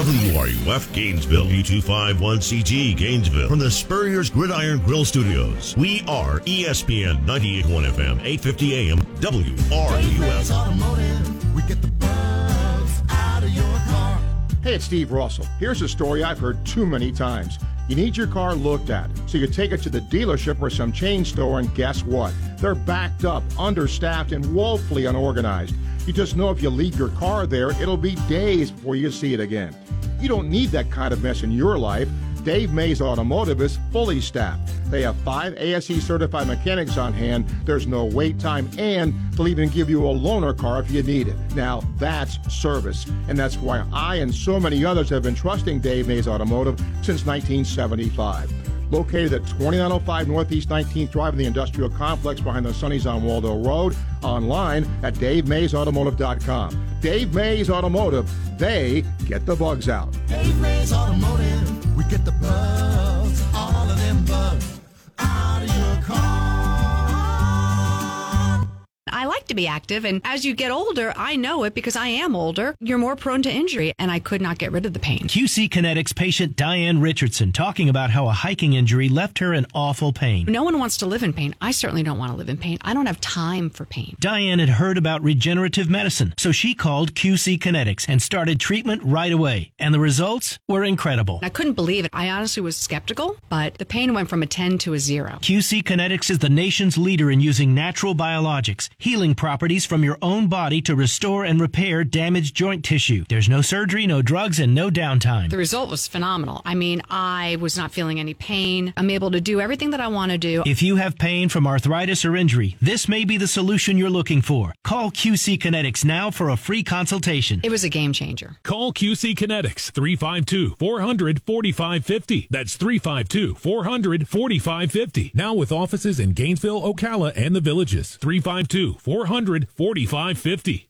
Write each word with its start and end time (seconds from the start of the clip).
WRUF 0.00 0.90
Gainesville, 0.94 1.44
U251CG 1.44 2.96
Gainesville, 2.96 3.48
from 3.50 3.58
the 3.58 3.70
Spurrier's 3.70 4.30
Gridiron 4.30 4.78
Grill 4.78 5.04
Studios. 5.04 5.76
We 5.76 6.02
are 6.08 6.40
ESPN 6.40 7.26
98.1 7.26 7.90
FM, 7.90 8.18
850 8.24 8.74
AM, 8.76 8.98
WRUF. 9.20 10.50
Automotive, 10.50 11.54
we 11.54 11.60
get 11.64 11.82
the 11.82 11.88
bugs 11.88 13.02
out 13.10 13.42
of 13.42 13.50
your 13.50 13.62
car. 13.90 14.18
Hey, 14.62 14.76
it's 14.76 14.86
Steve 14.86 15.12
Russell. 15.12 15.44
Here's 15.58 15.82
a 15.82 15.88
story 15.88 16.24
I've 16.24 16.38
heard 16.38 16.64
too 16.64 16.86
many 16.86 17.12
times. 17.12 17.58
You 17.86 17.94
need 17.94 18.16
your 18.16 18.26
car 18.26 18.54
looked 18.54 18.88
at, 18.88 19.10
so 19.26 19.36
you 19.36 19.48
take 19.48 19.72
it 19.72 19.82
to 19.82 19.90
the 19.90 20.00
dealership 20.00 20.62
or 20.62 20.70
some 20.70 20.92
chain 20.92 21.26
store, 21.26 21.58
and 21.58 21.74
guess 21.74 22.04
what? 22.04 22.32
They're 22.56 22.74
backed 22.74 23.26
up, 23.26 23.42
understaffed, 23.58 24.32
and 24.32 24.54
woefully 24.54 25.04
unorganized. 25.04 25.74
You 26.06 26.12
just 26.12 26.36
know 26.36 26.50
if 26.50 26.62
you 26.62 26.70
leave 26.70 26.98
your 26.98 27.10
car 27.10 27.46
there, 27.46 27.70
it'll 27.72 27.96
be 27.96 28.14
days 28.28 28.70
before 28.70 28.96
you 28.96 29.10
see 29.10 29.34
it 29.34 29.40
again. 29.40 29.76
You 30.20 30.28
don't 30.28 30.48
need 30.48 30.70
that 30.70 30.90
kind 30.90 31.12
of 31.12 31.22
mess 31.22 31.42
in 31.42 31.52
your 31.52 31.78
life. 31.78 32.08
Dave 32.44 32.72
Mays 32.72 33.02
Automotive 33.02 33.60
is 33.60 33.78
fully 33.92 34.20
staffed. 34.20 34.72
They 34.90 35.02
have 35.02 35.14
five 35.16 35.54
ASE 35.58 36.02
certified 36.02 36.46
mechanics 36.46 36.96
on 36.96 37.12
hand. 37.12 37.46
There's 37.64 37.86
no 37.86 38.06
wait 38.06 38.40
time, 38.40 38.68
and 38.78 39.14
they'll 39.32 39.48
even 39.48 39.68
give 39.68 39.90
you 39.90 40.08
a 40.08 40.12
loaner 40.12 40.56
car 40.56 40.80
if 40.80 40.90
you 40.90 41.02
need 41.02 41.28
it. 41.28 41.36
Now, 41.54 41.82
that's 41.96 42.38
service. 42.52 43.06
And 43.28 43.38
that's 43.38 43.56
why 43.56 43.86
I 43.92 44.16
and 44.16 44.34
so 44.34 44.58
many 44.58 44.84
others 44.84 45.10
have 45.10 45.22
been 45.22 45.34
trusting 45.34 45.80
Dave 45.80 46.08
Mays 46.08 46.26
Automotive 46.26 46.78
since 47.02 47.24
1975. 47.26 48.69
Located 48.90 49.32
at 49.32 49.46
2905 49.46 50.28
Northeast 50.28 50.68
19th 50.68 51.10
Drive 51.10 51.34
in 51.34 51.38
the 51.38 51.44
industrial 51.46 51.90
complex 51.90 52.40
behind 52.40 52.66
the 52.66 52.74
Sonny's 52.74 53.06
on 53.06 53.22
Waldo 53.22 53.56
Road. 53.62 53.96
Online 54.22 54.86
at 55.02 55.14
DaveMaysAutomotive.com. 55.14 56.86
Dave 57.00 57.34
Mays 57.34 57.70
Automotive, 57.70 58.30
they 58.58 59.04
get 59.26 59.46
the 59.46 59.56
bugs 59.56 59.88
out. 59.88 60.14
Dave 60.26 60.58
Mays 60.60 60.92
Automotive, 60.92 61.96
we 61.96 62.04
get 62.04 62.24
the 62.24 62.32
bugs, 62.32 63.42
all 63.54 63.88
of 63.88 63.98
them 63.98 64.24
bugs, 64.26 64.80
out 65.18 65.62
of 65.62 65.76
your 65.76 66.02
car. 66.04 66.39
I 69.20 69.26
like 69.26 69.48
to 69.48 69.54
be 69.54 69.66
active, 69.66 70.06
and 70.06 70.22
as 70.24 70.46
you 70.46 70.54
get 70.54 70.70
older, 70.70 71.12
I 71.14 71.36
know 71.36 71.64
it 71.64 71.74
because 71.74 71.94
I 71.94 72.06
am 72.06 72.34
older. 72.34 72.74
You're 72.80 72.96
more 72.96 73.16
prone 73.16 73.42
to 73.42 73.50
injury, 73.50 73.92
and 73.98 74.10
I 74.10 74.18
could 74.18 74.40
not 74.40 74.56
get 74.56 74.72
rid 74.72 74.86
of 74.86 74.94
the 74.94 74.98
pain. 74.98 75.18
QC 75.18 75.68
Kinetics 75.68 76.16
patient 76.16 76.56
Diane 76.56 77.02
Richardson 77.02 77.52
talking 77.52 77.90
about 77.90 78.08
how 78.08 78.28
a 78.28 78.32
hiking 78.32 78.72
injury 78.72 79.10
left 79.10 79.38
her 79.40 79.52
in 79.52 79.66
awful 79.74 80.14
pain. 80.14 80.46
No 80.46 80.64
one 80.64 80.78
wants 80.78 80.96
to 80.96 81.06
live 81.06 81.22
in 81.22 81.34
pain. 81.34 81.54
I 81.60 81.70
certainly 81.70 82.02
don't 82.02 82.16
want 82.16 82.32
to 82.32 82.38
live 82.38 82.48
in 82.48 82.56
pain. 82.56 82.78
I 82.80 82.94
don't 82.94 83.04
have 83.04 83.20
time 83.20 83.68
for 83.68 83.84
pain. 83.84 84.16
Diane 84.20 84.58
had 84.58 84.70
heard 84.70 84.96
about 84.96 85.22
regenerative 85.22 85.90
medicine, 85.90 86.32
so 86.38 86.50
she 86.50 86.72
called 86.72 87.14
QC 87.14 87.58
Kinetics 87.58 88.06
and 88.08 88.22
started 88.22 88.58
treatment 88.58 89.02
right 89.04 89.32
away. 89.32 89.70
And 89.78 89.92
the 89.92 90.00
results 90.00 90.58
were 90.66 90.82
incredible. 90.82 91.40
I 91.42 91.50
couldn't 91.50 91.74
believe 91.74 92.06
it. 92.06 92.10
I 92.14 92.30
honestly 92.30 92.62
was 92.62 92.74
skeptical, 92.74 93.36
but 93.50 93.74
the 93.74 93.84
pain 93.84 94.14
went 94.14 94.30
from 94.30 94.42
a 94.42 94.46
10 94.46 94.78
to 94.78 94.94
a 94.94 94.98
0. 94.98 95.40
QC 95.42 95.82
Kinetics 95.82 96.30
is 96.30 96.38
the 96.38 96.48
nation's 96.48 96.96
leader 96.96 97.30
in 97.30 97.40
using 97.40 97.74
natural 97.74 98.14
biologics, 98.14 98.88
healing 99.10 99.34
properties 99.34 99.84
from 99.84 100.04
your 100.04 100.16
own 100.22 100.46
body 100.46 100.80
to 100.80 100.94
restore 100.94 101.44
and 101.44 101.60
repair 101.60 102.04
damaged 102.04 102.54
joint 102.54 102.84
tissue. 102.84 103.24
There's 103.28 103.48
no 103.48 103.60
surgery, 103.60 104.06
no 104.06 104.22
drugs, 104.22 104.60
and 104.60 104.72
no 104.72 104.88
downtime. 104.88 105.50
The 105.50 105.56
result 105.56 105.90
was 105.90 106.06
phenomenal. 106.06 106.62
I 106.64 106.76
mean, 106.76 107.02
I 107.10 107.56
was 107.60 107.76
not 107.76 107.90
feeling 107.90 108.20
any 108.20 108.34
pain. 108.34 108.94
I'm 108.96 109.10
able 109.10 109.32
to 109.32 109.40
do 109.40 109.60
everything 109.60 109.90
that 109.90 110.00
I 110.00 110.06
want 110.06 110.30
to 110.30 110.38
do. 110.38 110.62
If 110.64 110.80
you 110.80 110.94
have 110.94 111.18
pain 111.18 111.48
from 111.48 111.66
arthritis 111.66 112.24
or 112.24 112.36
injury, 112.36 112.76
this 112.80 113.08
may 113.08 113.24
be 113.24 113.36
the 113.36 113.48
solution 113.48 113.98
you're 113.98 114.10
looking 114.10 114.42
for. 114.42 114.74
Call 114.84 115.10
QC 115.10 115.58
Kinetics 115.58 116.04
now 116.04 116.30
for 116.30 116.48
a 116.48 116.56
free 116.56 116.84
consultation. 116.84 117.60
It 117.64 117.70
was 117.72 117.82
a 117.82 117.88
game 117.88 118.12
changer. 118.12 118.58
Call 118.62 118.92
QC 118.92 119.34
Kinetics 119.34 119.90
352 119.90 120.76
400 120.78 121.42
4550. 121.42 122.46
That's 122.48 122.76
352 122.76 123.56
400 123.56 124.28
4550. 124.28 125.32
Now 125.34 125.52
with 125.52 125.72
offices 125.72 126.20
in 126.20 126.30
Gainesville, 126.32 126.80
Ocala, 126.82 127.32
and 127.34 127.56
the 127.56 127.60
villages. 127.60 128.14
352 128.18 128.99
400 129.00 129.66
4550. 129.70 130.89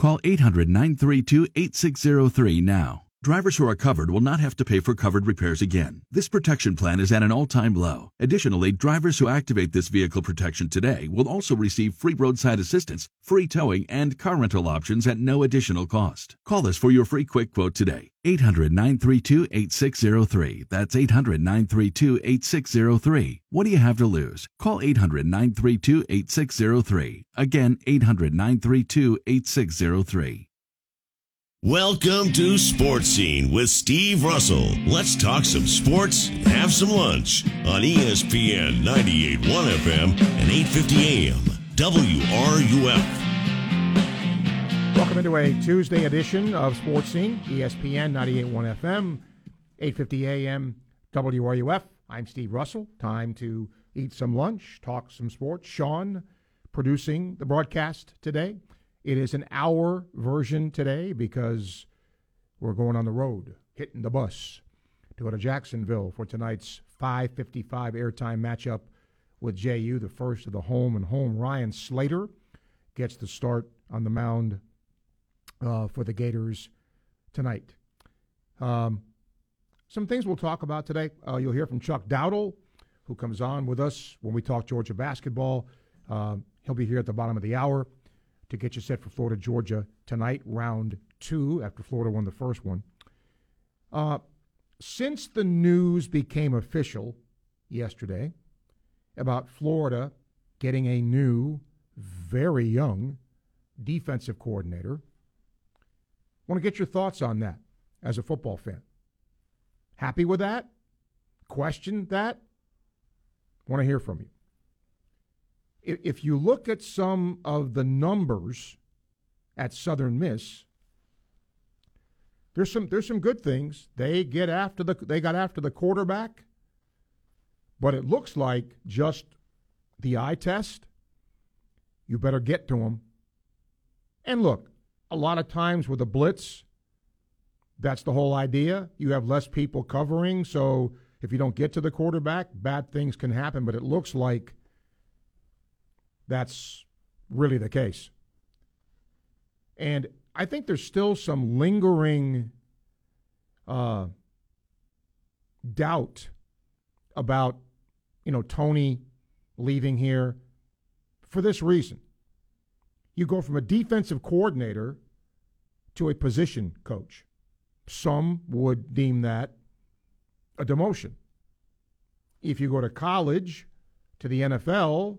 Call 0.00 0.18
800 0.24 0.66
932 0.70 1.48
8603 1.54 2.62
now. 2.62 3.02
Drivers 3.22 3.58
who 3.58 3.68
are 3.68 3.76
covered 3.76 4.10
will 4.10 4.22
not 4.22 4.40
have 4.40 4.56
to 4.56 4.64
pay 4.64 4.80
for 4.80 4.94
covered 4.94 5.26
repairs 5.26 5.60
again. 5.60 6.00
This 6.10 6.26
protection 6.26 6.74
plan 6.74 6.98
is 7.00 7.12
at 7.12 7.22
an 7.22 7.30
all 7.30 7.44
time 7.44 7.74
low. 7.74 8.12
Additionally, 8.18 8.72
drivers 8.72 9.18
who 9.18 9.28
activate 9.28 9.74
this 9.74 9.88
vehicle 9.88 10.22
protection 10.22 10.70
today 10.70 11.06
will 11.06 11.28
also 11.28 11.54
receive 11.54 11.92
free 11.94 12.14
roadside 12.14 12.58
assistance, 12.58 13.10
free 13.20 13.46
towing, 13.46 13.84
and 13.90 14.18
car 14.18 14.36
rental 14.36 14.66
options 14.66 15.06
at 15.06 15.18
no 15.18 15.42
additional 15.42 15.86
cost. 15.86 16.36
Call 16.46 16.66
us 16.66 16.78
for 16.78 16.90
your 16.90 17.04
free 17.04 17.26
quick 17.26 17.52
quote 17.52 17.74
today. 17.74 18.10
800 18.24 18.72
932 18.72 19.48
8603. 19.50 20.64
That's 20.70 20.96
800 20.96 21.42
932 21.42 22.20
8603. 22.24 23.42
What 23.50 23.64
do 23.64 23.70
you 23.70 23.76
have 23.76 23.98
to 23.98 24.06
lose? 24.06 24.48
Call 24.58 24.80
800 24.80 25.26
932 25.26 26.06
8603. 26.08 27.24
Again, 27.36 27.76
800 27.86 28.32
932 28.32 29.18
8603. 29.26 30.49
Welcome 31.62 32.32
to 32.32 32.56
Sports 32.56 33.06
Scene 33.06 33.50
with 33.50 33.68
Steve 33.68 34.24
Russell. 34.24 34.70
Let's 34.86 35.14
talk 35.14 35.44
some 35.44 35.66
sports 35.66 36.30
and 36.30 36.46
have 36.46 36.72
some 36.72 36.88
lunch 36.88 37.44
on 37.66 37.82
ESPN 37.82 38.82
98.1 38.82 39.68
FM 39.68 40.18
and 40.18 40.50
8:50 40.50 41.04
AM 41.04 41.36
WRUF. 41.76 43.04
Welcome 44.96 45.18
into 45.18 45.36
a 45.36 45.52
Tuesday 45.60 46.06
edition 46.06 46.54
of 46.54 46.78
Sports 46.78 47.08
Scene, 47.08 47.38
ESPN 47.44 48.14
98.1 48.14 48.64
FM, 48.80 49.20
8:50 49.82 50.22
a.m. 50.28 50.76
WRUF. 51.12 51.82
I'm 52.08 52.26
Steve 52.26 52.54
Russell. 52.54 52.88
Time 52.98 53.34
to 53.34 53.68
eat 53.94 54.14
some 54.14 54.34
lunch, 54.34 54.80
talk 54.80 55.10
some 55.10 55.28
sports. 55.28 55.68
Sean 55.68 56.22
producing 56.72 57.34
the 57.34 57.44
broadcast 57.44 58.14
today. 58.22 58.56
It 59.02 59.16
is 59.16 59.32
an 59.32 59.46
hour 59.50 60.04
version 60.12 60.70
today 60.70 61.14
because 61.14 61.86
we're 62.60 62.74
going 62.74 62.96
on 62.96 63.06
the 63.06 63.10
road, 63.10 63.54
hitting 63.72 64.02
the 64.02 64.10
bus 64.10 64.60
to 65.16 65.24
go 65.24 65.30
to 65.30 65.38
Jacksonville 65.38 66.10
for 66.10 66.26
tonight's 66.26 66.82
5:55 67.00 67.94
airtime 67.94 68.40
matchup 68.40 68.80
with 69.40 69.56
JU, 69.56 69.98
the 69.98 70.08
first 70.10 70.46
of 70.46 70.52
the 70.52 70.60
home 70.60 70.96
and 70.96 71.06
home. 71.06 71.38
Ryan 71.38 71.72
Slater 71.72 72.28
gets 72.94 73.16
the 73.16 73.26
start 73.26 73.70
on 73.90 74.04
the 74.04 74.10
mound 74.10 74.60
uh, 75.62 75.88
for 75.88 76.04
the 76.04 76.12
Gators 76.12 76.68
tonight. 77.32 77.74
Um, 78.60 79.02
some 79.88 80.06
things 80.06 80.26
we'll 80.26 80.36
talk 80.36 80.62
about 80.62 80.84
today. 80.84 81.08
Uh, 81.26 81.38
you'll 81.38 81.52
hear 81.52 81.66
from 81.66 81.80
Chuck 81.80 82.06
Dowdle, 82.06 82.52
who 83.04 83.14
comes 83.14 83.40
on 83.40 83.64
with 83.64 83.80
us 83.80 84.18
when 84.20 84.34
we 84.34 84.42
talk 84.42 84.66
Georgia 84.66 84.92
basketball. 84.92 85.66
Uh, 86.06 86.36
he'll 86.64 86.74
be 86.74 86.84
here 86.84 86.98
at 86.98 87.06
the 87.06 87.14
bottom 87.14 87.34
of 87.38 87.42
the 87.42 87.54
hour 87.54 87.86
to 88.50 88.56
get 88.56 88.74
you 88.74 88.82
set 88.82 89.00
for 89.00 89.10
Florida 89.10 89.40
Georgia 89.40 89.86
tonight, 90.06 90.42
round 90.44 90.98
two, 91.20 91.62
after 91.62 91.82
Florida 91.82 92.10
won 92.10 92.24
the 92.24 92.30
first 92.30 92.64
one. 92.64 92.82
Uh, 93.92 94.18
since 94.80 95.28
the 95.28 95.44
news 95.44 96.08
became 96.08 96.54
official 96.54 97.16
yesterday 97.68 98.32
about 99.16 99.48
Florida 99.48 100.12
getting 100.58 100.86
a 100.86 101.00
new, 101.00 101.60
very 101.96 102.66
young 102.66 103.16
defensive 103.82 104.38
coordinator, 104.38 105.00
want 106.46 106.62
to 106.62 106.68
get 106.68 106.78
your 106.78 106.86
thoughts 106.86 107.22
on 107.22 107.38
that 107.40 107.58
as 108.02 108.18
a 108.18 108.22
football 108.22 108.56
fan. 108.56 108.82
Happy 109.96 110.24
with 110.24 110.40
that? 110.40 110.66
Question 111.48 112.06
that? 112.06 112.38
Want 113.68 113.80
to 113.80 113.86
hear 113.86 114.00
from 114.00 114.20
you 114.20 114.28
if 115.82 116.24
you 116.24 116.36
look 116.38 116.68
at 116.68 116.82
some 116.82 117.38
of 117.44 117.74
the 117.74 117.84
numbers 117.84 118.78
at 119.56 119.72
Southern 119.72 120.18
Miss, 120.18 120.64
there's 122.54 122.72
some 122.72 122.88
there's 122.88 123.06
some 123.06 123.20
good 123.20 123.40
things. 123.40 123.88
They 123.96 124.24
get 124.24 124.48
after 124.48 124.84
the 124.84 124.94
they 124.94 125.20
got 125.20 125.34
after 125.34 125.60
the 125.60 125.70
quarterback, 125.70 126.44
but 127.80 127.94
it 127.94 128.04
looks 128.04 128.36
like 128.36 128.76
just 128.86 129.26
the 129.98 130.18
eye 130.18 130.34
test. 130.34 130.86
You 132.06 132.18
better 132.18 132.40
get 132.40 132.68
to 132.68 132.78
them. 132.78 133.02
And 134.24 134.42
look, 134.42 134.70
a 135.10 135.16
lot 135.16 135.38
of 135.38 135.48
times 135.48 135.88
with 135.88 136.00
a 136.00 136.06
blitz, 136.06 136.64
That's 137.78 138.02
the 138.02 138.12
whole 138.12 138.34
idea. 138.34 138.90
You 138.98 139.12
have 139.12 139.26
less 139.26 139.48
people 139.48 139.82
covering, 139.82 140.44
so 140.44 140.92
if 141.22 141.32
you 141.32 141.38
don't 141.38 141.54
get 141.54 141.72
to 141.74 141.80
the 141.80 141.90
quarterback, 141.90 142.48
bad 142.54 142.90
things 142.92 143.16
can 143.16 143.30
happen. 143.32 143.64
But 143.64 143.74
it 143.74 143.82
looks 143.82 144.14
like 144.14 144.54
that's 146.30 146.84
really 147.28 147.58
the 147.58 147.68
case. 147.68 148.10
And 149.76 150.06
I 150.34 150.46
think 150.46 150.66
there's 150.66 150.84
still 150.84 151.16
some 151.16 151.58
lingering 151.58 152.52
uh, 153.66 154.06
doubt 155.74 156.28
about, 157.16 157.56
you 158.24 158.32
know, 158.32 158.42
Tony 158.42 159.00
leaving 159.58 159.98
here 159.98 160.36
for 161.28 161.42
this 161.42 161.62
reason. 161.62 161.98
You 163.14 163.26
go 163.26 163.42
from 163.42 163.56
a 163.56 163.60
defensive 163.60 164.22
coordinator 164.22 164.96
to 165.96 166.08
a 166.08 166.14
position 166.14 166.76
coach. 166.84 167.26
Some 167.88 168.42
would 168.48 168.94
deem 168.94 169.22
that 169.22 169.52
a 170.58 170.64
demotion. 170.64 171.12
If 172.40 172.60
you 172.60 172.70
go 172.70 172.80
to 172.80 172.88
college 172.88 173.66
to 174.20 174.28
the 174.28 174.42
NFL, 174.42 175.18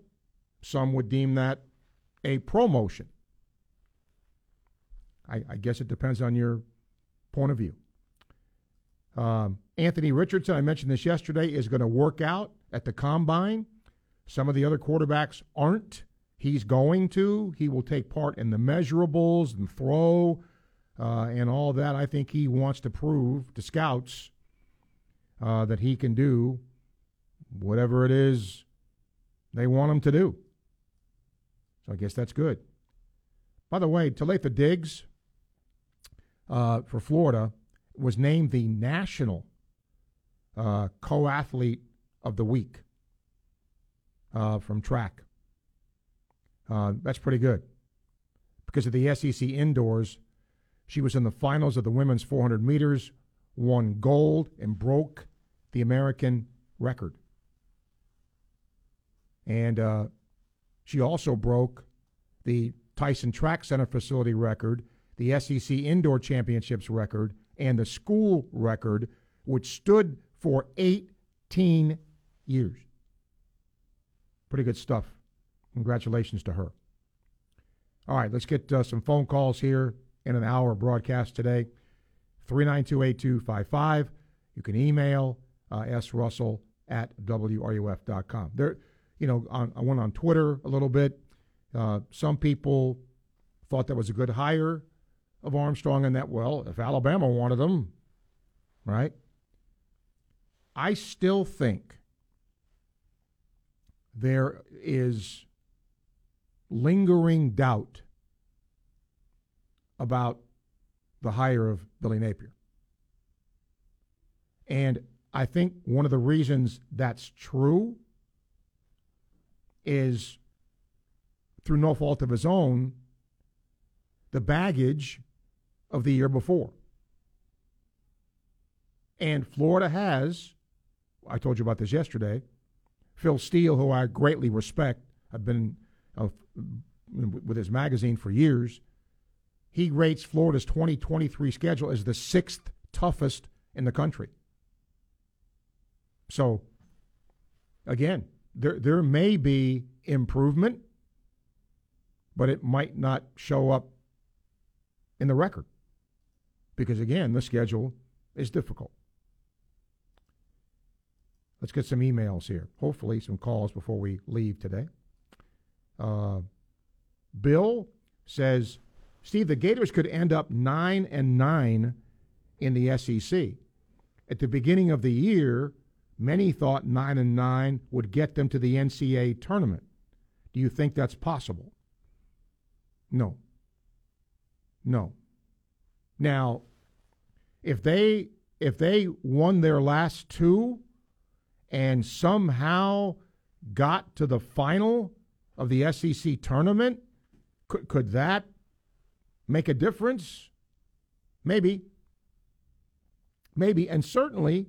some 0.61 0.93
would 0.93 1.09
deem 1.09 1.35
that 1.35 1.63
a 2.23 2.37
promotion. 2.39 3.09
I, 5.27 5.43
I 5.49 5.55
guess 5.55 5.81
it 5.81 5.87
depends 5.87 6.21
on 6.21 6.35
your 6.35 6.61
point 7.31 7.51
of 7.51 7.57
view. 7.57 7.73
Um, 9.15 9.59
Anthony 9.77 10.11
Richardson, 10.11 10.55
I 10.55 10.61
mentioned 10.61 10.91
this 10.91 11.05
yesterday, 11.05 11.47
is 11.47 11.67
going 11.67 11.81
to 11.81 11.87
work 11.87 12.21
out 12.21 12.51
at 12.71 12.85
the 12.85 12.93
combine. 12.93 13.65
Some 14.27 14.47
of 14.47 14.55
the 14.55 14.63
other 14.63 14.77
quarterbacks 14.77 15.41
aren't. 15.55 16.03
He's 16.37 16.63
going 16.63 17.09
to. 17.09 17.53
He 17.57 17.67
will 17.67 17.81
take 17.81 18.09
part 18.09 18.37
in 18.37 18.49
the 18.49 18.57
measurables 18.57 19.57
and 19.57 19.69
throw 19.69 20.43
uh, 20.99 21.27
and 21.29 21.49
all 21.49 21.73
that. 21.73 21.95
I 21.95 22.05
think 22.05 22.31
he 22.31 22.47
wants 22.47 22.79
to 22.81 22.89
prove 22.89 23.53
to 23.53 23.61
scouts 23.61 24.31
uh, 25.41 25.65
that 25.65 25.79
he 25.79 25.95
can 25.95 26.13
do 26.13 26.59
whatever 27.59 28.05
it 28.05 28.11
is 28.11 28.63
they 29.53 29.67
want 29.67 29.91
him 29.91 29.99
to 30.01 30.11
do. 30.11 30.35
So 31.85 31.93
I 31.93 31.95
guess 31.95 32.13
that's 32.13 32.33
good. 32.33 32.59
By 33.69 33.79
the 33.79 33.87
way, 33.87 34.09
Talitha 34.09 34.49
Diggs 34.49 35.05
uh, 36.49 36.81
for 36.81 36.99
Florida 36.99 37.51
was 37.95 38.17
named 38.17 38.51
the 38.51 38.67
national 38.67 39.45
uh, 40.57 40.89
co-athlete 40.99 41.81
of 42.23 42.35
the 42.35 42.45
week 42.45 42.81
uh, 44.33 44.59
from 44.59 44.81
track. 44.81 45.23
Uh, 46.69 46.93
that's 47.01 47.19
pretty 47.19 47.37
good. 47.37 47.63
Because 48.65 48.85
of 48.85 48.93
the 48.93 49.13
SEC 49.15 49.49
indoors, 49.49 50.17
she 50.87 51.01
was 51.01 51.15
in 51.15 51.23
the 51.23 51.31
finals 51.31 51.77
of 51.77 51.83
the 51.83 51.91
women's 51.91 52.23
400 52.23 52.63
meters, 52.63 53.11
won 53.55 53.97
gold, 53.99 54.49
and 54.59 54.77
broke 54.77 55.27
the 55.71 55.81
American 55.81 56.47
record. 56.79 57.15
And 59.45 59.79
uh, 59.79 60.05
she 60.83 60.99
also 61.01 61.35
broke 61.35 61.85
the 62.43 62.73
Tyson 62.95 63.31
Track 63.31 63.63
Center 63.63 63.85
facility 63.85 64.33
record, 64.33 64.83
the 65.17 65.39
SEC 65.39 65.77
Indoor 65.77 66.19
Championships 66.19 66.89
record, 66.89 67.33
and 67.57 67.77
the 67.77 67.85
school 67.85 68.47
record, 68.51 69.09
which 69.45 69.75
stood 69.75 70.17
for 70.39 70.67
18 70.77 71.97
years. 72.45 72.77
Pretty 74.49 74.63
good 74.63 74.77
stuff. 74.77 75.05
Congratulations 75.73 76.43
to 76.43 76.53
her. 76.53 76.73
All 78.07 78.17
right, 78.17 78.31
let's 78.31 78.45
get 78.45 78.71
uh, 78.71 78.83
some 78.83 79.01
phone 79.01 79.25
calls 79.25 79.59
here 79.59 79.95
in 80.25 80.35
an 80.35 80.43
hour 80.43 80.75
broadcast 80.75 81.35
today. 81.35 81.67
392 82.47 83.03
8255. 83.03 84.11
You 84.55 84.61
can 84.61 84.75
email 84.75 85.37
uh, 85.71 85.83
srussell 85.83 86.59
at 86.87 87.15
wruf.com. 87.23 88.51
There, 88.53 88.77
you 89.21 89.27
know, 89.27 89.45
on, 89.51 89.71
I 89.75 89.81
went 89.81 89.99
on 89.99 90.11
Twitter 90.11 90.59
a 90.65 90.67
little 90.67 90.89
bit. 90.89 91.19
Uh, 91.75 91.99
some 92.09 92.37
people 92.37 92.97
thought 93.69 93.85
that 93.85 93.95
was 93.95 94.09
a 94.09 94.13
good 94.13 94.31
hire 94.31 94.81
of 95.43 95.55
Armstrong, 95.55 96.05
and 96.05 96.15
that, 96.15 96.27
well, 96.27 96.65
if 96.67 96.79
Alabama 96.79 97.27
wanted 97.27 97.59
him, 97.59 97.93
right? 98.83 99.13
I 100.75 100.95
still 100.95 101.45
think 101.45 101.99
there 104.15 104.63
is 104.81 105.45
lingering 106.71 107.51
doubt 107.51 108.01
about 109.99 110.39
the 111.21 111.31
hire 111.31 111.69
of 111.69 111.85
Billy 112.01 112.17
Napier. 112.17 112.53
And 114.67 115.03
I 115.31 115.45
think 115.45 115.73
one 115.85 116.05
of 116.05 116.11
the 116.11 116.17
reasons 116.17 116.79
that's 116.91 117.29
true 117.29 117.97
is 119.85 120.37
through 121.63 121.77
no 121.77 121.93
fault 121.93 122.21
of 122.21 122.29
his 122.29 122.45
own, 122.45 122.93
the 124.31 124.41
baggage 124.41 125.21
of 125.89 126.03
the 126.03 126.13
year 126.13 126.29
before. 126.29 126.71
And 129.19 129.47
Florida 129.47 129.89
has, 129.89 130.53
I 131.29 131.37
told 131.37 131.59
you 131.59 131.63
about 131.63 131.77
this 131.77 131.91
yesterday, 131.91 132.41
Phil 133.13 133.37
Steele, 133.37 133.75
who 133.75 133.91
I 133.91 134.07
greatly 134.07 134.49
respect, 134.49 135.03
I've 135.31 135.45
been 135.45 135.75
uh, 136.17 136.29
with 137.13 137.57
his 137.57 137.69
magazine 137.69 138.17
for 138.17 138.31
years. 138.31 138.81
He 139.69 139.91
rates 139.91 140.23
Florida's 140.23 140.65
2023 140.65 141.51
schedule 141.51 141.91
as 141.91 142.03
the 142.03 142.13
sixth 142.13 142.71
toughest 142.91 143.47
in 143.75 143.85
the 143.85 143.91
country. 143.91 144.29
So, 146.29 146.61
again, 147.85 148.25
there 148.55 148.79
there 148.79 149.03
may 149.03 149.37
be 149.37 149.85
improvement, 150.03 150.79
but 152.35 152.49
it 152.49 152.63
might 152.63 152.97
not 152.97 153.23
show 153.35 153.71
up 153.71 153.87
in 155.19 155.27
the 155.27 155.35
record 155.35 155.65
because 156.75 156.99
again, 156.99 157.33
the 157.33 157.41
schedule 157.41 157.93
is 158.35 158.49
difficult. 158.49 158.91
Let's 161.61 161.71
get 161.71 161.85
some 161.85 161.99
emails 161.99 162.47
here. 162.47 162.69
Hopefully, 162.79 163.19
some 163.19 163.37
calls 163.37 163.71
before 163.71 163.99
we 163.99 164.19
leave 164.25 164.59
today. 164.59 164.87
Uh, 165.99 166.39
Bill 167.39 167.87
says, 168.25 168.79
Steve, 169.21 169.47
the 169.47 169.55
Gators 169.55 169.91
could 169.91 170.07
end 170.07 170.33
up 170.33 170.49
nine 170.49 171.07
and 171.11 171.37
nine 171.37 171.93
in 172.59 172.73
the 172.73 172.97
SEC. 172.97 173.49
At 174.27 174.39
the 174.39 174.47
beginning 174.47 174.89
of 174.89 175.03
the 175.03 175.11
year, 175.11 175.73
Many 176.21 176.51
thought 176.51 176.85
9 176.85 177.17
and 177.17 177.35
9 177.35 177.79
would 177.89 178.11
get 178.11 178.35
them 178.35 178.47
to 178.49 178.59
the 178.59 178.75
NCAA 178.75 179.41
tournament. 179.41 179.81
Do 180.53 180.59
you 180.59 180.69
think 180.69 180.93
that's 180.93 181.15
possible? 181.15 181.73
No. 183.09 183.37
No. 184.85 185.13
Now, 186.19 186.61
if 187.63 187.81
they 187.81 188.29
if 188.59 188.77
they 188.77 189.07
won 189.23 189.61
their 189.61 189.81
last 189.81 190.29
two 190.29 190.81
and 191.71 192.05
somehow 192.05 193.15
got 193.73 194.15
to 194.17 194.27
the 194.27 194.39
final 194.39 195.13
of 195.57 195.69
the 195.69 195.91
SEC 195.91 196.39
tournament, 196.39 196.99
could 197.67 197.87
could 197.87 198.11
that 198.11 198.45
make 199.47 199.67
a 199.67 199.73
difference? 199.73 200.51
Maybe. 201.43 201.81
Maybe, 203.55 203.89
and 203.89 204.05
certainly 204.05 204.67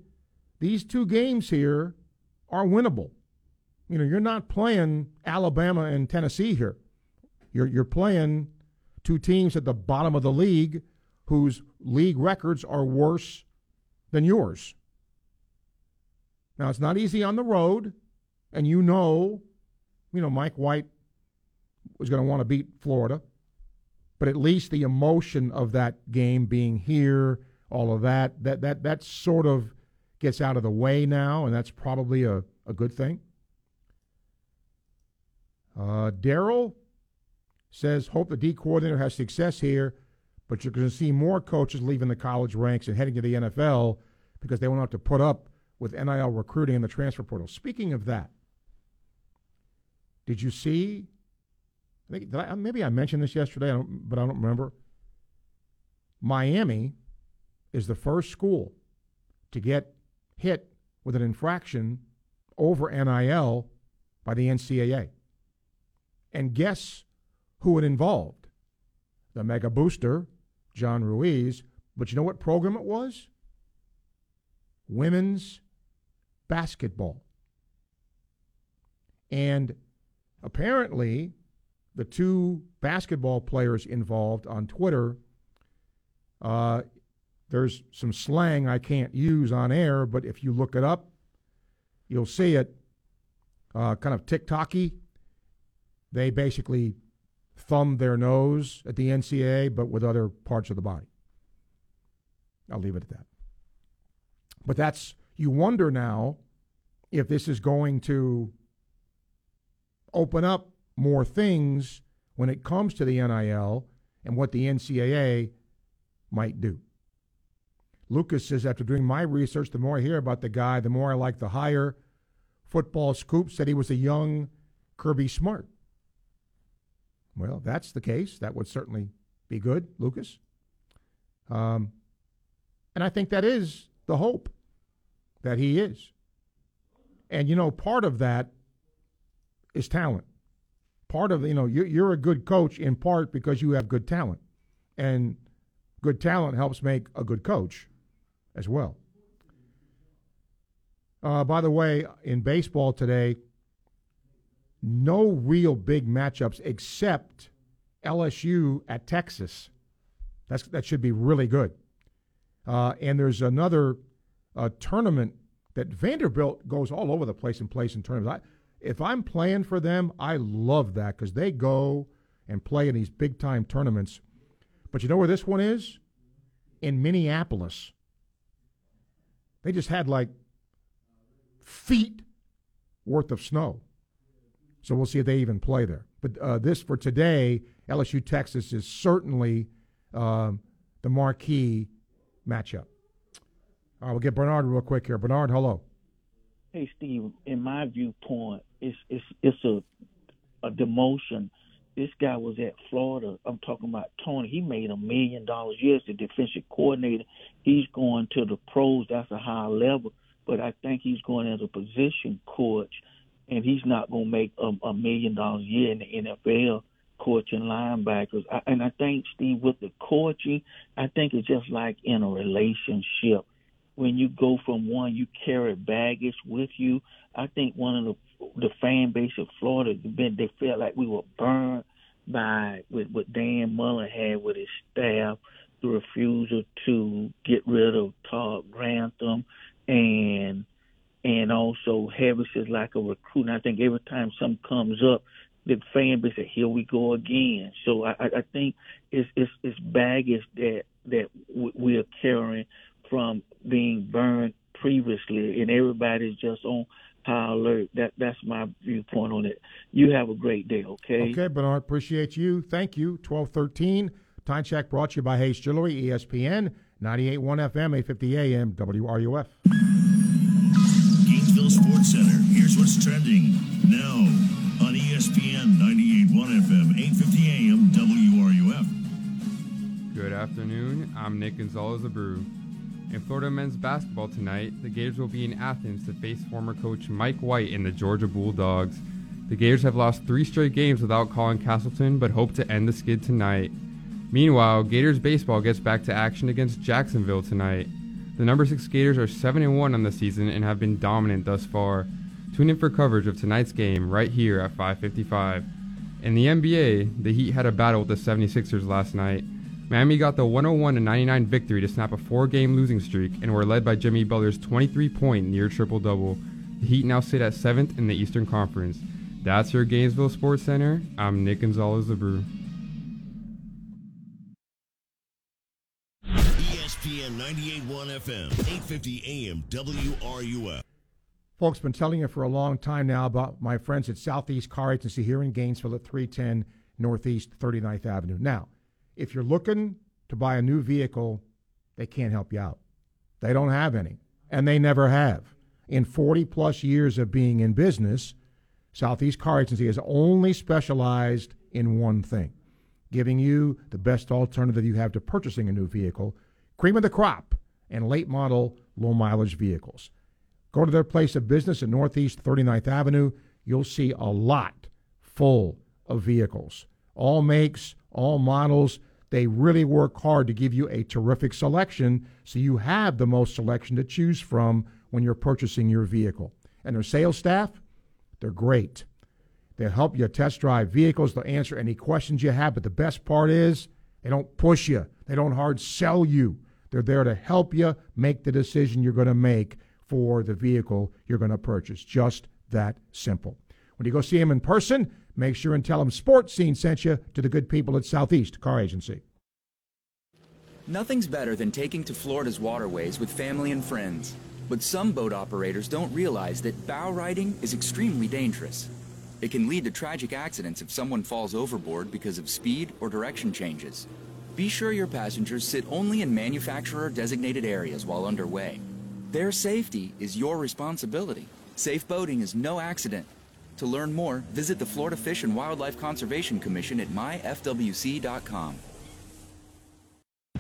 these 0.62 0.85
two 0.85 1.04
games 1.04 1.50
here 1.50 1.97
are 2.49 2.64
winnable. 2.64 3.11
You 3.88 3.99
know, 3.99 4.04
you're 4.04 4.21
not 4.21 4.49
playing 4.49 5.09
Alabama 5.26 5.87
and 5.87 6.09
Tennessee 6.09 6.54
here. 6.54 6.76
You're 7.52 7.66
you're 7.66 7.85
playing 7.85 8.47
two 9.02 9.19
teams 9.19 9.57
at 9.57 9.64
the 9.64 9.75
bottom 9.75 10.14
of 10.14 10.23
the 10.23 10.31
league 10.31 10.83
whose 11.26 11.62
league 11.81 12.16
records 12.16 12.62
are 12.62 12.85
worse 12.85 13.45
than 14.12 14.25
yours. 14.25 14.76
Now 16.59 16.71
it's 16.71 16.78
not 16.78 16.97
easy 16.97 17.25
on 17.25 17.35
the 17.35 17.42
road, 17.42 17.92
and 18.52 18.64
you 18.64 18.83
know, 18.83 19.42
you 20.12 20.21
know, 20.21 20.31
Mike 20.31 20.54
White 20.54 20.87
was 21.99 22.09
going 22.09 22.23
to 22.23 22.28
want 22.28 22.38
to 22.38 22.45
beat 22.45 22.69
Florida, 22.81 23.21
but 24.21 24.28
at 24.28 24.37
least 24.37 24.71
the 24.71 24.83
emotion 24.83 25.50
of 25.50 25.73
that 25.73 26.12
game 26.12 26.47
being 26.47 26.76
here, 26.76 27.40
all 27.69 27.92
of 27.92 28.02
that, 28.02 28.45
that 28.45 28.61
that 28.61 28.85
that 28.85 29.02
sort 29.02 29.45
of 29.45 29.75
gets 30.23 30.41
out 30.41 30.57
of 30.57 30.62
the 30.62 30.71
way 30.71 31.05
now, 31.05 31.45
and 31.45 31.55
that's 31.55 31.71
probably 31.71 32.23
a, 32.23 32.45
a 32.64 32.73
good 32.73 32.93
thing. 32.93 33.19
Uh, 35.76 36.12
Daryl 36.12 36.75
says, 37.71 38.07
hope 38.07 38.31
the 38.31 38.37
D 38.37 38.55
coordinator 38.55 38.99
has 38.99 39.14
success 39.14 39.59
here, 39.59 39.97
but 40.49 40.64
you're 40.64 40.73
going 40.73 40.88
to 40.88 40.95
see 40.95 41.11
more 41.11 41.41
coaches 41.41 41.83
leaving 41.83 42.07
the 42.07 42.14
college 42.14 42.55
ranks 42.55 42.87
and 42.87 42.97
heading 42.97 43.14
to 43.14 43.21
the 43.21 43.35
NFL 43.35 43.99
because 44.41 44.61
they 44.61 44.69
won't 44.69 44.81
have 44.81 44.91
to 44.91 44.99
put 44.99 45.21
up 45.21 45.49
with 45.81 45.93
NIL 45.93 46.31
recruiting 46.31 46.76
in 46.76 46.83
the 46.83 46.88
transfer 46.88 47.25
portal. 47.25 47.49
Speaking 47.49 47.93
of 47.93 48.05
that, 48.05 48.31
did 50.25 50.41
you 50.41 50.50
see? 50.50 51.09
I 52.09 52.19
think 52.19 52.35
I, 52.35 52.55
maybe 52.55 52.85
I 52.85 52.91
mentioned 52.91 53.23
this 53.25 53.35
yesterday, 53.35 53.73
I 53.73 53.83
but 53.85 54.21
I 54.21 54.26
don't 54.26 54.41
remember. 54.41 54.73
Miami 56.21 56.93
is 57.73 57.88
the 57.88 57.97
first 57.97 58.31
school 58.31 58.73
to 59.50 59.59
get 59.59 59.92
hit 60.43 60.73
with 61.05 61.15
an 61.15 61.23
infraction 61.23 62.01
over 62.59 62.91
NIL 62.91 63.69
by 64.25 64.35
the 64.35 64.49
NCAA. 64.49 65.11
And 66.33 66.53
guess 66.53 67.05
who 67.61 67.79
it 67.79 67.85
involved? 67.85 68.49
The 69.35 69.45
mega 69.45 69.71
booster, 69.71 70.27
John 70.75 71.05
Ruiz. 71.05 71.63
But 71.97 72.11
you 72.11 72.17
know 72.17 72.25
what 72.25 72.41
program 72.41 72.75
it 72.75 72.83
was? 72.83 73.29
Women's 74.89 75.61
basketball. 76.49 77.23
And 79.31 79.77
apparently, 80.43 81.35
the 81.95 82.05
two 82.05 82.63
basketball 82.81 83.41
players 83.41 83.87
involved 83.87 84.49
on 84.49 84.67
Twitter, 84.67 85.19
uh, 86.41 86.83
there's 87.52 87.82
some 87.92 88.14
slang 88.14 88.66
I 88.66 88.78
can't 88.78 89.14
use 89.14 89.52
on 89.52 89.71
air, 89.71 90.06
but 90.06 90.25
if 90.25 90.42
you 90.42 90.52
look 90.52 90.75
it 90.75 90.82
up, 90.82 91.11
you'll 92.09 92.25
see 92.25 92.56
it. 92.56 92.75
Uh, 93.75 93.94
kind 93.94 94.14
of 94.14 94.25
TikToky. 94.25 94.92
They 96.11 96.30
basically 96.30 96.94
thumb 97.54 97.99
their 97.99 98.16
nose 98.16 98.82
at 98.87 98.97
the 98.97 99.09
NCAA, 99.09 99.75
but 99.75 99.90
with 99.90 100.02
other 100.02 100.30
parts 100.30 100.71
of 100.71 100.76
the 100.76 100.82
body. 100.82 101.04
I'll 102.71 102.80
leave 102.80 102.97
it 102.97 103.02
at 103.02 103.11
that. 103.11 103.26
But 104.64 104.78
that's, 104.78 105.14
you 105.37 105.50
wonder 105.50 105.90
now 105.90 106.38
if 107.11 107.28
this 107.28 107.49
is 107.49 107.61
going 107.61 108.00
to 108.00 108.50
open 110.14 110.42
up 110.42 110.71
more 110.97 111.26
things 111.26 112.00
when 112.35 112.49
it 112.49 112.64
comes 112.64 112.94
to 112.94 113.04
the 113.04 113.21
NIL 113.21 113.87
and 114.25 114.38
what 114.38 114.52
the 114.52 114.64
NCAA 114.64 115.50
might 116.30 116.59
do. 116.59 116.78
Lucas 118.12 118.47
says, 118.47 118.66
after 118.66 118.85
doing 118.85 119.02
my 119.02 119.23
research, 119.23 119.71
the 119.71 119.78
more 119.78 119.97
I 119.97 120.02
hear 120.02 120.19
about 120.19 120.42
the 120.42 120.50
guy, 120.50 120.81
the 120.81 120.90
more 120.90 121.12
I 121.12 121.14
like 121.14 121.38
the 121.38 121.49
higher 121.49 121.97
football 122.66 123.14
scoop. 123.14 123.50
Said 123.50 123.69
he 123.69 123.75
was 123.75 123.90
a 123.90 123.95
young 123.95 124.50
Kirby 124.99 125.28
Smart. 125.28 125.66
Well, 127.35 127.57
if 127.57 127.64
that's 127.64 127.92
the 127.92 128.02
case. 128.02 128.38
That 128.38 128.54
would 128.54 128.69
certainly 128.69 129.09
be 129.49 129.59
good, 129.59 129.88
Lucas. 129.99 130.38
Um, 131.49 131.92
and 132.95 133.02
I 133.02 133.09
think 133.09 133.31
that 133.31 133.47
is 133.47 133.88
the 134.04 134.19
hope 134.19 134.50
that 135.40 135.59
he 135.59 135.78
is. 135.78 136.12
And, 137.31 137.49
you 137.49 137.57
know, 137.57 137.71
part 137.71 138.04
of 138.04 138.19
that 138.19 138.49
is 139.75 139.88
talent. 139.88 140.25
Part 141.09 141.33
of, 141.33 141.47
you 141.47 141.54
know, 141.54 141.64
you're, 141.64 141.87
you're 141.87 142.12
a 142.12 142.19
good 142.19 142.45
coach 142.45 142.78
in 142.78 142.95
part 142.95 143.33
because 143.33 143.62
you 143.62 143.71
have 143.71 143.88
good 143.88 144.07
talent. 144.07 144.40
And 144.99 145.37
good 146.02 146.21
talent 146.21 146.57
helps 146.57 146.83
make 146.83 147.07
a 147.14 147.25
good 147.25 147.42
coach 147.42 147.88
as 148.54 148.68
well. 148.68 148.97
Uh, 151.23 151.44
by 151.44 151.61
the 151.61 151.71
way, 151.71 152.04
in 152.25 152.40
baseball 152.40 152.92
today, 152.92 153.37
no 154.82 155.28
real 155.28 155.76
big 155.76 156.09
matchups 156.09 156.61
except 156.64 157.50
LSU 158.04 158.82
at 158.88 159.06
Texas. 159.06 159.71
That's, 160.49 160.64
that 160.64 160.85
should 160.85 161.00
be 161.00 161.12
really 161.12 161.47
good. 161.47 161.73
Uh, 162.66 162.94
and 163.00 163.18
there's 163.18 163.42
another 163.42 163.97
uh, 164.56 164.68
tournament 164.80 165.35
that 165.75 165.88
Vanderbilt 165.88 166.66
goes 166.68 166.90
all 166.90 167.12
over 167.12 167.25
the 167.25 167.35
place 167.35 167.61
and 167.61 167.71
plays 167.71 167.94
in 167.94 168.02
tournaments. 168.02 168.42
I, 168.42 168.49
if 168.80 169.00
I'm 169.00 169.23
playing 169.23 169.64
for 169.64 169.80
them, 169.80 170.12
I 170.18 170.37
love 170.37 170.94
that 170.94 171.16
because 171.16 171.32
they 171.32 171.52
go 171.52 172.09
and 172.49 172.64
play 172.64 172.88
in 172.88 172.94
these 172.94 173.09
big 173.09 173.38
time 173.38 173.64
tournaments. 173.64 174.21
But 174.90 175.02
you 175.02 175.09
know 175.09 175.16
where 175.16 175.28
this 175.28 175.47
one 175.47 175.61
is? 175.61 175.99
In 176.82 177.00
Minneapolis. 177.00 177.92
They 179.62 179.73
just 179.73 179.88
had 179.88 180.09
like 180.09 180.28
feet 181.62 182.23
worth 183.04 183.31
of 183.31 183.40
snow. 183.40 183.81
So 184.83 184.95
we'll 184.95 185.07
see 185.07 185.21
if 185.21 185.26
they 185.26 185.38
even 185.38 185.61
play 185.61 185.85
there. 185.85 186.07
But 186.21 186.38
uh, 186.38 186.59
this 186.59 186.83
for 186.83 186.97
today, 186.97 187.62
LSU 187.88 188.25
Texas 188.25 188.73
is 188.73 188.87
certainly 188.87 189.69
um, 190.12 190.61
the 191.02 191.09
marquee 191.09 191.88
matchup. 192.49 192.87
All 194.00 194.09
right, 194.09 194.11
we'll 194.11 194.21
get 194.21 194.35
Bernard 194.35 194.66
real 194.66 194.81
quick 194.81 195.07
here. 195.07 195.19
Bernard, 195.19 195.50
hello. 195.50 195.81
Hey 196.73 196.90
Steve, 196.97 197.31
in 197.47 197.61
my 197.61 197.87
viewpoint, 197.87 198.62
it's 198.81 198.97
it's 199.11 199.25
it's 199.42 199.64
a 199.64 199.83
a 200.64 200.71
demotion. 200.71 201.50
This 201.97 202.11
guy 202.21 202.37
was 202.37 202.59
at 202.59 202.75
Florida. 202.89 203.39
I'm 203.45 203.59
talking 203.59 203.89
about 203.91 204.11
Tony. 204.25 204.49
He 204.49 204.61
made 204.63 204.91
a 204.91 204.97
million 204.97 205.45
dollars. 205.45 205.77
Yes, 205.81 206.01
the 206.07 206.15
defensive 206.15 206.63
coordinator. 206.71 207.25
He's 207.63 207.87
going 207.93 208.29
to 208.33 208.45
the 208.47 208.57
pros. 208.73 209.07
That's 209.11 209.31
a 209.31 209.39
high 209.39 209.67
level. 209.67 210.13
But 210.47 210.61
I 210.61 210.73
think 210.83 211.03
he's 211.03 211.21
going 211.23 211.53
as 211.53 211.61
a 211.63 211.69
position 211.69 212.41
coach, 212.47 212.93
and 213.49 213.65
he's 213.65 213.85
not 213.85 214.11
going 214.11 214.25
to 214.25 214.31
make 214.31 214.53
a, 214.59 214.71
a 214.87 214.95
million 214.95 215.35
dollars 215.35 215.63
a 215.63 215.67
year 215.67 215.93
in 215.93 215.99
the 215.99 216.31
NFL 216.31 216.83
coaching 217.19 217.61
linebackers. 217.61 218.45
I, 218.51 218.63
and 218.67 218.83
I 218.83 218.91
think 218.91 219.25
Steve, 219.35 219.63
with 219.63 219.79
the 219.81 219.93
coaching, 220.01 220.63
I 220.97 221.07
think 221.09 221.35
it's 221.35 221.47
just 221.47 221.71
like 221.71 221.99
in 222.05 222.23
a 222.23 222.29
relationship. 222.29 223.45
When 223.95 224.17
you 224.17 224.29
go 224.29 224.59
from 224.65 224.89
one, 224.89 225.15
you 225.15 225.27
carry 225.45 225.75
baggage 225.75 226.37
with 226.47 226.71
you. 226.77 227.01
I 227.35 227.47
think 227.47 227.75
one 227.75 227.97
of 227.97 228.05
the 228.05 228.15
the 228.57 228.71
fan 228.81 229.13
base 229.13 229.33
of 229.39 229.47
Florida, 229.61 229.95
they 230.05 230.51
felt 230.59 230.79
like 230.79 230.97
we 230.97 231.07
were 231.07 231.23
burned 231.39 231.85
by 232.27 232.83
with 232.91 233.09
what 233.11 233.33
Dan 233.33 233.75
Mullen 233.75 234.09
had 234.09 234.43
with 234.43 234.57
his 234.57 234.69
staff, 234.91 235.39
the 235.81 235.89
refusal 235.89 236.63
to 236.87 237.33
get 237.45 237.67
rid 237.67 237.97
of 237.97 238.13
Todd 238.31 238.71
Grantham, 238.71 239.45
and 239.89 240.65
and 241.25 241.53
also 241.53 242.09
Harris 242.17 242.49
is 242.55 242.69
like 242.69 242.95
a 242.95 243.01
recruit. 243.01 243.47
And 243.47 243.53
I 243.53 243.59
think 243.59 243.81
every 243.81 244.01
time 244.01 244.33
something 244.39 244.59
comes 244.69 245.03
up, 245.03 245.23
the 245.67 245.81
fan 245.93 246.21
base 246.21 246.35
said, 246.37 246.47
"Here 246.47 246.69
we 246.69 246.85
go 246.85 247.15
again." 247.15 247.73
So 247.85 248.05
I, 248.05 248.15
I 248.19 248.43
think 248.53 248.75
it's 249.11 249.29
it's, 249.37 249.51
it's 249.63 249.79
baggage 249.79 250.43
that 250.57 250.83
that 251.07 251.29
we 251.55 251.97
are 251.97 252.07
carrying 252.21 252.67
from 253.12 253.42
being 253.69 254.09
burned 254.11 254.54
previously, 254.73 255.61
and 255.61 255.71
everybody's 255.71 256.37
just 256.38 256.64
on 256.64 256.87
high 257.26 257.52
alert. 257.52 257.90
That 257.95 258.14
that's 258.16 258.38
my 258.42 258.66
viewpoint 258.83 259.35
on 259.35 259.45
it. 259.45 259.61
You 259.92 260.11
have 260.12 260.31
a 260.31 260.35
great 260.35 260.66
day, 260.66 260.83
okay? 260.85 261.31
Okay, 261.31 261.49
Bernard. 261.49 261.83
Appreciate 261.83 262.37
you. 262.38 262.62
Thank 262.62 262.97
you. 262.97 263.19
Twelve 263.19 263.50
thirteen. 263.50 264.11
Time 264.47 264.64
check 264.64 264.88
brought 264.88 265.11
to 265.11 265.16
you 265.16 265.23
by 265.23 265.38
Hayes 265.38 265.61
Jewelry, 265.61 266.02
ESPN, 266.02 266.73
98.1 267.00 267.71
FM, 267.71 267.97
850 267.97 268.37
AM, 268.38 268.73
WRUF. 268.73 269.47
Gainesville 271.25 271.71
Sports 271.71 272.11
Center. 272.11 272.42
Here's 272.50 272.76
what's 272.76 272.97
trending 273.04 273.52
now 273.87 274.26
on 274.85 274.95
ESPN 274.95 275.76
98.1 275.78 276.61
FM, 276.61 276.99
850 276.99 277.71
AM, 277.71 277.90
WRUF. 277.92 278.87
Good 280.16 280.33
afternoon. 280.33 281.14
I'm 281.16 281.38
Nick 281.38 281.59
Gonzalez 281.59 282.02
Abreu. 282.02 282.45
In 283.12 283.21
Florida 283.21 283.50
men's 283.50 283.76
basketball 283.76 284.28
tonight, 284.28 284.83
the 284.83 284.88
Gators 284.88 285.19
will 285.19 285.28
be 285.28 285.45
in 285.45 285.61
Athens 285.61 286.07
to 286.07 286.14
face 286.14 286.42
former 286.50 286.73
coach 286.73 287.11
Mike 287.11 287.38
White 287.40 287.71
and 287.71 287.85
the 287.85 287.90
Georgia 287.90 288.26
Bulldogs. 288.26 288.97
The 289.50 289.57
Gators 289.57 289.83
have 289.83 289.95
lost 289.95 290.25
three 290.25 290.45
straight 290.45 290.73
games 290.73 291.02
without 291.02 291.28
Colin 291.28 291.59
Castleton, 291.59 292.19
but 292.19 292.31
hope 292.31 292.54
to 292.54 292.73
end 292.73 292.88
the 292.88 292.92
skid 292.92 293.23
tonight. 293.23 293.71
Meanwhile, 294.31 294.85
Gators 294.85 295.19
baseball 295.19 295.61
gets 295.61 295.78
back 295.78 296.04
to 296.04 296.14
action 296.14 296.49
against 296.49 296.81
Jacksonville 296.81 297.42
tonight. 297.42 297.87
The 298.38 298.47
number 298.47 298.64
six 298.64 298.88
Gators 298.88 299.19
are 299.19 299.28
7 299.28 299.62
and 299.62 299.78
1 299.78 299.92
on 299.92 300.04
the 300.04 300.11
season 300.11 300.49
and 300.49 300.64
have 300.64 300.81
been 300.81 300.99
dominant 300.99 301.45
thus 301.45 301.66
far. 301.66 302.07
Tune 302.57 302.71
in 302.71 302.78
for 302.78 302.88
coverage 302.88 303.26
of 303.26 303.38
tonight's 303.38 303.73
game 303.73 304.09
right 304.09 304.31
here 304.31 304.59
at 304.59 304.75
5:55. 304.75 305.64
In 306.23 306.35
the 306.35 306.47
NBA, 306.47 307.11
the 307.23 307.35
Heat 307.35 307.50
had 307.50 307.66
a 307.66 307.73
battle 307.73 308.04
with 308.04 308.09
the 308.09 308.16
76ers 308.16 308.87
last 308.87 309.14
night. 309.14 309.45
Miami 309.93 310.17
got 310.17 310.37
the 310.37 310.47
101 310.47 311.05
99 311.05 311.45
victory 311.45 311.83
to 311.83 311.87
snap 311.87 312.13
a 312.13 312.17
four-game 312.17 312.75
losing 312.75 312.99
streak 312.99 313.31
and 313.43 313.53
were 313.53 313.67
led 313.67 313.85
by 313.85 313.95
Jimmy 313.95 314.25
Butler's 314.25 314.59
23-point 314.59 315.47
near 315.47 315.69
triple-double. 315.69 316.39
The 316.81 316.87
Heat 316.87 317.05
now 317.05 317.21
sit 317.21 317.43
at 317.43 317.53
seventh 317.53 317.99
in 317.99 318.07
the 318.07 318.15
Eastern 318.15 318.47
Conference. 318.47 318.97
That's 319.43 319.75
your 319.75 319.85
Gainesville 319.85 320.31
Sports 320.31 320.63
Center. 320.63 321.03
I'm 321.19 321.45
Nick 321.45 321.61
Gonzalez 321.61 322.07
Abreu. 322.07 322.43
ESPN 326.25 327.37
98.1 327.37 328.19
FM, 328.19 328.47
850 328.47 329.23
AM, 329.27 329.63
WRUF. 329.69 330.81
Folks, 331.59 331.81
been 331.81 331.93
telling 331.93 332.21
you 332.21 332.29
for 332.29 332.45
a 332.45 332.49
long 332.49 332.79
time 332.79 333.07
now 333.07 333.27
about 333.27 333.61
my 333.61 333.77
friends 333.77 334.09
at 334.09 334.17
Southeast 334.17 334.71
Car 334.71 334.95
Agency 334.95 335.23
here 335.23 335.43
in 335.43 335.53
Gainesville 335.53 335.95
at 335.95 336.03
310 336.03 336.65
Northeast 336.99 337.51
39th 337.59 338.07
Avenue. 338.07 338.39
Now, 338.41 338.69
if 339.23 339.35
you're 339.35 339.45
looking 339.45 339.97
to 340.29 340.37
buy 340.37 340.57
a 340.57 340.62
new 340.62 340.83
vehicle, 340.83 341.43
they 341.97 342.07
can't 342.07 342.33
help 342.33 342.52
you 342.52 342.59
out. 342.59 342.79
They 343.41 343.52
don't 343.52 343.71
have 343.71 343.95
any, 343.95 344.19
and 344.50 344.67
they 344.67 344.79
never 344.79 345.09
have. 345.09 345.55
In 345.88 346.05
40 346.05 346.45
plus 346.47 346.83
years 346.83 347.19
of 347.19 347.31
being 347.31 347.61
in 347.61 347.73
business, 347.73 348.35
Southeast 348.93 349.38
Car 349.38 349.61
Agency 349.61 349.87
has 349.87 349.99
only 350.05 350.52
specialized 350.52 351.55
in 351.71 352.00
one 352.00 352.23
thing 352.23 352.52
giving 353.12 353.38
you 353.38 353.79
the 353.91 353.99
best 353.99 354.33
alternative 354.33 354.85
you 354.85 354.95
have 354.95 355.12
to 355.12 355.21
purchasing 355.21 355.69
a 355.69 355.73
new 355.73 355.87
vehicle. 355.87 356.35
Cream 356.79 356.97
of 356.97 357.02
the 357.02 357.11
crop 357.11 357.55
and 357.91 358.09
late 358.09 358.26
model 358.26 358.76
low 358.97 359.12
mileage 359.12 359.57
vehicles. 359.57 360.11
Go 360.73 360.85
to 360.85 360.91
their 360.91 361.05
place 361.05 361.37
of 361.37 361.47
business 361.47 361.83
at 361.83 361.91
Northeast 361.91 362.43
39th 362.43 362.88
Avenue. 362.88 363.31
You'll 363.64 363.85
see 363.85 364.12
a 364.12 364.25
lot 364.25 364.88
full 365.21 365.79
of 366.07 366.23
vehicles, 366.23 366.87
all 367.14 367.43
makes, 367.43 367.95
all 368.11 368.38
models. 368.38 368.99
They 369.33 369.47
really 369.47 369.87
work 369.87 370.21
hard 370.21 370.47
to 370.49 370.53
give 370.53 370.75
you 370.75 370.91
a 370.91 371.05
terrific 371.05 371.55
selection 371.55 372.29
so 372.45 372.59
you 372.59 372.77
have 372.77 373.17
the 373.17 373.27
most 373.27 373.55
selection 373.55 373.97
to 373.97 374.05
choose 374.05 374.43
from 374.43 374.85
when 375.09 375.23
you're 375.23 375.33
purchasing 375.33 375.89
your 375.89 376.05
vehicle. 376.05 376.53
And 376.85 376.95
their 376.95 377.03
sales 377.03 377.39
staff, 377.39 377.71
they're 378.41 378.51
great. 378.51 379.07
They'll 379.79 379.89
help 379.89 380.19
you 380.19 380.29
test 380.29 380.61
drive 380.61 380.91
vehicles, 380.91 381.33
they'll 381.33 381.47
answer 381.47 381.79
any 381.79 381.95
questions 381.95 382.43
you 382.43 382.51
have, 382.51 382.75
but 382.75 382.83
the 382.83 382.91
best 382.91 383.25
part 383.25 383.49
is 383.49 383.89
they 384.21 384.29
don't 384.29 384.55
push 384.59 384.87
you, 384.87 385.07
they 385.25 385.35
don't 385.35 385.53
hard 385.53 385.81
sell 385.81 386.27
you. 386.27 386.59
They're 386.91 387.01
there 387.01 387.25
to 387.25 387.35
help 387.35 387.73
you 387.73 387.97
make 388.15 388.45
the 388.45 388.53
decision 388.53 389.03
you're 389.03 389.15
going 389.15 389.29
to 389.29 389.35
make 389.35 389.79
for 390.09 390.43
the 390.43 390.53
vehicle 390.53 391.11
you're 391.27 391.39
going 391.39 391.53
to 391.53 391.57
purchase. 391.57 392.05
Just 392.05 392.49
that 392.69 392.99
simple. 393.12 393.57
When 393.97 394.05
you 394.05 394.12
go 394.12 394.21
see 394.21 394.39
them 394.39 394.51
in 394.51 394.61
person, 394.61 395.11
make 395.37 395.57
sure 395.57 395.75
and 395.75 395.85
tell 395.85 395.99
them 395.99 396.11
Sports 396.11 396.55
Scene 396.55 396.75
sent 396.75 397.05
you 397.05 397.19
to 397.35 397.43
the 397.43 397.49
good 397.49 397.69
people 397.69 397.97
at 397.97 398.05
Southeast 398.05 398.61
Car 398.61 398.81
Agency. 398.81 399.23
Nothing's 400.87 401.27
better 401.27 401.55
than 401.55 401.71
taking 401.71 402.03
to 402.05 402.15
Florida's 402.15 402.59
waterways 402.59 403.21
with 403.21 403.31
family 403.31 403.71
and 403.71 403.85
friends. 403.85 404.35
But 404.69 404.83
some 404.83 405.12
boat 405.12 405.33
operators 405.33 405.89
don't 405.89 406.12
realize 406.12 406.62
that 406.62 406.87
bow 406.87 407.11
riding 407.11 407.57
is 407.62 407.75
extremely 407.75 408.27
dangerous. 408.27 408.89
It 409.41 409.51
can 409.51 409.69
lead 409.69 409.85
to 409.85 409.91
tragic 409.91 410.33
accidents 410.33 410.83
if 410.83 410.91
someone 410.91 411.23
falls 411.23 411.55
overboard 411.55 412.11
because 412.11 412.39
of 412.39 412.49
speed 412.49 412.93
or 413.01 413.09
direction 413.09 413.53
changes. 413.53 414.07
Be 414.55 414.69
sure 414.69 414.93
your 414.93 415.07
passengers 415.07 415.67
sit 415.67 415.85
only 415.91 416.23
in 416.23 416.35
manufacturer 416.35 417.11
designated 417.11 417.65
areas 417.65 418.05
while 418.05 418.25
underway. 418.25 418.81
Their 419.31 419.51
safety 419.51 420.15
is 420.21 420.37
your 420.37 420.59
responsibility. 420.59 421.47
Safe 421.75 422.07
boating 422.07 422.41
is 422.41 422.55
no 422.55 422.81
accident. 422.81 423.27
To 423.79 423.87
learn 423.87 424.12
more, 424.12 424.45
visit 424.52 424.79
the 424.79 424.87
Florida 424.87 425.17
Fish 425.17 425.45
and 425.45 425.57
Wildlife 425.57 425.99
Conservation 425.99 426.61
Commission 426.61 427.00
at 427.00 427.09
myfwc.com. 427.09 428.76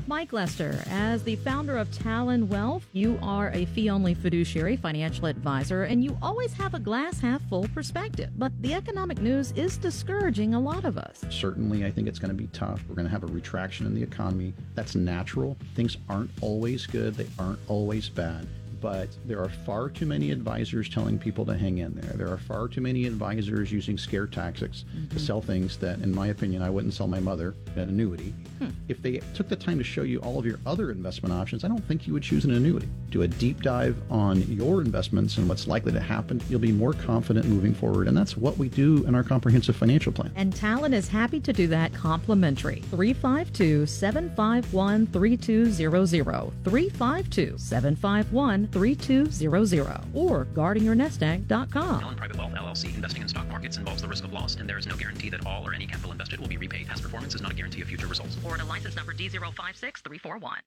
Mike 0.08 0.32
Lester, 0.32 0.82
as 0.90 1.22
the 1.22 1.36
founder 1.36 1.76
of 1.76 1.90
Talon 1.92 2.48
Wealth, 2.48 2.84
you 2.92 3.18
are 3.22 3.50
a 3.52 3.66
fee 3.66 3.88
only 3.88 4.14
fiduciary 4.14 4.76
financial 4.76 5.26
advisor 5.26 5.84
and 5.84 6.02
you 6.02 6.18
always 6.20 6.52
have 6.54 6.74
a 6.74 6.80
glass 6.80 7.20
half 7.20 7.40
full 7.48 7.68
perspective. 7.68 8.30
But 8.36 8.52
the 8.62 8.74
economic 8.74 9.20
news 9.20 9.52
is 9.52 9.76
discouraging 9.76 10.54
a 10.54 10.60
lot 10.60 10.84
of 10.84 10.98
us. 10.98 11.24
Certainly, 11.30 11.86
I 11.86 11.90
think 11.90 12.08
it's 12.08 12.18
going 12.18 12.30
to 12.30 12.36
be 12.36 12.48
tough. 12.48 12.82
We're 12.88 12.96
going 12.96 13.06
to 13.06 13.12
have 13.12 13.22
a 13.22 13.28
retraction 13.28 13.86
in 13.86 13.94
the 13.94 14.02
economy. 14.02 14.54
That's 14.74 14.96
natural. 14.96 15.56
Things 15.76 15.96
aren't 16.08 16.30
always 16.40 16.84
good, 16.86 17.14
they 17.14 17.28
aren't 17.38 17.60
always 17.68 18.08
bad 18.08 18.48
but 18.82 19.08
there 19.24 19.38
are 19.40 19.48
far 19.48 19.88
too 19.88 20.06
many 20.06 20.32
advisors 20.32 20.88
telling 20.88 21.16
people 21.16 21.46
to 21.46 21.56
hang 21.56 21.78
in 21.78 21.94
there. 21.94 22.12
There 22.14 22.28
are 22.28 22.36
far 22.36 22.66
too 22.66 22.80
many 22.80 23.06
advisors 23.06 23.70
using 23.70 23.96
scare 23.96 24.26
tactics 24.26 24.84
mm-hmm. 24.94 25.08
to 25.08 25.18
sell 25.20 25.40
things 25.40 25.76
that, 25.78 26.00
in 26.00 26.12
my 26.12 26.26
opinion, 26.26 26.62
I 26.62 26.68
wouldn't 26.68 26.92
sell 26.92 27.06
my 27.06 27.20
mother 27.20 27.54
an 27.76 27.88
annuity. 27.88 28.34
Hmm. 28.58 28.70
If 28.88 29.00
they 29.00 29.20
took 29.34 29.48
the 29.48 29.56
time 29.56 29.78
to 29.78 29.84
show 29.84 30.02
you 30.02 30.18
all 30.18 30.38
of 30.38 30.44
your 30.44 30.58
other 30.66 30.90
investment 30.90 31.32
options, 31.32 31.64
I 31.64 31.68
don't 31.68 31.84
think 31.86 32.06
you 32.06 32.12
would 32.12 32.24
choose 32.24 32.44
an 32.44 32.52
annuity. 32.52 32.88
Do 33.10 33.22
a 33.22 33.28
deep 33.28 33.62
dive 33.62 33.96
on 34.10 34.42
your 34.42 34.80
investments 34.80 35.38
and 35.38 35.48
what's 35.48 35.68
likely 35.68 35.92
to 35.92 36.00
happen. 36.00 36.42
You'll 36.48 36.60
be 36.60 36.72
more 36.72 36.92
confident 36.92 37.46
moving 37.46 37.74
forward, 37.74 38.08
and 38.08 38.16
that's 38.16 38.36
what 38.36 38.58
we 38.58 38.68
do 38.68 39.06
in 39.06 39.14
our 39.14 39.22
comprehensive 39.22 39.76
financial 39.76 40.12
plan. 40.12 40.32
And 40.34 40.54
Talon 40.54 40.92
is 40.92 41.06
happy 41.06 41.38
to 41.40 41.52
do 41.52 41.68
that 41.68 41.92
complimentary. 41.94 42.80
352 42.90 43.86
751 43.86 45.06
3200. 45.06 46.52
352 46.64 47.54
751 47.58 48.66
3200 48.72 50.00
or 50.14 50.46
guardingyournest.com. 50.46 52.00
Talon 52.00 52.16
Private 52.16 52.38
Wealth 52.38 52.52
LLC 52.52 52.94
investing 52.94 53.22
in 53.22 53.28
stock 53.28 53.46
markets 53.48 53.76
involves 53.76 54.02
the 54.02 54.08
risk 54.08 54.24
of 54.24 54.32
loss, 54.32 54.56
and 54.56 54.68
there 54.68 54.78
is 54.78 54.86
no 54.86 54.96
guarantee 54.96 55.28
that 55.30 55.46
all 55.46 55.66
or 55.66 55.74
any 55.74 55.86
capital 55.86 56.10
invested 56.12 56.40
will 56.40 56.48
be 56.48 56.56
repaid. 56.56 56.88
Past 56.88 57.02
performance 57.02 57.34
is 57.34 57.42
not 57.42 57.52
a 57.52 57.54
guarantee 57.54 57.82
of 57.82 57.88
future 57.88 58.06
results. 58.06 58.34
Florida 58.36 58.64
license 58.64 58.96
number 58.96 59.12
D056341. 59.12 60.58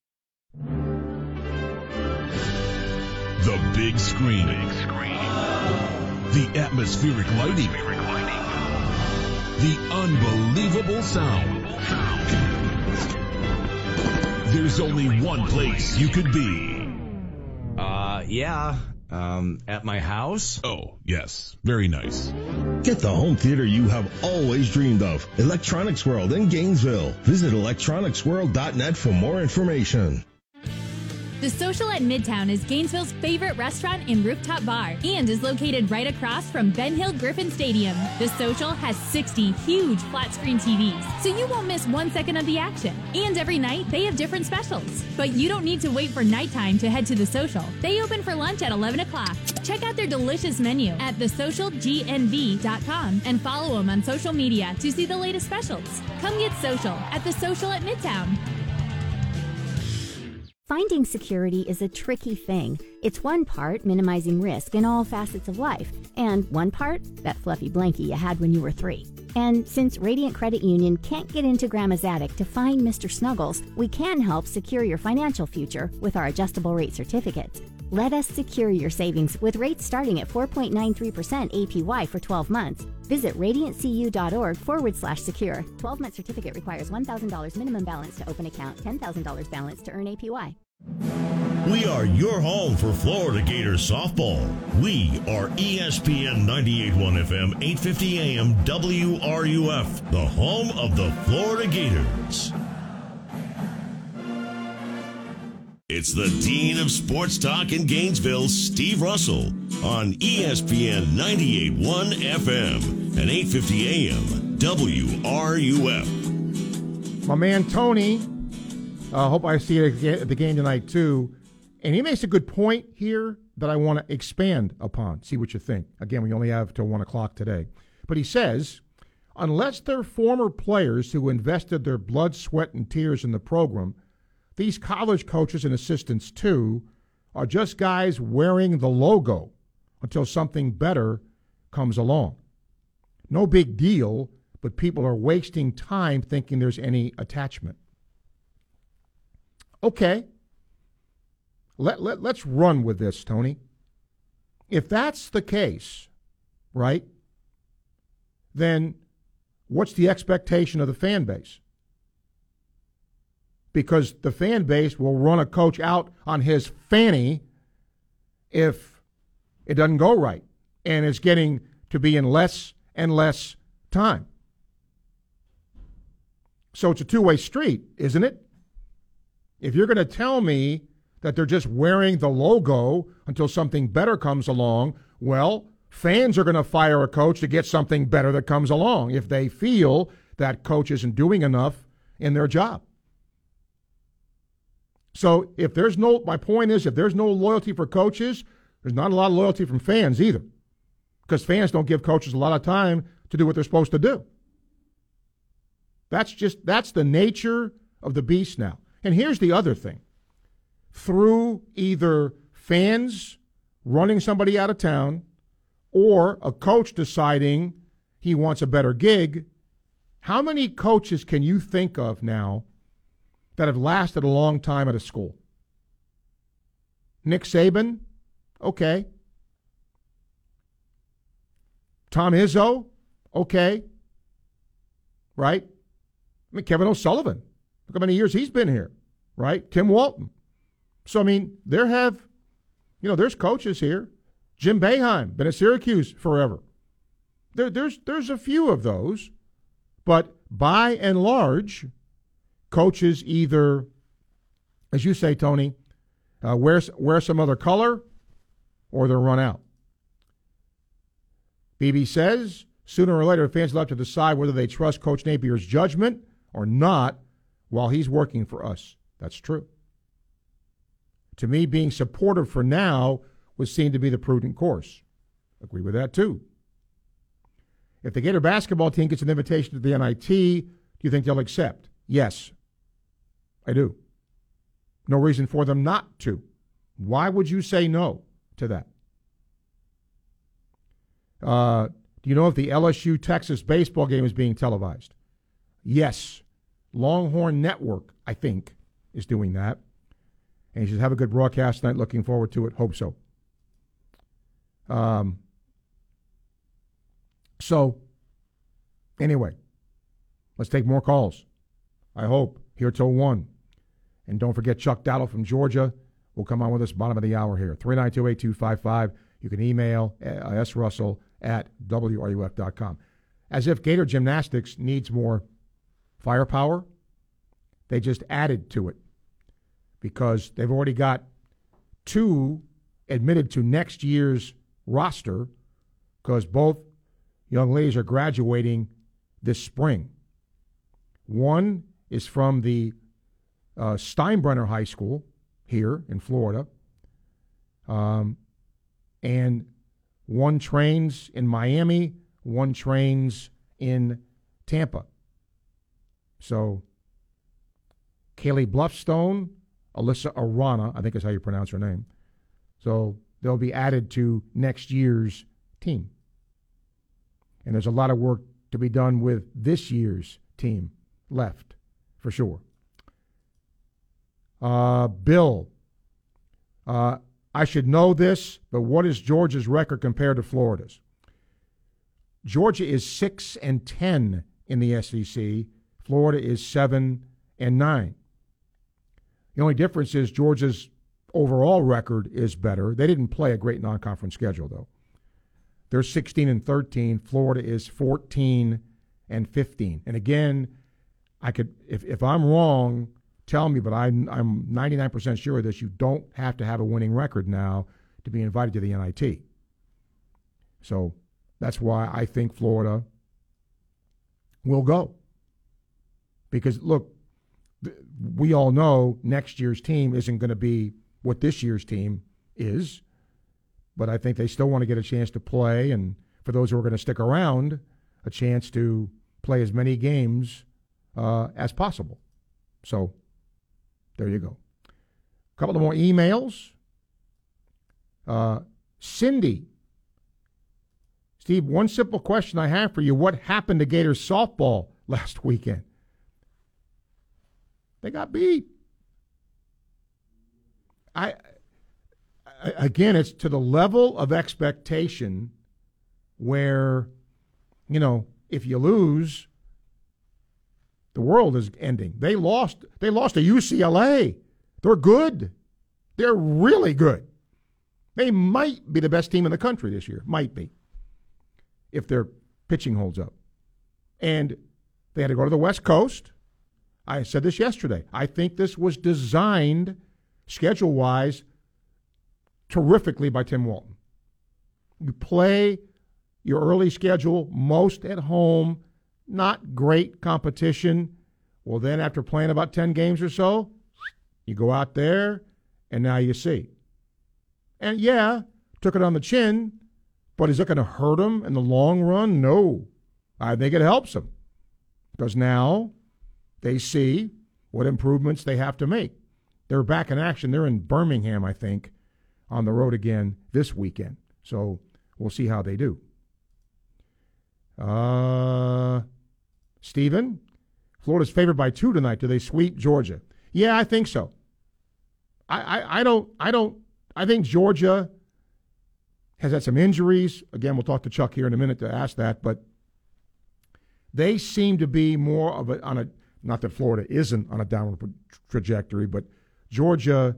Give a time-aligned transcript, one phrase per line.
[3.43, 4.47] The big screen.
[4.47, 5.19] Big screen.
[6.34, 7.67] The atmospheric lighting.
[7.67, 8.45] Atmospheric lighting.
[9.60, 11.67] The unbelievable sound.
[11.86, 12.56] sound.
[14.47, 16.74] There's only one place you could be
[17.77, 18.77] uh, yeah.
[19.11, 20.59] Um, at my house?
[20.63, 21.55] Oh, yes.
[21.63, 22.33] Very nice.
[22.83, 25.27] Get the home theater you have always dreamed of.
[25.38, 27.11] Electronics World in Gainesville.
[27.21, 30.25] Visit electronicsworld.net for more information.
[31.41, 36.08] The Social at Midtown is Gainesville's favorite restaurant and rooftop bar and is located right
[36.08, 37.98] across from Ben Hill Griffin Stadium.
[38.19, 42.45] The Social has 60 huge flat screen TVs, so you won't miss one second of
[42.45, 42.95] the action.
[43.13, 45.04] And every night, they have different specials.
[45.17, 47.65] But you don't need to wait for nighttime to head to The Social.
[47.82, 49.36] They open for lunch at 11 o'clock.
[49.62, 55.06] Check out their delicious menu at thesocialgnv.com and follow them on social media to see
[55.06, 56.02] the latest specials.
[56.21, 58.54] Come get social at The Social at Midtown.
[60.67, 62.80] Finding security is a tricky thing.
[63.04, 67.69] It's one part minimizing risk in all facets of life, and one part that fluffy
[67.69, 69.06] blankie you had when you were three.
[69.36, 73.12] And since Radiant Credit Union can't get into Grandma's attic to find Mr.
[73.12, 77.62] Snuggles, we can help secure your financial future with our adjustable rate certificates.
[77.91, 82.86] Let us secure your savings with rates starting at 4.93% APY for 12 months.
[83.04, 85.63] Visit radiantcu.org forward slash secure.
[85.78, 90.56] 12 month certificate requires $1,000 minimum balance to open account, $10,000 balance to earn APY.
[91.67, 94.48] We are your home for Florida Gators softball.
[94.82, 102.52] We are ESPN 98.1 FM, 850 AM, WRUF, the home of the Florida Gators.
[105.88, 109.50] It's the Dean of Sports Talk in Gainesville, Steve Russell,
[109.86, 112.84] on ESPN 98.1 FM
[113.15, 116.08] and 850 AM WRUF.
[117.28, 118.19] My man Tony,
[119.13, 121.36] I uh, hope I see it at the game tonight too.
[121.84, 125.21] And he makes a good point here that I want to expand upon.
[125.21, 125.86] See what you think.
[126.00, 127.67] Again, we only have till 1 o'clock today.
[128.08, 128.82] But he says,
[129.36, 133.93] unless they're former players who invested their blood, sweat, and tears in the program,
[134.55, 136.83] these college coaches and assistants, too,
[137.33, 139.51] are just guys wearing the logo
[140.01, 141.21] until something better
[141.71, 142.37] comes along.
[143.29, 144.29] No big deal,
[144.61, 147.77] but people are wasting time thinking there's any attachment.
[149.83, 150.25] Okay.
[151.77, 153.57] Let, let, let's run with this, Tony.
[154.69, 156.07] If that's the case,
[156.73, 157.03] right,
[158.53, 158.95] then
[159.67, 161.59] what's the expectation of the fan base?
[163.75, 167.43] Because the fan base will run a coach out on his fanny
[168.49, 169.01] if
[169.65, 170.45] it doesn't go right
[170.85, 171.59] and it's getting
[171.89, 173.57] to be in less and less
[173.91, 174.27] time.
[176.73, 178.45] So it's a two way street, isn't it?
[179.59, 180.83] If you're going to tell me
[181.19, 186.55] that they're just wearing the logo until something better comes along, well, fans are going
[186.55, 190.63] to fire a coach to get something better that comes along if they feel that
[190.63, 192.81] coach isn't doing enough in their job.
[195.15, 198.43] So if there's no, my point is, if there's no loyalty for coaches,
[198.84, 200.43] there's not a lot of loyalty from fans either,
[201.21, 203.99] because fans don't give coaches a lot of time to do what they're supposed to
[203.99, 204.25] do.
[206.10, 207.73] That's just that's the nature
[208.04, 208.80] of the beast now.
[209.04, 210.01] And here's the other thing:
[210.91, 213.38] through either fans
[213.86, 215.23] running somebody out of town
[215.91, 217.73] or a coach deciding
[218.19, 219.45] he wants a better gig,
[220.21, 222.65] how many coaches can you think of now
[223.55, 225.35] that have lasted a long time at a school?
[227.23, 227.99] Nick Saban,
[228.61, 229.07] okay.
[232.11, 232.85] Tom Izzo,
[233.33, 233.83] okay.
[235.35, 235.63] Right?
[235.63, 237.41] I mean, Kevin O'Sullivan,
[237.87, 238.91] look how many years he's been here,
[239.35, 239.69] right?
[239.71, 240.29] Tim Walton.
[241.05, 242.21] So, I mean, there have,
[243.01, 244.09] you know, there's coaches here.
[244.57, 246.63] Jim Boeheim, been at Syracuse forever.
[247.55, 249.31] There, there's, there's a few of those,
[250.05, 251.87] but by and large,
[252.69, 253.86] coaches either,
[254.91, 255.73] as you say, Tony,
[256.47, 258.01] uh, wear, wear some other color
[258.91, 259.62] or they're run out.
[261.80, 265.65] BB says sooner or later, fans will have to decide whether they trust Coach Napier's
[265.65, 266.23] judgment
[266.54, 267.19] or not
[267.69, 268.95] while he's working for us.
[269.19, 269.67] That's true.
[271.38, 273.21] To me, being supportive for now
[273.58, 275.01] was seen to be the prudent course.
[275.62, 276.41] Agree with that too.
[278.04, 280.67] If the Gator basketball team gets an invitation to the NIT, do
[281.01, 281.89] you think they'll accept?
[282.08, 282.51] Yes,
[283.67, 283.95] I do.
[285.08, 286.41] No reason for them not to.
[286.97, 288.23] Why would you say no
[288.58, 288.88] to that?
[291.43, 291.89] Uh,
[292.21, 295.13] do you know if the LSU Texas baseball game is being televised?
[295.84, 296.41] Yes.
[296.93, 298.73] Longhorn Network, I think,
[299.13, 299.80] is doing that.
[300.73, 301.97] And you should have a good broadcast tonight.
[301.97, 302.73] Looking forward to it.
[302.73, 303.15] Hope so.
[304.89, 305.39] Um,
[307.60, 307.97] so,
[309.19, 309.56] anyway,
[310.58, 311.45] let's take more calls.
[312.15, 313.47] I hope here till 1.
[314.27, 315.93] And don't forget Chuck Dowdle from Georgia
[316.35, 317.75] will come on with us bottom of the hour here.
[317.79, 319.11] 392 8255.
[319.41, 322.97] You can email uh, srussell at wruf.com.
[323.51, 325.43] As if Gator Gymnastics needs more
[326.19, 326.83] firepower,
[327.88, 328.95] they just added to it
[329.99, 331.23] because they've already got
[332.05, 332.61] two
[333.07, 334.53] admitted to next year's
[334.88, 335.47] roster
[336.21, 336.77] because both
[337.49, 338.88] young ladies are graduating
[339.41, 340.09] this spring.
[341.27, 342.93] One is from the
[343.77, 345.23] uh, Steinbrenner High School
[345.65, 346.67] here in Florida,
[347.88, 348.38] um,
[349.23, 349.65] and
[350.25, 354.21] one trains in Miami, one trains in
[354.65, 355.05] Tampa.
[356.39, 356.83] So,
[358.38, 359.49] Kaylee Bluffstone,
[359.95, 362.05] Alyssa Arana, I think is how you pronounce her name.
[362.83, 365.45] So they'll be added to next year's
[365.79, 366.09] team.
[367.65, 370.91] And there's a lot of work to be done with this year's team
[371.29, 371.75] left,
[372.19, 372.59] for sure.
[374.61, 375.69] Uh, Bill,
[376.87, 377.17] uh,
[377.53, 380.99] I should know this, but what is Georgia's record compared to Florida's?
[382.45, 385.65] Georgia is six and ten in the SEC.
[386.03, 387.23] Florida is seven
[387.57, 388.15] and nine.
[389.55, 390.89] The only difference is Georgia's
[391.33, 392.93] overall record is better.
[392.93, 394.87] They didn't play a great non-conference schedule though.
[395.89, 397.19] They're 16 and 13.
[397.19, 398.79] Florida is 14
[399.29, 400.01] and 15.
[400.05, 400.67] And again,
[401.41, 403.09] I could if if I'm wrong,
[403.47, 405.81] tell me, but I'm I'm 99% sure this.
[405.81, 407.88] You don't have to have a winning record now
[408.23, 409.41] to be invited to the NIT.
[410.81, 411.13] So
[411.60, 413.03] that's why I think Florida
[414.63, 415.15] will go.
[416.49, 417.13] Because look,
[418.36, 422.23] we all know next year's team isn't going to be what this year's team
[422.55, 423.01] is,
[423.97, 426.71] but I think they still want to get a chance to play, and for those
[426.71, 427.79] who are going to stick around,
[428.25, 429.10] a chance to
[429.41, 430.65] play as many games
[431.17, 432.19] uh, as possible.
[432.84, 433.13] So
[434.17, 434.58] there you go.
[434.88, 436.71] A couple of more emails.
[438.28, 438.60] Uh,
[438.99, 439.67] Cindy.
[441.39, 443.13] Steve, one simple question I have for you.
[443.13, 445.84] What happened to Gators softball last weekend?
[448.01, 448.67] They got beat.
[451.15, 451.34] I,
[452.45, 455.51] I again, it's to the level of expectation
[456.38, 457.08] where,
[457.88, 459.47] you know, if you lose,
[461.15, 462.13] The world is ending.
[462.19, 462.86] They lost.
[462.99, 464.36] They lost to UCLA.
[464.84, 465.51] They're good.
[466.17, 467.28] They're really good.
[468.15, 470.21] They might be the best team in the country this year.
[470.25, 470.71] Might be.
[471.91, 472.28] If their
[472.67, 473.34] pitching holds up.
[474.19, 474.56] And
[475.13, 476.32] they had to go to the West Coast.
[477.08, 478.04] I said this yesterday.
[478.12, 479.95] I think this was designed
[480.47, 481.43] schedule wise
[482.69, 483.95] terrifically by Tim Walton.
[484.99, 485.80] You play
[486.43, 488.82] your early schedule most at home,
[489.27, 491.15] not great competition.
[491.63, 493.71] Well, then after playing about 10 games or so,
[494.45, 495.43] you go out there
[495.91, 496.69] and now you see.
[497.79, 498.41] And yeah,
[498.81, 499.73] took it on the chin,
[500.38, 502.41] but is it going to hurt him in the long run?
[502.41, 502.88] No.
[503.39, 504.29] I think it helps them
[505.11, 505.91] because now
[506.61, 507.31] they see
[507.71, 509.13] what improvements they have to make.
[509.67, 510.51] They're back in action.
[510.51, 511.91] They're in Birmingham, I think,
[512.49, 514.17] on the road again this weekend.
[514.43, 514.79] So
[515.17, 515.99] we'll see how they do.
[517.77, 519.01] Uh,
[519.86, 520.39] Stephen,
[521.00, 522.17] Florida's favored by two tonight.
[522.17, 523.21] Do they sweep Georgia?
[523.52, 524.32] Yeah, I think so.
[525.48, 526.80] I, I, I don't I don't
[527.15, 528.10] I think Georgia
[529.38, 530.41] has had some injuries.
[530.54, 532.63] Again, we'll talk to Chuck here in a minute to ask that, but
[534.12, 536.08] they seem to be more of a on a
[536.41, 538.12] not that Florida isn't on a downward
[538.50, 539.24] trajectory, but
[539.69, 540.36] Georgia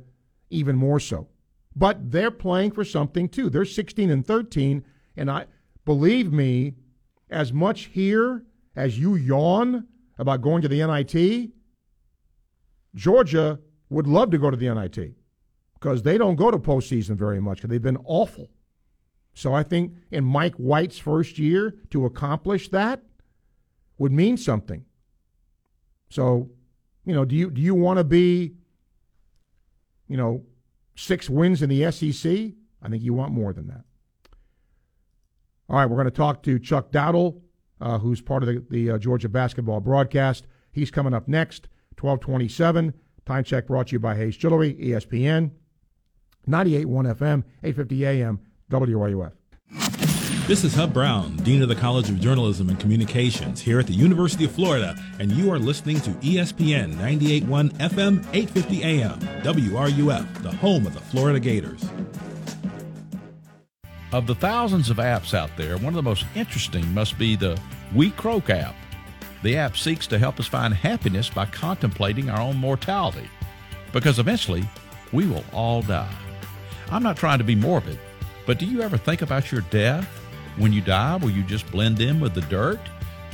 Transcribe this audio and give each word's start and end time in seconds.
even 0.49 0.75
more 0.75 0.99
so. 0.99 1.29
But 1.73 2.11
they're 2.11 2.31
playing 2.31 2.71
for 2.71 2.83
something 2.83 3.29
too. 3.29 3.49
They're 3.49 3.63
16 3.63 4.09
and 4.09 4.27
13, 4.27 4.83
and 5.15 5.31
I 5.31 5.45
believe 5.85 6.33
me, 6.33 6.73
as 7.29 7.53
much 7.53 7.85
here 7.85 8.43
as 8.77 8.97
you 8.97 9.15
yawn 9.15 9.87
about 10.19 10.41
going 10.41 10.61
to 10.61 10.67
the 10.67 10.85
NIT, 10.85 11.51
Georgia 12.95 13.59
would 13.89 14.07
love 14.07 14.31
to 14.31 14.37
go 14.37 14.51
to 14.51 14.55
the 14.55 14.73
NIT 14.73 15.15
because 15.73 16.03
they 16.03 16.17
don't 16.17 16.35
go 16.35 16.51
to 16.51 16.57
postseason 16.57 17.17
very 17.17 17.41
much 17.41 17.57
because 17.57 17.69
they've 17.71 17.81
been 17.81 17.97
awful. 18.05 18.47
So 19.33 19.53
I 19.53 19.63
think 19.63 19.93
in 20.11 20.23
Mike 20.23 20.55
White's 20.55 20.97
first 20.97 21.37
year 21.37 21.75
to 21.89 22.05
accomplish 22.05 22.69
that 22.69 23.01
would 23.97 24.11
mean 24.11 24.37
something. 24.37 24.85
So, 26.09 26.51
you 27.03 27.13
know, 27.13 27.25
do 27.25 27.35
you 27.35 27.49
do 27.49 27.61
you 27.61 27.75
want 27.75 27.97
to 27.97 28.03
be, 28.03 28.53
you 30.07 30.17
know, 30.17 30.43
six 30.95 31.29
wins 31.29 31.61
in 31.61 31.69
the 31.69 31.91
SEC? 31.91 32.31
I 32.81 32.89
think 32.89 33.03
you 33.03 33.13
want 33.13 33.33
more 33.33 33.53
than 33.53 33.67
that. 33.67 33.83
All 35.69 35.77
right, 35.77 35.85
we're 35.85 35.97
going 35.97 36.05
to 36.05 36.11
talk 36.11 36.43
to 36.43 36.59
Chuck 36.59 36.91
Dowdle, 36.91 37.41
uh, 37.81 37.99
who's 37.99 38.21
part 38.21 38.43
of 38.43 38.47
the, 38.47 38.63
the 38.69 38.91
uh, 38.91 38.97
Georgia 38.97 39.29
basketball 39.29 39.79
broadcast. 39.79 40.47
He's 40.71 40.91
coming 40.91 41.13
up 41.13 41.27
next, 41.27 41.67
1227. 41.99 42.93
Time 43.25 43.43
check 43.43 43.67
brought 43.67 43.87
to 43.87 43.93
you 43.93 43.99
by 43.99 44.15
Hayes 44.15 44.37
Jewelry, 44.37 44.73
ESPN, 44.75 45.51
98.1 46.47 46.85
FM, 47.15 47.43
850 47.63 48.05
AM, 48.05 48.39
WRUF. 48.71 49.33
This 50.47 50.63
is 50.63 50.73
Hub 50.75 50.93
Brown, 50.93 51.35
Dean 51.37 51.61
of 51.61 51.67
the 51.67 51.75
College 51.75 52.09
of 52.09 52.21
Journalism 52.21 52.69
and 52.69 52.79
Communications 52.79 53.59
here 53.59 53.81
at 53.81 53.87
the 53.87 53.93
University 53.93 54.45
of 54.45 54.51
Florida, 54.53 54.95
and 55.19 55.29
you 55.33 55.51
are 55.51 55.59
listening 55.59 55.99
to 55.99 56.11
ESPN 56.11 56.93
98.1 56.93 57.73
FM, 57.73 58.25
850 58.33 58.83
AM, 58.83 59.19
WRUF, 59.43 60.43
the 60.43 60.51
home 60.51 60.87
of 60.87 60.93
the 60.93 61.01
Florida 61.01 61.41
Gators. 61.41 61.83
Of 64.13 64.25
the 64.25 64.35
thousands 64.35 64.89
of 64.89 64.97
apps 64.97 65.33
out 65.33 65.49
there, 65.57 65.77
one 65.77 65.87
of 65.87 65.95
the 65.95 66.01
most 66.01 66.25
interesting 66.33 66.93
must 66.93 67.17
be 67.19 67.35
the 67.35 67.59
We 67.93 68.11
Croak 68.11 68.49
app. 68.49 68.73
The 69.43 69.57
app 69.57 69.75
seeks 69.75 70.07
to 70.07 70.17
help 70.17 70.39
us 70.39 70.47
find 70.47 70.73
happiness 70.73 71.29
by 71.29 71.45
contemplating 71.47 72.29
our 72.29 72.39
own 72.39 72.55
mortality, 72.55 73.29
because 73.91 74.17
eventually 74.17 74.63
we 75.11 75.27
will 75.27 75.43
all 75.51 75.81
die. 75.81 76.15
I'm 76.89 77.03
not 77.03 77.17
trying 77.17 77.39
to 77.39 77.43
be 77.43 77.55
morbid, 77.55 77.99
but 78.45 78.59
do 78.59 78.65
you 78.65 78.81
ever 78.81 78.97
think 78.97 79.21
about 79.21 79.51
your 79.51 79.61
death? 79.61 80.07
When 80.55 80.71
you 80.71 80.79
die, 80.79 81.17
will 81.17 81.29
you 81.29 81.43
just 81.43 81.69
blend 81.69 81.99
in 81.99 82.21
with 82.21 82.33
the 82.33 82.41
dirt? 82.41 82.79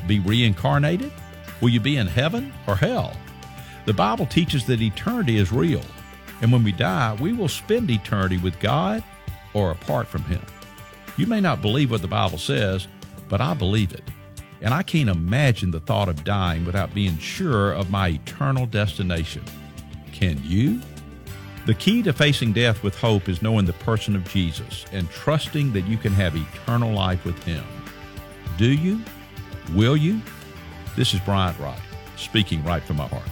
Be 0.08 0.20
reincarnated? 0.20 1.12
Will 1.62 1.70
you 1.70 1.80
be 1.82 1.98
in 1.98 2.08
heaven 2.08 2.52
or 2.66 2.76
hell? 2.76 3.16
The 3.86 3.94
Bible 3.94 4.26
teaches 4.26 4.66
that 4.66 4.82
eternity 4.82 5.38
is 5.38 5.52
real, 5.52 5.84
and 6.42 6.52
when 6.52 6.64
we 6.64 6.72
die, 6.72 7.16
we 7.22 7.32
will 7.32 7.48
spend 7.48 7.92
eternity 7.92 8.38
with 8.38 8.60
God 8.60 9.04
or 9.54 9.70
apart 9.70 10.08
from 10.08 10.24
Him. 10.24 10.42
You 11.18 11.28
may 11.28 11.42
not 11.42 11.62
believe 11.62 11.92
what 11.92 12.02
the 12.02 12.08
Bible 12.08 12.38
says, 12.38 12.88
but 13.30 13.40
I 13.40 13.54
believe 13.54 13.94
it. 13.94 14.04
And 14.62 14.74
I 14.74 14.82
can't 14.82 15.10
imagine 15.10 15.72
the 15.72 15.80
thought 15.80 16.10
of 16.10 16.24
dying 16.24 16.66
without 16.66 16.94
being 16.94 17.18
sure 17.18 17.74
of 17.74 17.92
my 17.92 18.10
eternal 18.10 18.66
destination. 18.66 19.44
Can 20.12 20.42
you? 20.44 20.82
The 21.66 21.74
key 21.74 22.02
to 22.04 22.14
facing 22.14 22.54
death 22.54 22.84
with 22.84 22.98
hope 22.98 23.30
is 23.30 23.42
knowing 23.42 23.66
the 23.66 23.74
person 23.74 24.16
of 24.16 24.28
Jesus 24.30 24.86
and 24.92 25.10
trusting 25.10 25.74
that 25.74 25.82
you 25.82 25.98
can 25.98 26.14
have 26.14 26.36
eternal 26.36 26.92
life 26.92 27.24
with 27.26 27.42
Him. 27.44 27.64
Do 28.58 28.72
you? 28.72 29.02
Will 29.74 29.96
you? 29.96 30.22
This 30.96 31.14
is 31.14 31.20
Bryant 31.22 31.60
Wright, 31.60 31.80
speaking 32.18 32.64
right 32.64 32.84
from 32.84 32.98
my 32.98 33.08
heart. 33.08 33.24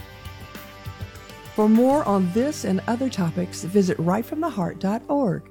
For 1.55 1.67
more 1.67 2.03
on 2.05 2.31
this 2.31 2.63
and 2.63 2.81
other 2.87 3.09
topics, 3.09 3.63
visit 3.63 3.97
rightfromtheheart.org. 3.97 5.50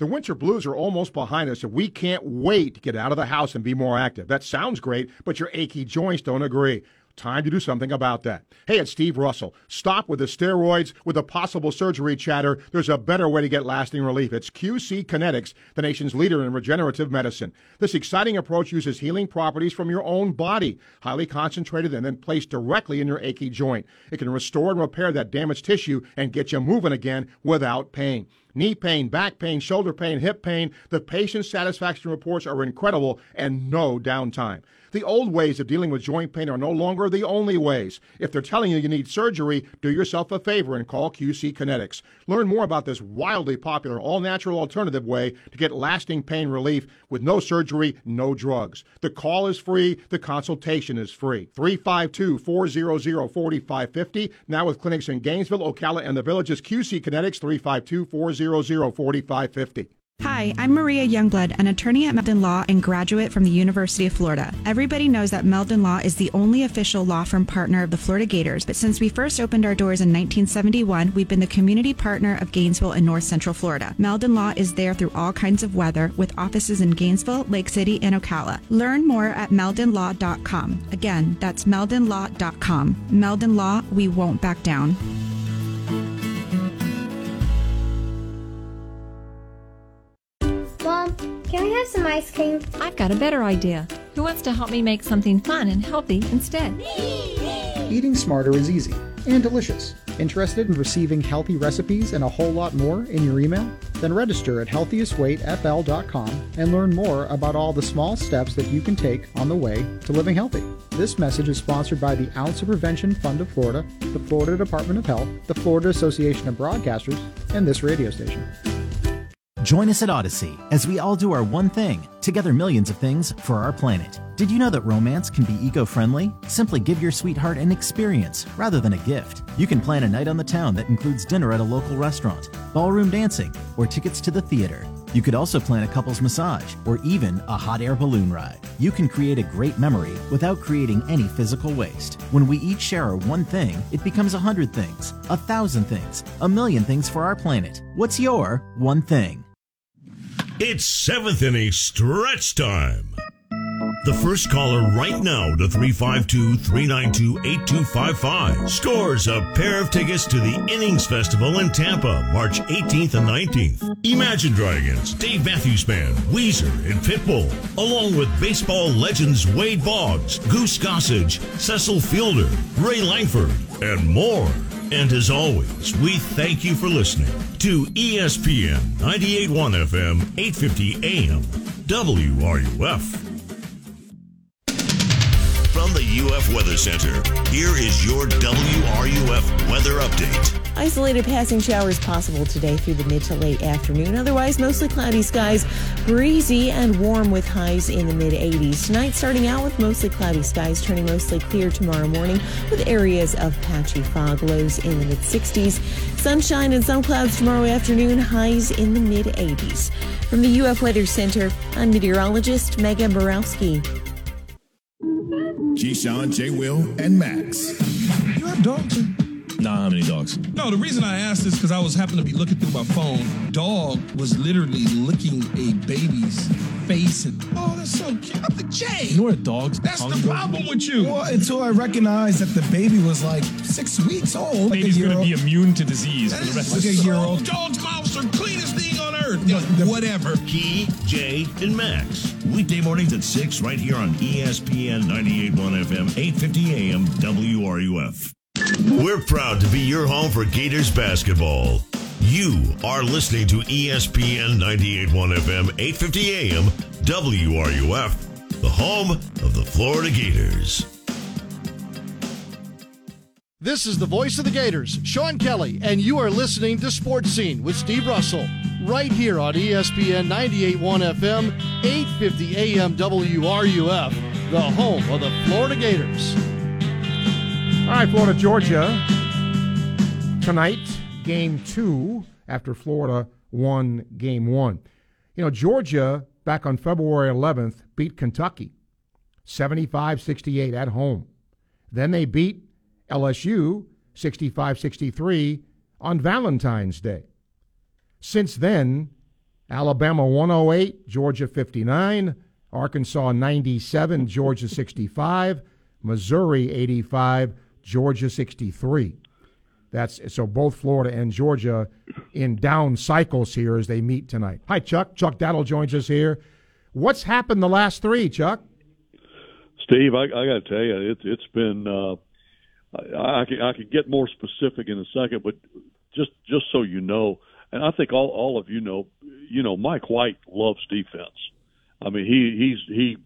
The 0.00 0.06
winter 0.06 0.34
blues 0.34 0.66
are 0.66 0.74
almost 0.74 1.12
behind 1.12 1.48
us, 1.48 1.62
and 1.62 1.72
we 1.72 1.88
can't 1.88 2.24
wait 2.24 2.74
to 2.74 2.80
get 2.80 2.96
out 2.96 3.12
of 3.12 3.16
the 3.16 3.26
house 3.26 3.54
and 3.54 3.62
be 3.62 3.74
more 3.74 3.96
active. 3.96 4.26
That 4.26 4.42
sounds 4.42 4.80
great, 4.80 5.08
but 5.24 5.38
your 5.38 5.50
achy 5.52 5.84
joints 5.84 6.20
don't 6.20 6.42
agree. 6.42 6.82
Time 7.16 7.44
to 7.44 7.50
do 7.50 7.60
something 7.60 7.92
about 7.92 8.24
that. 8.24 8.44
Hey, 8.66 8.78
it's 8.78 8.90
Steve 8.90 9.16
Russell. 9.16 9.54
Stop 9.68 10.08
with 10.08 10.18
the 10.18 10.24
steroids, 10.24 10.92
with 11.04 11.14
the 11.14 11.22
possible 11.22 11.70
surgery 11.70 12.16
chatter. 12.16 12.58
There's 12.72 12.88
a 12.88 12.98
better 12.98 13.28
way 13.28 13.40
to 13.40 13.48
get 13.48 13.64
lasting 13.64 14.02
relief. 14.02 14.32
It's 14.32 14.50
QC 14.50 15.06
Kinetics, 15.06 15.54
the 15.74 15.82
nation's 15.82 16.16
leader 16.16 16.44
in 16.44 16.52
regenerative 16.52 17.12
medicine. 17.12 17.52
This 17.78 17.94
exciting 17.94 18.36
approach 18.36 18.72
uses 18.72 18.98
healing 18.98 19.28
properties 19.28 19.72
from 19.72 19.90
your 19.90 20.02
own 20.02 20.32
body, 20.32 20.78
highly 21.02 21.24
concentrated 21.24 21.94
and 21.94 22.04
then 22.04 22.16
placed 22.16 22.50
directly 22.50 23.00
in 23.00 23.06
your 23.06 23.20
achy 23.20 23.48
joint. 23.48 23.86
It 24.10 24.16
can 24.16 24.30
restore 24.30 24.72
and 24.72 24.80
repair 24.80 25.12
that 25.12 25.30
damaged 25.30 25.64
tissue 25.64 26.00
and 26.16 26.32
get 26.32 26.50
you 26.50 26.60
moving 26.60 26.92
again 26.92 27.28
without 27.44 27.92
pain 27.92 28.26
knee 28.54 28.74
pain, 28.74 29.08
back 29.08 29.38
pain, 29.38 29.60
shoulder 29.60 29.92
pain, 29.92 30.20
hip 30.20 30.42
pain. 30.42 30.70
The 30.90 31.00
patient 31.00 31.44
satisfaction 31.44 32.10
reports 32.10 32.46
are 32.46 32.62
incredible 32.62 33.18
and 33.34 33.70
no 33.70 33.98
downtime. 33.98 34.62
The 34.94 35.02
old 35.02 35.32
ways 35.32 35.58
of 35.58 35.66
dealing 35.66 35.90
with 35.90 36.02
joint 36.02 36.32
pain 36.32 36.48
are 36.48 36.56
no 36.56 36.70
longer 36.70 37.10
the 37.10 37.24
only 37.24 37.56
ways. 37.56 37.98
If 38.20 38.30
they're 38.30 38.40
telling 38.40 38.70
you 38.70 38.76
you 38.76 38.88
need 38.88 39.08
surgery, 39.08 39.66
do 39.82 39.90
yourself 39.90 40.30
a 40.30 40.38
favor 40.38 40.76
and 40.76 40.86
call 40.86 41.10
QC 41.10 41.52
Kinetics. 41.52 42.00
Learn 42.28 42.46
more 42.46 42.62
about 42.62 42.84
this 42.84 43.00
wildly 43.00 43.56
popular 43.56 43.98
all 43.98 44.20
natural 44.20 44.56
alternative 44.56 45.04
way 45.04 45.32
to 45.50 45.58
get 45.58 45.74
lasting 45.74 46.22
pain 46.22 46.48
relief 46.48 46.86
with 47.10 47.22
no 47.22 47.40
surgery, 47.40 47.96
no 48.04 48.34
drugs. 48.36 48.84
The 49.00 49.10
call 49.10 49.48
is 49.48 49.58
free, 49.58 49.98
the 50.10 50.18
consultation 50.20 50.96
is 50.96 51.10
free. 51.10 51.48
352 51.56 52.38
400 52.38 53.28
4550. 53.32 54.30
Now 54.46 54.64
with 54.64 54.78
clinics 54.78 55.08
in 55.08 55.18
Gainesville, 55.18 55.72
Ocala, 55.74 56.06
and 56.06 56.16
the 56.16 56.22
villages, 56.22 56.60
QC 56.60 57.00
Kinetics 57.00 57.40
352 57.40 58.04
400 58.04 58.94
4550. 58.94 59.88
Hi, 60.22 60.54
I'm 60.58 60.72
Maria 60.72 61.06
Youngblood, 61.06 61.58
an 61.58 61.66
attorney 61.66 62.06
at 62.06 62.14
Meldon 62.14 62.40
Law 62.40 62.64
and 62.68 62.82
graduate 62.82 63.32
from 63.32 63.44
the 63.44 63.50
University 63.50 64.06
of 64.06 64.12
Florida. 64.12 64.54
Everybody 64.64 65.08
knows 65.08 65.30
that 65.32 65.44
Meldon 65.44 65.82
Law 65.82 65.98
is 65.98 66.16
the 66.16 66.30
only 66.32 66.62
official 66.62 67.04
law 67.04 67.24
firm 67.24 67.44
partner 67.44 67.82
of 67.82 67.90
the 67.90 67.96
Florida 67.96 68.24
Gators, 68.24 68.64
but 68.64 68.76
since 68.76 69.00
we 69.00 69.08
first 69.08 69.40
opened 69.40 69.66
our 69.66 69.74
doors 69.74 70.00
in 70.00 70.08
1971, 70.08 71.12
we've 71.14 71.28
been 71.28 71.40
the 71.40 71.46
community 71.46 71.92
partner 71.92 72.38
of 72.40 72.52
Gainesville 72.52 72.92
and 72.92 73.04
North 73.04 73.24
Central 73.24 73.54
Florida. 73.54 73.94
Meldon 73.98 74.34
Law 74.34 74.52
is 74.56 74.74
there 74.74 74.94
through 74.94 75.12
all 75.14 75.32
kinds 75.32 75.62
of 75.62 75.74
weather 75.74 76.12
with 76.16 76.32
offices 76.38 76.80
in 76.80 76.90
Gainesville, 76.92 77.44
Lake 77.48 77.68
City, 77.68 77.98
and 78.02 78.14
Ocala. 78.14 78.60
Learn 78.70 79.06
more 79.06 79.26
at 79.26 79.50
meldonlaw.com. 79.50 80.88
Again, 80.92 81.36
that's 81.40 81.64
meldonlaw.com. 81.64 83.06
Meldon 83.10 83.56
Law, 83.56 83.82
we 83.92 84.08
won't 84.08 84.40
back 84.40 84.62
down. 84.62 84.96
Mom, 91.04 91.42
can 91.42 91.64
we 91.64 91.72
have 91.72 91.86
some 91.86 92.06
ice 92.06 92.30
cream? 92.30 92.60
I've 92.80 92.96
got 92.96 93.10
a 93.10 93.14
better 93.14 93.42
idea. 93.42 93.86
Who 94.14 94.22
wants 94.22 94.40
to 94.42 94.52
help 94.52 94.70
me 94.70 94.80
make 94.80 95.02
something 95.02 95.38
fun 95.40 95.68
and 95.68 95.84
healthy 95.84 96.22
instead? 96.32 96.72
Eating 97.90 98.14
smarter 98.14 98.56
is 98.56 98.70
easy 98.70 98.94
and 99.26 99.42
delicious. 99.42 99.94
Interested 100.18 100.68
in 100.68 100.74
receiving 100.74 101.20
healthy 101.20 101.56
recipes 101.56 102.14
and 102.14 102.24
a 102.24 102.28
whole 102.28 102.52
lot 102.52 102.72
more 102.72 103.04
in 103.04 103.22
your 103.22 103.40
email? 103.40 103.70
Then 103.94 104.14
register 104.14 104.62
at 104.62 104.68
healthiestweightfl.com 104.68 106.50
and 106.56 106.72
learn 106.72 106.94
more 106.94 107.26
about 107.26 107.56
all 107.56 107.74
the 107.74 107.82
small 107.82 108.16
steps 108.16 108.54
that 108.54 108.68
you 108.68 108.80
can 108.80 108.96
take 108.96 109.28
on 109.36 109.48
the 109.48 109.56
way 109.56 109.84
to 110.06 110.12
living 110.12 110.34
healthy. 110.34 110.62
This 110.90 111.18
message 111.18 111.50
is 111.50 111.58
sponsored 111.58 112.00
by 112.00 112.14
the 112.14 112.30
Ounce 112.38 112.62
of 112.62 112.68
Prevention 112.68 113.14
Fund 113.14 113.42
of 113.42 113.50
Florida, 113.50 113.84
the 114.00 114.20
Florida 114.20 114.56
Department 114.56 114.98
of 114.98 115.06
Health, 115.06 115.28
the 115.48 115.54
Florida 115.54 115.88
Association 115.90 116.48
of 116.48 116.54
Broadcasters, 116.54 117.20
and 117.54 117.66
this 117.66 117.82
radio 117.82 118.10
station. 118.10 118.48
Join 119.64 119.88
us 119.88 120.02
at 120.02 120.10
Odyssey 120.10 120.58
as 120.72 120.86
we 120.86 120.98
all 120.98 121.16
do 121.16 121.32
our 121.32 121.42
one 121.42 121.70
thing, 121.70 122.06
together 122.20 122.52
millions 122.52 122.90
of 122.90 122.98
things 122.98 123.32
for 123.40 123.60
our 123.60 123.72
planet. 123.72 124.20
Did 124.36 124.50
you 124.50 124.58
know 124.58 124.68
that 124.68 124.82
romance 124.82 125.30
can 125.30 125.44
be 125.44 125.66
eco 125.66 125.86
friendly? 125.86 126.34
Simply 126.48 126.78
give 126.78 127.00
your 127.00 127.10
sweetheart 127.10 127.56
an 127.56 127.72
experience 127.72 128.46
rather 128.58 128.78
than 128.78 128.92
a 128.92 128.98
gift. 128.98 129.42
You 129.56 129.66
can 129.66 129.80
plan 129.80 130.02
a 130.02 130.08
night 130.08 130.28
on 130.28 130.36
the 130.36 130.44
town 130.44 130.74
that 130.74 130.90
includes 130.90 131.24
dinner 131.24 131.50
at 131.50 131.60
a 131.60 131.64
local 131.64 131.96
restaurant, 131.96 132.50
ballroom 132.74 133.08
dancing, 133.08 133.54
or 133.78 133.86
tickets 133.86 134.20
to 134.22 134.30
the 134.30 134.42
theater. 134.42 134.86
You 135.14 135.22
could 135.22 135.34
also 135.34 135.58
plan 135.58 135.82
a 135.82 135.88
couple's 135.88 136.20
massage 136.20 136.74
or 136.84 136.98
even 137.02 137.42
a 137.48 137.56
hot 137.56 137.80
air 137.80 137.94
balloon 137.94 138.30
ride. 138.30 138.60
You 138.78 138.90
can 138.90 139.08
create 139.08 139.38
a 139.38 139.44
great 139.44 139.78
memory 139.78 140.12
without 140.30 140.60
creating 140.60 141.02
any 141.08 141.26
physical 141.26 141.72
waste. 141.72 142.20
When 142.32 142.46
we 142.46 142.58
each 142.58 142.82
share 142.82 143.04
our 143.04 143.16
one 143.16 143.46
thing, 143.46 143.82
it 143.92 144.04
becomes 144.04 144.34
a 144.34 144.38
hundred 144.38 144.74
things, 144.74 145.14
a 145.30 145.38
thousand 145.38 145.84
things, 145.84 146.22
a 146.42 146.48
million 146.50 146.84
things 146.84 147.08
for 147.08 147.24
our 147.24 147.34
planet. 147.34 147.80
What's 147.94 148.20
your 148.20 148.58
one 148.76 149.00
thing? 149.00 149.43
It's 150.60 150.84
seventh 150.84 151.42
inning 151.42 151.72
stretch 151.72 152.54
time. 152.54 153.08
The 154.04 154.14
first 154.22 154.52
caller 154.52 154.82
right 154.90 155.20
now 155.20 155.52
to 155.56 155.66
352 155.66 156.58
392 156.58 157.38
8255 157.40 158.70
scores 158.70 159.26
a 159.26 159.40
pair 159.56 159.80
of 159.80 159.90
tickets 159.90 160.26
to 160.26 160.38
the 160.38 160.64
Innings 160.72 161.06
Festival 161.06 161.58
in 161.58 161.70
Tampa, 161.72 162.30
March 162.32 162.60
18th 162.60 163.14
and 163.14 163.26
19th. 163.26 163.96
Imagine 164.04 164.52
Dragons, 164.52 165.14
Dave 165.14 165.44
Matthews 165.44 165.82
Band, 165.82 166.14
Weezer, 166.30 166.70
and 166.88 167.00
Pitbull, 167.00 167.50
along 167.76 168.16
with 168.16 168.28
baseball 168.40 168.90
legends 168.90 169.48
Wade 169.48 169.84
Boggs, 169.84 170.38
Goose 170.38 170.78
Gossage, 170.78 171.40
Cecil 171.58 172.00
Fielder, 172.00 172.48
Ray 172.78 173.02
Lankford, 173.02 173.50
and 173.82 174.06
more. 174.06 174.48
And 174.94 175.12
as 175.12 175.28
always, 175.28 175.92
we 175.98 176.18
thank 176.18 176.62
you 176.62 176.76
for 176.76 176.86
listening 176.86 177.26
to 177.58 177.84
ESPN 177.86 179.00
981 179.00 179.72
FM, 179.72 180.20
850 180.38 180.94
AM, 181.02 181.42
WRUF. 181.88 183.33
From 185.84 185.92
the 185.92 186.34
UF 186.34 186.48
Weather 186.54 186.78
Center, 186.78 187.12
here 187.50 187.76
is 187.76 188.06
your 188.06 188.26
WRUF 188.26 189.70
weather 189.70 190.00
update. 190.00 190.78
Isolated 190.78 191.26
passing 191.26 191.60
showers 191.60 192.00
possible 192.00 192.46
today 192.46 192.78
through 192.78 192.94
the 192.94 193.04
mid 193.04 193.22
to 193.24 193.34
late 193.34 193.62
afternoon. 193.62 194.16
Otherwise, 194.16 194.58
mostly 194.58 194.88
cloudy 194.88 195.20
skies, 195.20 195.66
breezy 196.06 196.70
and 196.70 196.98
warm 196.98 197.30
with 197.30 197.46
highs 197.46 197.90
in 197.90 198.06
the 198.06 198.14
mid 198.14 198.32
80s. 198.32 198.86
Tonight, 198.86 199.12
starting 199.12 199.46
out 199.46 199.62
with 199.62 199.78
mostly 199.78 200.08
cloudy 200.08 200.42
skies, 200.42 200.80
turning 200.82 201.04
mostly 201.04 201.38
clear 201.38 201.70
tomorrow 201.70 202.08
morning 202.08 202.40
with 202.70 202.88
areas 202.88 203.34
of 203.34 203.54
patchy 203.60 204.00
fog, 204.00 204.42
lows 204.42 204.82
in 204.86 204.98
the 204.98 205.04
mid 205.04 205.18
60s. 205.18 205.82
Sunshine 206.18 206.72
and 206.72 206.82
some 206.82 207.02
clouds 207.02 207.36
tomorrow 207.36 207.64
afternoon, 207.64 208.18
highs 208.18 208.70
in 208.70 208.94
the 208.94 209.00
mid 209.00 209.26
80s. 209.26 209.92
From 210.30 210.40
the 210.40 210.62
UF 210.62 210.80
Weather 210.80 211.04
Center, 211.04 211.50
I'm 211.76 211.90
meteorologist 211.90 212.78
Megan 212.78 213.12
Borowski. 213.12 213.82
Keyshawn, 215.74 216.32
J. 216.34 216.50
Will, 216.50 216.78
and 217.00 217.18
Max. 217.18 217.80
You 218.38 218.46
have 218.46 218.62
dogs? 218.62 218.98
Nah, 219.58 219.76
how 219.76 219.88
many 219.88 220.02
dogs? 220.02 220.38
No, 220.54 220.70
the 220.70 220.76
reason 220.76 221.02
I 221.04 221.18
asked 221.18 221.46
is 221.46 221.54
because 221.54 221.72
I 221.72 221.78
was 221.78 221.94
happened 221.94 222.18
to 222.18 222.24
be 222.24 222.32
looking 222.32 222.56
through 222.56 222.70
my 222.72 222.84
phone. 222.84 223.50
Dog 223.50 223.98
was 224.18 224.38
literally 224.38 224.84
licking 224.94 225.42
a 225.58 225.72
baby's 225.86 226.48
face 226.86 227.24
and 227.24 227.42
oh, 227.56 227.74
that's 227.78 227.98
so 227.98 228.04
cute. 228.18 228.36
I'm 228.44 228.56
the 228.56 228.64
Jay. 228.64 229.06
You 229.06 229.16
know 229.18 229.22
where 229.24 229.32
dogs 229.36 229.80
That's 229.80 230.02
the 230.04 230.10
hungry? 230.10 230.30
problem 230.30 230.66
with 230.68 230.82
you. 230.82 231.04
Well, 231.04 231.22
until 231.32 231.62
I 231.62 231.70
recognized 231.70 232.40
that 232.40 232.60
the 232.60 232.66
baby 232.70 232.98
was 233.02 233.24
like 233.24 233.42
six 233.64 233.98
weeks 234.06 234.36
old. 234.36 234.70
Like 234.70 234.80
Baby's 234.80 234.96
a 234.96 235.00
year 235.00 235.08
gonna 235.08 235.20
be 235.24 235.32
immune 235.32 235.72
to 235.74 235.84
disease 235.84 236.32
That 236.32 236.40
for 236.40 236.44
the 236.44 236.50
is 236.50 236.56
rest 236.56 236.70
like 236.72 236.78
of 236.80 236.84
a 236.84 236.88
his 236.88 237.04
year 237.04 237.14
life. 237.16 237.26
old. 237.26 237.44
Dog's 237.44 237.82
mouths 237.82 238.16
are 238.18 238.28
cleanest 238.36 238.53
thing 239.38 239.54
on. 239.54 239.88
Whatever. 239.88 240.36
Key, 240.46 240.88
Jay, 241.06 241.46
and 241.60 241.76
Max. 241.76 242.34
Weekday 242.46 242.80
mornings 242.80 243.12
at 243.12 243.24
6 243.24 243.60
right 243.60 243.78
here 243.78 243.96
on 243.96 244.10
ESPN 244.14 245.02
98.1 245.02 245.84
FM, 245.84 246.16
850 246.16 246.74
AM, 246.74 247.06
WRUF. 247.06 248.32
We're 249.02 249.20
proud 249.20 249.60
to 249.60 249.66
be 249.68 249.80
your 249.80 250.06
home 250.06 250.30
for 250.30 250.44
Gators 250.44 250.90
basketball. 250.90 251.80
You 252.20 252.74
are 252.84 253.02
listening 253.02 253.46
to 253.48 253.56
ESPN 253.60 254.58
98.1 254.58 255.36
FM, 255.36 255.70
850 255.78 256.30
AM, 256.30 256.64
WRUF, 257.04 258.60
the 258.60 258.68
home 258.68 259.10
of 259.10 259.54
the 259.54 259.64
Florida 259.64 260.10
Gators. 260.10 260.86
This 263.60 263.86
is 263.86 263.98
the 263.98 264.06
voice 264.06 264.38
of 264.38 264.44
the 264.44 264.50
Gators, 264.50 264.98
Sean 265.04 265.38
Kelly, 265.38 265.80
and 265.82 266.00
you 266.00 266.18
are 266.18 266.30
listening 266.30 266.78
to 266.80 266.90
Sports 266.90 267.30
Scene 267.30 267.62
with 267.62 267.76
Steve 267.76 268.06
Russell, 268.06 268.46
right 268.84 269.10
here 269.10 269.40
on 269.40 269.54
ESPN 269.54 270.28
98.1 270.28 271.14
FM, 271.14 271.84
850 271.84 272.56
AM 272.56 272.96
WRUF, 272.96 274.50
the 274.50 274.60
home 274.60 275.08
of 275.10 275.20
the 275.20 275.30
Florida 275.46 275.74
Gators. 275.74 276.34
All 277.84 277.90
right, 277.90 278.08
Florida, 278.08 278.38
Georgia. 278.38 279.02
Tonight, 280.42 280.78
game 281.22 281.62
two 281.64 282.24
after 282.46 282.74
Florida 282.74 283.26
won 283.50 284.04
game 284.18 284.46
one. 284.46 284.80
You 285.34 285.44
know, 285.44 285.50
Georgia, 285.50 286.26
back 286.44 286.66
on 286.66 286.76
February 286.76 287.30
11th, 287.30 287.76
beat 287.96 288.16
Kentucky 288.16 288.72
75 289.44 290.20
68 290.20 290.74
at 290.74 290.88
home. 290.88 291.26
Then 291.90 292.10
they 292.10 292.26
beat 292.26 292.64
LSU 293.10 293.86
65 294.14 294.78
63 294.78 295.62
on 296.00 296.20
Valentine's 296.20 297.00
Day. 297.00 297.24
Since 298.26 298.56
then, 298.56 299.10
Alabama 299.68 300.26
108, 300.26 301.06
Georgia 301.06 301.46
59, 301.46 302.34
Arkansas 302.72 303.32
97, 303.32 304.26
Georgia 304.26 304.66
65, 304.66 305.60
Missouri 306.02 306.72
85, 306.72 307.52
Georgia 307.82 308.30
63. 308.30 309.18
That's 309.90 310.32
so 310.32 310.46
both 310.46 310.74
Florida 310.74 311.14
and 311.14 311.32
Georgia 311.32 311.86
in 312.32 312.56
down 312.56 312.96
cycles 312.96 313.54
here 313.54 313.76
as 313.76 313.88
they 313.88 314.00
meet 314.00 314.26
tonight. 314.26 314.62
Hi, 314.68 314.78
Chuck. 314.80 315.14
Chuck 315.16 315.38
Dowdle 315.38 315.66
joins 315.66 315.94
us 315.94 316.08
here. 316.08 316.40
What's 316.94 317.24
happened 317.24 317.62
the 317.62 317.68
last 317.68 318.00
three, 318.00 318.30
Chuck? 318.30 318.62
Steve, 319.82 320.14
I, 320.14 320.22
I 320.22 320.46
got 320.46 320.64
to 320.64 320.66
tell 320.66 320.82
you, 320.82 321.10
it's 321.10 321.20
it's 321.24 321.46
been. 321.52 321.86
Uh, 321.86 322.16
I, 323.18 323.42
I 323.42 323.44
could 323.44 323.60
I 323.60 323.74
could 323.74 323.90
get 323.92 324.08
more 324.08 324.28
specific 324.28 324.88
in 324.88 324.98
a 324.98 325.04
second, 325.12 325.42
but 325.42 325.56
just 326.16 326.30
just 326.48 326.64
so 326.72 326.80
you 326.80 327.02
know, 327.02 327.38
and 327.74 327.84
I 327.84 327.90
think 327.90 328.12
all 328.12 328.28
all 328.28 328.56
of 328.56 328.70
you 328.70 328.80
know, 328.80 329.08
you 329.50 329.64
know, 329.64 329.76
Mike 329.76 330.08
White 330.08 330.38
loves 330.48 330.78
defense. 330.88 331.36
I 332.00 332.08
mean, 332.08 332.24
he 332.24 332.56
he's 332.56 332.96
he 332.96 333.16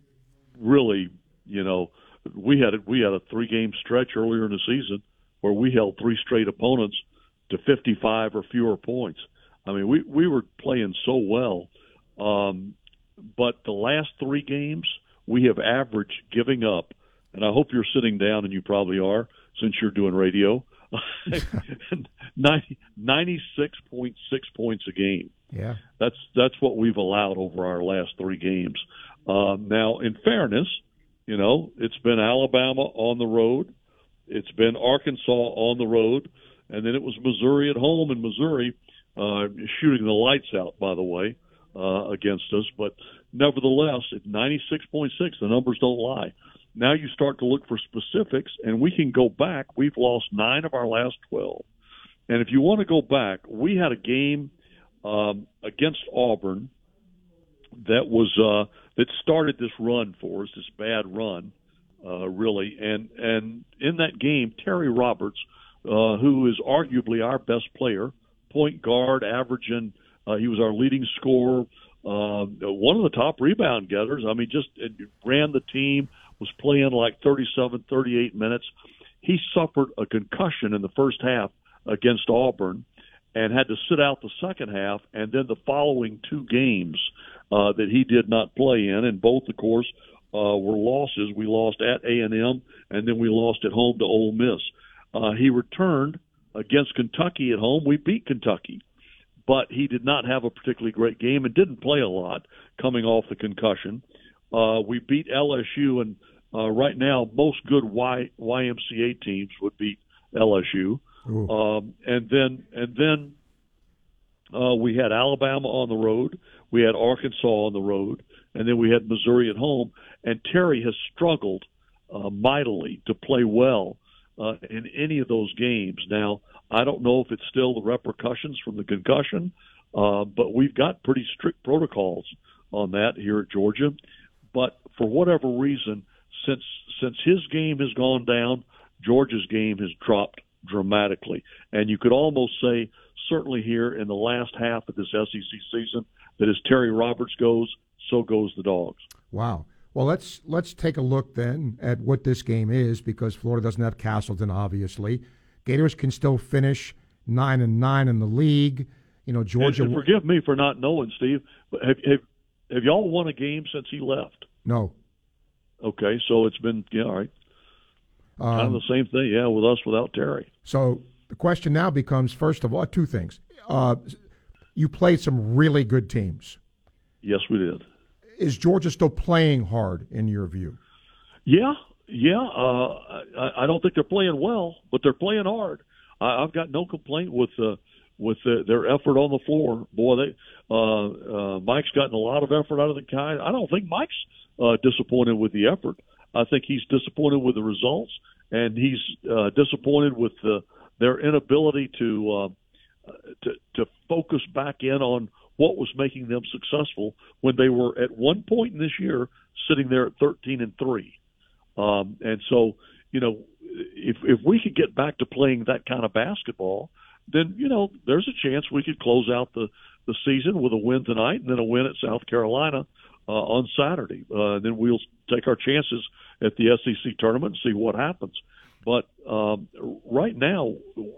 really, 0.58 1.11
you 1.46 1.62
know, 1.62 1.90
we 2.34 2.58
had 2.58 2.74
a, 2.74 2.78
we 2.87 3.00
had 3.00 3.12
a 3.12 3.20
three 3.30 3.46
game 3.46 3.72
stretch 3.84 4.12
earlier 4.16 4.46
in 4.46 4.52
the 4.52 4.58
season 4.66 5.02
where 5.42 5.52
we 5.52 5.70
held 5.70 5.98
three 6.00 6.18
straight 6.24 6.48
opponents 6.48 6.96
to 7.50 7.58
55 7.58 8.34
or 8.34 8.42
fewer 8.50 8.78
points. 8.78 9.20
I 9.66 9.72
mean, 9.72 9.87
we 9.87 10.02
we 10.02 10.26
were 10.26 10.44
playing 10.58 10.94
so 11.04 11.16
well, 11.16 11.68
um, 12.18 12.74
but 13.37 13.56
the 13.66 13.72
last 13.72 14.08
three 14.18 14.42
games 14.42 14.88
we 15.26 15.44
have 15.44 15.58
averaged 15.58 16.22
giving 16.32 16.64
up, 16.64 16.94
and 17.34 17.44
I 17.44 17.52
hope 17.52 17.68
you're 17.70 17.84
sitting 17.94 18.16
down, 18.16 18.46
and 18.46 18.53
you 18.55 18.62
probably 18.62 18.99
are 18.99 19.28
since 19.61 19.74
you're 19.82 19.90
doing 19.90 20.14
radio. 20.14 20.64
90, 22.36 22.78
96.6 23.01 24.14
points 24.57 24.84
a 24.89 24.93
game. 24.93 25.30
Yeah. 25.51 25.74
That's 25.99 26.16
that's 26.36 26.55
what 26.61 26.76
we've 26.76 26.97
allowed 26.97 27.39
over 27.39 27.66
our 27.66 27.82
last 27.82 28.11
three 28.18 28.36
games. 28.36 28.78
Uh, 29.26 29.57
now, 29.59 29.99
in 29.99 30.16
fairness, 30.24 30.68
you 31.26 31.36
know, 31.36 31.70
it's 31.78 31.97
been 31.99 32.18
Alabama 32.18 32.82
on 32.82 33.18
the 33.18 33.26
road, 33.26 33.74
it's 34.26 34.51
been 34.53 34.76
Arkansas 34.76 35.30
on 35.30 35.78
the 35.78 35.86
road, 35.86 36.30
and 36.68 36.84
then 36.84 36.95
it 36.95 37.03
was 37.03 37.16
Missouri 37.22 37.70
at 37.70 37.76
home. 37.76 38.11
And 38.11 38.22
Missouri 38.22 38.74
uh, 39.16 39.49
shooting 39.80 40.07
the 40.07 40.12
lights 40.12 40.49
out, 40.55 40.78
by 40.78 40.95
the 40.95 41.03
way, 41.03 41.36
uh, 41.74 42.09
against 42.11 42.45
us. 42.53 42.64
But 42.76 42.95
nevertheless, 43.32 44.03
at 44.14 44.24
96.6, 44.24 45.11
the 45.41 45.49
numbers 45.49 45.78
don't 45.80 45.99
lie. 45.99 46.32
Now 46.79 46.93
you 46.93 47.09
start 47.09 47.41
to 47.41 47.45
look 47.45 47.66
for 47.66 47.76
specifics, 47.76 48.53
and 48.62 48.81
we 48.81 48.93
can 48.95 49.11
go 49.11 49.29
back. 49.29 49.76
We've 49.76 49.97
lost 49.97 50.26
nine 50.31 50.64
of 50.64 50.74
our 50.74 50.87
last 50.87 51.16
12. 51.29 51.64
And 52.29 52.41
if 52.41 52.49
you 52.53 52.61
want 52.61 52.79
to 52.79 52.85
go 52.85 53.03
back, 53.03 53.41
we 53.49 53.76
had 53.76 53.91
a 53.91 53.97
game 53.97 54.53
um, 55.05 55.49
against 55.64 55.99
Auburn 56.14 56.70
that 57.89 58.07
was 58.07 58.33
uh, 58.39 58.70
that 58.97 59.07
started 59.22 59.57
this 59.59 59.72
run 59.81 60.14
for 60.20 60.45
us, 60.45 60.51
this 60.55 60.70
bad 60.79 61.05
run, 61.07 61.51
uh, 62.07 62.29
really. 62.29 62.76
And 62.81 63.09
and 63.18 63.64
in 63.81 63.97
that 63.97 64.16
game, 64.20 64.55
Terry 64.64 64.89
Roberts, 64.89 65.39
uh, 65.85 66.18
who 66.18 66.49
is 66.49 66.61
arguably 66.64 67.24
our 67.24 67.41
best 67.41 67.74
player, 67.76 68.12
point 68.53 68.83
guard, 68.83 69.24
averaging, 69.24 69.95
uh, 70.29 70.37
he 70.37 70.47
was 70.47 70.61
our 70.61 70.72
leading 70.72 71.07
scorer, 71.16 71.66
uh, 72.05 72.47
one 72.47 72.97
of 72.97 73.03
the 73.03 73.16
top 73.16 73.41
rebound 73.41 73.89
getters. 73.89 74.24
I 74.29 74.35
mean, 74.35 74.49
just 74.51 74.68
ran 75.24 75.51
the 75.53 75.62
team, 75.72 76.09
was 76.39 76.51
playing 76.59 76.91
like 76.91 77.20
37, 77.22 77.84
38 77.89 78.34
minutes. 78.34 78.64
He 79.20 79.39
suffered 79.55 79.89
a 79.99 80.07
concussion 80.07 80.74
in 80.74 80.82
the 80.82 80.89
first 80.95 81.18
half 81.22 81.51
against 81.86 82.30
Auburn 82.30 82.84
and 83.34 83.53
had 83.53 83.68
to 83.68 83.76
sit 83.89 84.01
out 84.01 84.20
the 84.20 84.30
second 84.41 84.74
half 84.74 85.01
and 85.12 85.32
then 85.32 85.47
the 85.49 85.57
following 85.66 86.20
two 86.28 86.47
games 86.51 86.99
uh, 87.51 87.72
that 87.72 87.89
he 87.91 88.05
did 88.05 88.28
not 88.28 88.55
play 88.55 88.89
in. 88.89 89.05
And 89.05 89.20
both 89.20 89.45
of 89.49 89.57
course 89.57 89.86
uh, 90.34 90.57
were 90.57 90.76
losses. 90.76 91.32
We 91.34 91.47
lost 91.47 91.80
at 91.80 92.05
A&M 92.05 92.62
and 92.91 93.09
then 93.09 93.18
we 93.18 93.28
lost 93.28 93.64
at 93.64 93.72
home 93.72 93.99
to 93.99 94.05
Ole 94.05 94.32
Miss. 94.32 94.61
Uh, 95.12 95.32
he 95.32 95.51
returned 95.51 96.18
against 96.55 96.95
Kentucky 96.95 97.53
at 97.53 97.59
home. 97.59 97.84
We 97.84 97.97
beat 97.97 98.26
Kentucky 98.26 98.80
but 99.49 99.68
he 99.70 99.89
did 99.89 100.05
not 100.05 100.26
have 100.26 100.45
a 100.45 100.51
particularly 100.51 100.93
great 100.93 101.18
game 101.18 101.47
and 101.47 101.55
didn't 101.55 101.80
play 101.80 102.01
a 102.01 102.09
lot 102.09 102.47
coming 102.80 103.05
off 103.05 103.24
the 103.30 103.34
concussion 103.34 104.03
uh, 104.53 104.80
we 104.80 104.99
beat 104.99 105.28
LSU 105.28 106.01
and 106.01 106.16
uh, 106.55 106.68
right 106.70 106.96
now 106.96 107.28
most 107.34 107.59
good 107.66 107.84
y- 107.84 108.30
YMCA 108.40 109.20
teams 109.22 109.51
would 109.61 109.76
beat 109.76 109.99
LSU 110.34 111.01
um, 111.51 111.94
and 112.07 112.28
then 112.30 112.64
and 112.72 112.96
then 112.96 113.32
uh, 114.59 114.74
we 114.74 114.96
had 114.96 115.12
Alabama 115.12 115.68
on 115.68 115.88
the 115.88 115.94
road, 115.94 116.38
we 116.70 116.82
had 116.82 116.94
Arkansas 116.94 117.46
on 117.46 117.72
the 117.74 117.80
road, 117.80 118.22
and 118.55 118.66
then 118.66 118.78
we 118.78 118.90
had 118.90 119.09
Missouri 119.09 119.51
at 119.51 119.57
home. 119.57 119.92
And 120.24 120.40
Terry 120.51 120.82
has 120.84 120.94
struggled 121.14 121.64
uh, 122.12 122.30
mightily 122.30 123.03
to 123.07 123.14
play 123.14 123.44
well 123.44 123.99
uh, 124.38 124.55
in 124.70 124.86
any 124.96 125.18
of 125.18 125.28
those 125.28 125.53
games. 125.55 125.99
Now 126.09 126.40
I 126.70 126.84
don't 126.84 127.03
know 127.03 127.20
if 127.20 127.30
it's 127.30 127.42
still 127.51 127.74
the 127.74 127.82
repercussions 127.82 128.59
from 128.64 128.76
the 128.76 128.84
concussion, 128.84 129.53
uh, 129.94 130.24
but 130.24 130.55
we've 130.55 130.74
got 130.74 131.03
pretty 131.03 131.26
strict 131.34 131.62
protocols 131.62 132.26
on 132.72 132.92
that 132.92 133.12
here 133.16 133.40
at 133.40 133.51
Georgia. 133.51 133.90
But 134.53 134.78
for 134.96 135.09
whatever 135.09 135.49
reason, 135.49 136.05
since 136.46 136.62
since 137.01 137.16
his 137.24 137.46
game 137.49 137.78
has 137.78 137.92
gone 137.94 138.24
down, 138.24 138.64
Georgia's 139.05 139.46
game 139.46 139.78
has 139.78 139.90
dropped 140.05 140.40
dramatically. 140.66 141.44
And 141.72 141.88
you 141.88 141.99
could 141.99 142.12
almost 142.12 142.55
say, 142.61 142.90
certainly 143.28 143.62
here 143.62 143.94
in 143.94 144.09
the 144.09 144.14
last 144.14 144.55
half 144.59 144.88
of 144.88 144.96
this 144.96 145.07
SEC 145.12 145.61
season, 145.72 146.05
that 146.38 146.49
as 146.49 146.57
Terry 146.66 146.90
Roberts 146.90 147.34
goes, 147.36 147.72
so 148.11 148.22
goes 148.22 148.53
the 148.57 148.62
Dogs. 148.62 149.03
Wow. 149.30 149.66
Well, 149.94 150.07
let's 150.07 150.40
let's 150.46 150.74
take 150.74 150.96
a 150.96 151.03
look 151.03 151.34
then 151.34 151.78
at 151.82 152.01
what 152.01 152.24
this 152.24 152.42
game 152.42 152.70
is 152.70 153.01
because 153.01 153.34
Florida 153.34 153.66
doesn't 153.66 153.82
have 153.82 153.99
Castleton, 153.99 154.51
obviously. 154.51 155.22
Gators 155.64 155.94
can 155.94 156.11
still 156.11 156.38
finish 156.38 156.94
nine 157.26 157.61
and 157.61 157.80
nine 157.80 158.09
in 158.09 158.18
the 158.20 158.26
league. 158.26 158.86
You 159.26 159.32
know, 159.32 159.44
Georgia. 159.44 159.82
And, 159.82 159.92
and 159.92 160.01
forgive 160.01 160.24
me 160.24 160.40
for 160.44 160.57
not 160.57 160.80
knowing, 160.80 161.12
Steve. 161.16 161.42
But 161.70 161.84
have, 161.84 161.96
have 162.05 162.20
have 162.70 162.84
y'all 162.84 163.08
won 163.08 163.28
a 163.28 163.32
game 163.32 163.64
since 163.72 163.86
he 163.90 164.00
left? 164.00 164.44
No. 164.64 164.92
Okay, 165.82 166.20
so 166.28 166.46
it's 166.46 166.58
been 166.58 166.84
yeah, 166.90 167.04
all 167.04 167.16
right. 167.16 167.30
Um, 168.40 168.56
kind 168.56 168.66
of 168.66 168.72
the 168.72 168.88
same 168.88 169.06
thing, 169.06 169.30
yeah, 169.32 169.46
with 169.46 169.64
us 169.64 169.78
without 169.84 170.12
Terry. 170.12 170.52
So 170.64 171.02
the 171.28 171.36
question 171.36 171.72
now 171.72 171.90
becomes: 171.90 172.32
first 172.32 172.64
of 172.64 172.74
all, 172.74 172.86
two 172.86 173.06
things. 173.06 173.40
Uh, 173.68 173.96
you 174.74 174.88
played 174.88 175.20
some 175.20 175.56
really 175.56 175.84
good 175.84 176.08
teams. 176.08 176.58
Yes, 177.20 177.40
we 177.50 177.58
did. 177.58 177.84
Is 178.38 178.56
Georgia 178.56 178.90
still 178.90 179.10
playing 179.10 179.66
hard 179.66 180.06
in 180.10 180.28
your 180.28 180.46
view? 180.46 180.78
Yeah, 181.44 181.74
yeah. 182.06 182.40
Uh, 182.40 183.22
I, 183.36 183.64
I 183.64 183.66
don't 183.66 183.80
think 183.82 183.94
they're 183.94 184.04
playing 184.04 184.40
well, 184.40 184.76
but 184.90 185.00
they're 185.02 185.12
playing 185.12 185.44
hard. 185.44 185.82
I, 186.20 186.42
I've 186.42 186.52
got 186.52 186.70
no 186.70 186.86
complaint 186.86 187.32
with 187.32 187.50
uh, 187.58 187.76
with 188.18 188.38
the, 188.44 188.64
their 188.66 188.86
effort 188.86 189.16
on 189.16 189.30
the 189.30 189.38
floor. 189.46 189.86
Boy, 189.92 190.16
they 190.16 190.36
uh, 190.70 190.74
uh, 190.76 191.60
Mike's 191.60 191.90
gotten 191.90 192.14
a 192.14 192.18
lot 192.18 192.42
of 192.42 192.50
effort 192.52 192.80
out 192.80 192.90
of 192.90 192.96
the 192.96 193.02
guy. 193.02 193.36
I 193.40 193.52
don't 193.52 193.70
think 193.70 193.88
Mike's 193.88 194.14
uh, 194.62 194.76
disappointed 194.82 195.34
with 195.34 195.52
the 195.52 195.68
effort. 195.68 195.96
I 196.34 196.44
think 196.44 196.64
he's 196.66 196.84
disappointed 196.90 197.38
with 197.38 197.54
the 197.54 197.62
results, 197.62 198.12
and 198.50 198.76
he's 198.76 198.98
uh, 199.30 199.50
disappointed 199.50 200.16
with 200.16 200.32
the, 200.42 200.60
their 201.00 201.18
inability 201.18 201.90
to, 201.98 202.32
uh, 202.32 203.12
to 203.44 203.50
to 203.76 203.86
focus 204.08 204.40
back 204.54 204.76
in 204.80 205.00
on 205.00 205.30
what 205.56 205.76
was 205.76 205.92
making 205.96 206.28
them 206.28 206.42
successful 206.52 207.14
when 207.40 207.56
they 207.56 207.68
were 207.68 207.98
at 208.00 208.10
one 208.10 208.44
point 208.48 208.74
in 208.74 208.78
this 208.78 208.98
year 209.00 209.28
sitting 209.68 209.88
there 209.88 210.06
at 210.06 210.12
13 210.20 210.60
and 210.60 210.72
three. 210.78 211.14
Um, 211.76 212.16
and 212.20 212.40
so, 212.48 212.76
you 213.12 213.20
know, 213.20 213.38
if 213.62 214.16
if 214.22 214.40
we 214.44 214.60
could 214.62 214.74
get 214.74 214.94
back 214.94 215.18
to 215.18 215.26
playing 215.26 215.64
that 215.66 215.86
kind 215.86 216.04
of 216.04 216.12
basketball, 216.12 216.90
then 217.33 217.55
you 217.57 217.68
know 217.68 217.91
there's 218.07 218.29
a 218.29 218.49
chance 218.49 218.70
we 218.70 218.83
could 218.83 218.99
close 218.99 219.29
out 219.31 219.53
the 219.55 219.68
the 220.07 220.14
season 220.24 220.61
with 220.61 220.72
a 220.72 220.76
win 220.76 221.05
tonight 221.05 221.41
and 221.41 221.51
then 221.51 221.59
a 221.59 221.64
win 221.64 221.87
at 221.87 221.93
South 222.03 222.24
Carolina 222.26 222.87
uh, 223.29 223.33
on 223.33 223.68
Saturday. 223.79 224.24
Uh, 224.35 224.59
then 224.59 224.79
we'll 224.79 225.01
take 225.29 225.47
our 225.47 225.57
chances 225.57 226.07
at 226.43 226.57
the 226.57 226.76
SEC 226.83 227.18
tournament 227.18 227.57
and 227.62 227.72
see 227.72 227.76
what 227.76 227.95
happens. 227.95 228.33
But 228.85 229.07
um, 229.29 229.68
right 230.11 230.35
now, 230.35 230.74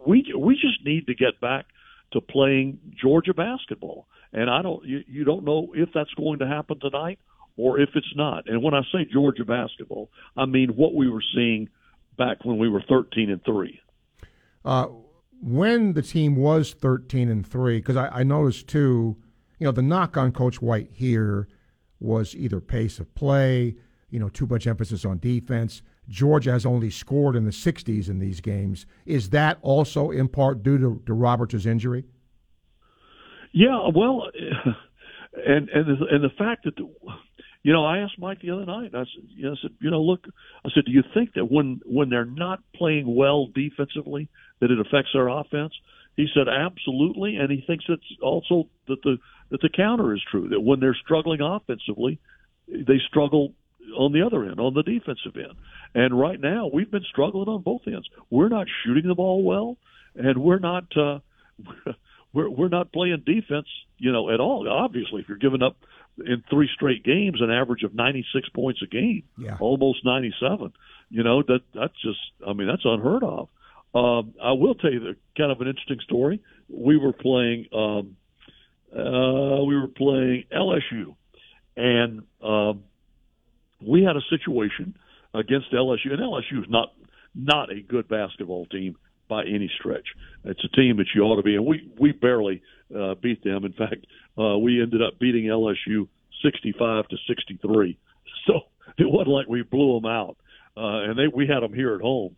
we 0.06 0.32
we 0.36 0.54
just 0.54 0.84
need 0.84 1.06
to 1.06 1.14
get 1.14 1.40
back 1.40 1.66
to 2.12 2.20
playing 2.20 2.80
Georgia 3.00 3.32
basketball, 3.32 4.06
and 4.32 4.50
I 4.50 4.62
don't 4.62 4.84
you, 4.84 5.04
you 5.06 5.24
don't 5.24 5.44
know 5.44 5.72
if 5.74 5.90
that's 5.94 6.12
going 6.14 6.40
to 6.40 6.46
happen 6.46 6.80
tonight 6.80 7.20
or 7.56 7.78
if 7.78 7.90
it's 7.94 8.12
not. 8.16 8.48
And 8.48 8.62
when 8.62 8.74
I 8.74 8.82
say 8.92 9.04
Georgia 9.04 9.44
basketball, 9.44 10.10
I 10.36 10.46
mean 10.46 10.70
what 10.70 10.94
we 10.94 11.08
were 11.08 11.22
seeing 11.34 11.68
back 12.18 12.44
when 12.44 12.58
we 12.58 12.68
were 12.68 12.82
thirteen 12.88 13.30
and 13.30 13.44
three. 13.44 13.80
Uh, 14.64 14.88
when 15.40 15.94
the 15.94 16.02
team 16.02 16.36
was 16.36 16.72
thirteen 16.72 17.28
and 17.28 17.46
three, 17.46 17.78
because 17.78 17.96
I, 17.96 18.08
I 18.08 18.22
noticed 18.22 18.68
too, 18.68 19.16
you 19.58 19.64
know, 19.66 19.72
the 19.72 19.82
knock 19.82 20.16
on 20.16 20.32
Coach 20.32 20.60
White 20.60 20.90
here 20.92 21.48
was 21.98 22.34
either 22.34 22.60
pace 22.60 22.98
of 22.98 23.14
play, 23.14 23.76
you 24.10 24.18
know, 24.18 24.28
too 24.28 24.46
much 24.46 24.66
emphasis 24.66 25.04
on 25.04 25.18
defense. 25.18 25.82
Georgia 26.08 26.50
has 26.50 26.66
only 26.66 26.90
scored 26.90 27.36
in 27.36 27.44
the 27.44 27.52
60s 27.52 28.08
in 28.08 28.18
these 28.18 28.40
games. 28.40 28.84
Is 29.06 29.30
that 29.30 29.58
also 29.62 30.10
in 30.10 30.28
part 30.28 30.62
due 30.62 30.78
to, 30.78 31.02
to 31.06 31.14
Roberts' 31.14 31.66
injury? 31.66 32.04
Yeah, 33.52 33.88
well, 33.94 34.30
and 35.46 35.68
and 35.68 35.86
the, 35.86 36.06
and 36.10 36.24
the 36.24 36.30
fact 36.36 36.64
that, 36.64 36.76
the, 36.76 36.88
you 37.62 37.72
know, 37.72 37.84
I 37.84 37.98
asked 37.98 38.18
Mike 38.18 38.40
the 38.40 38.50
other 38.50 38.64
night. 38.64 38.92
I 38.94 39.00
said, 39.00 39.28
you 39.28 39.44
know, 39.44 39.52
I 39.52 39.56
said, 39.60 39.70
you 39.80 39.90
know, 39.90 40.00
look, 40.00 40.26
I 40.64 40.70
said, 40.74 40.84
do 40.86 40.92
you 40.92 41.02
think 41.14 41.34
that 41.34 41.50
when 41.50 41.80
when 41.84 42.08
they're 42.08 42.24
not 42.24 42.60
playing 42.74 43.14
well 43.14 43.48
defensively, 43.54 44.28
that 44.60 44.70
it 44.70 44.80
affects 44.80 45.10
their 45.12 45.28
offense? 45.28 45.72
He 46.16 46.26
said 46.34 46.48
absolutely, 46.48 47.36
and 47.36 47.50
he 47.50 47.62
thinks 47.66 47.84
it's 47.88 48.02
also 48.22 48.68
that 48.88 49.02
the 49.02 49.18
that 49.50 49.60
the 49.60 49.68
counter 49.68 50.14
is 50.14 50.20
true. 50.30 50.48
That 50.48 50.60
when 50.60 50.80
they're 50.80 50.96
struggling 51.02 51.40
offensively, 51.40 52.18
they 52.68 52.98
struggle 53.08 53.54
on 53.96 54.12
the 54.12 54.22
other 54.22 54.44
end, 54.44 54.60
on 54.60 54.74
the 54.74 54.82
defensive 54.82 55.36
end. 55.36 55.56
And 55.94 56.18
right 56.18 56.40
now, 56.40 56.70
we've 56.72 56.90
been 56.90 57.04
struggling 57.10 57.48
on 57.48 57.62
both 57.62 57.82
ends. 57.86 58.08
We're 58.28 58.48
not 58.48 58.66
shooting 58.84 59.08
the 59.08 59.14
ball 59.14 59.42
well, 59.42 59.76
and 60.14 60.38
we're 60.38 60.58
not 60.58 60.84
uh, 60.96 61.20
we're 62.32 62.50
we're 62.50 62.68
not 62.68 62.92
playing 62.92 63.22
defense, 63.26 63.66
you 63.98 64.12
know, 64.12 64.30
at 64.30 64.40
all. 64.40 64.68
Obviously, 64.68 65.22
if 65.22 65.28
you're 65.28 65.38
giving 65.38 65.62
up 65.62 65.76
in 66.18 66.42
three 66.50 66.68
straight 66.74 67.04
games 67.04 67.40
an 67.40 67.50
average 67.50 67.82
of 67.82 67.94
96 67.94 68.48
points 68.50 68.82
a 68.82 68.86
game, 68.86 69.22
yeah. 69.38 69.56
almost 69.58 70.04
97, 70.04 70.72
you 71.08 71.22
know 71.22 71.42
that 71.42 71.60
that's 71.74 72.00
just 72.02 72.20
I 72.46 72.52
mean 72.52 72.68
that's 72.68 72.84
unheard 72.84 73.22
of. 73.22 73.48
Um, 73.94 74.34
I 74.42 74.52
will 74.52 74.74
tell 74.74 74.92
you 74.92 75.00
the 75.00 75.16
kind 75.36 75.50
of 75.50 75.60
an 75.60 75.68
interesting 75.68 75.98
story. 76.04 76.40
We 76.68 76.96
were 76.96 77.12
playing 77.12 77.66
um, 77.72 78.16
uh, 78.92 79.64
we 79.64 79.76
were 79.76 79.88
playing 79.88 80.44
LSU, 80.52 81.14
and 81.76 82.22
um, 82.42 82.84
we 83.80 84.02
had 84.02 84.16
a 84.16 84.22
situation 84.30 84.96
against 85.34 85.72
LSU, 85.72 86.12
and 86.12 86.20
LSU 86.20 86.62
is 86.62 86.68
not 86.68 86.92
not 87.34 87.70
a 87.70 87.80
good 87.80 88.08
basketball 88.08 88.66
team 88.66 88.96
by 89.28 89.44
any 89.44 89.70
stretch. 89.78 90.06
It's 90.44 90.62
a 90.64 90.76
team 90.76 90.96
that 90.96 91.06
you 91.14 91.22
ought 91.22 91.36
to 91.36 91.42
be, 91.42 91.54
and 91.54 91.66
we 91.66 91.88
we 91.98 92.12
barely 92.12 92.62
uh, 92.94 93.14
beat 93.14 93.42
them. 93.44 93.64
In 93.64 93.72
fact, 93.72 94.06
uh, 94.38 94.58
we 94.58 94.82
ended 94.82 95.02
up 95.02 95.18
beating 95.18 95.44
LSU 95.44 96.08
sixty-five 96.44 97.08
to 97.08 97.16
sixty-three. 97.26 97.98
So 98.46 98.60
it 98.96 99.04
wasn't 99.04 99.28
like 99.28 99.48
we 99.48 99.62
blew 99.62 100.00
them 100.00 100.10
out, 100.10 100.36
uh, 100.74 101.04
and 101.04 101.18
they 101.18 101.28
we 101.28 101.46
had 101.46 101.60
them 101.60 101.74
here 101.74 101.94
at 101.94 102.00
home, 102.00 102.36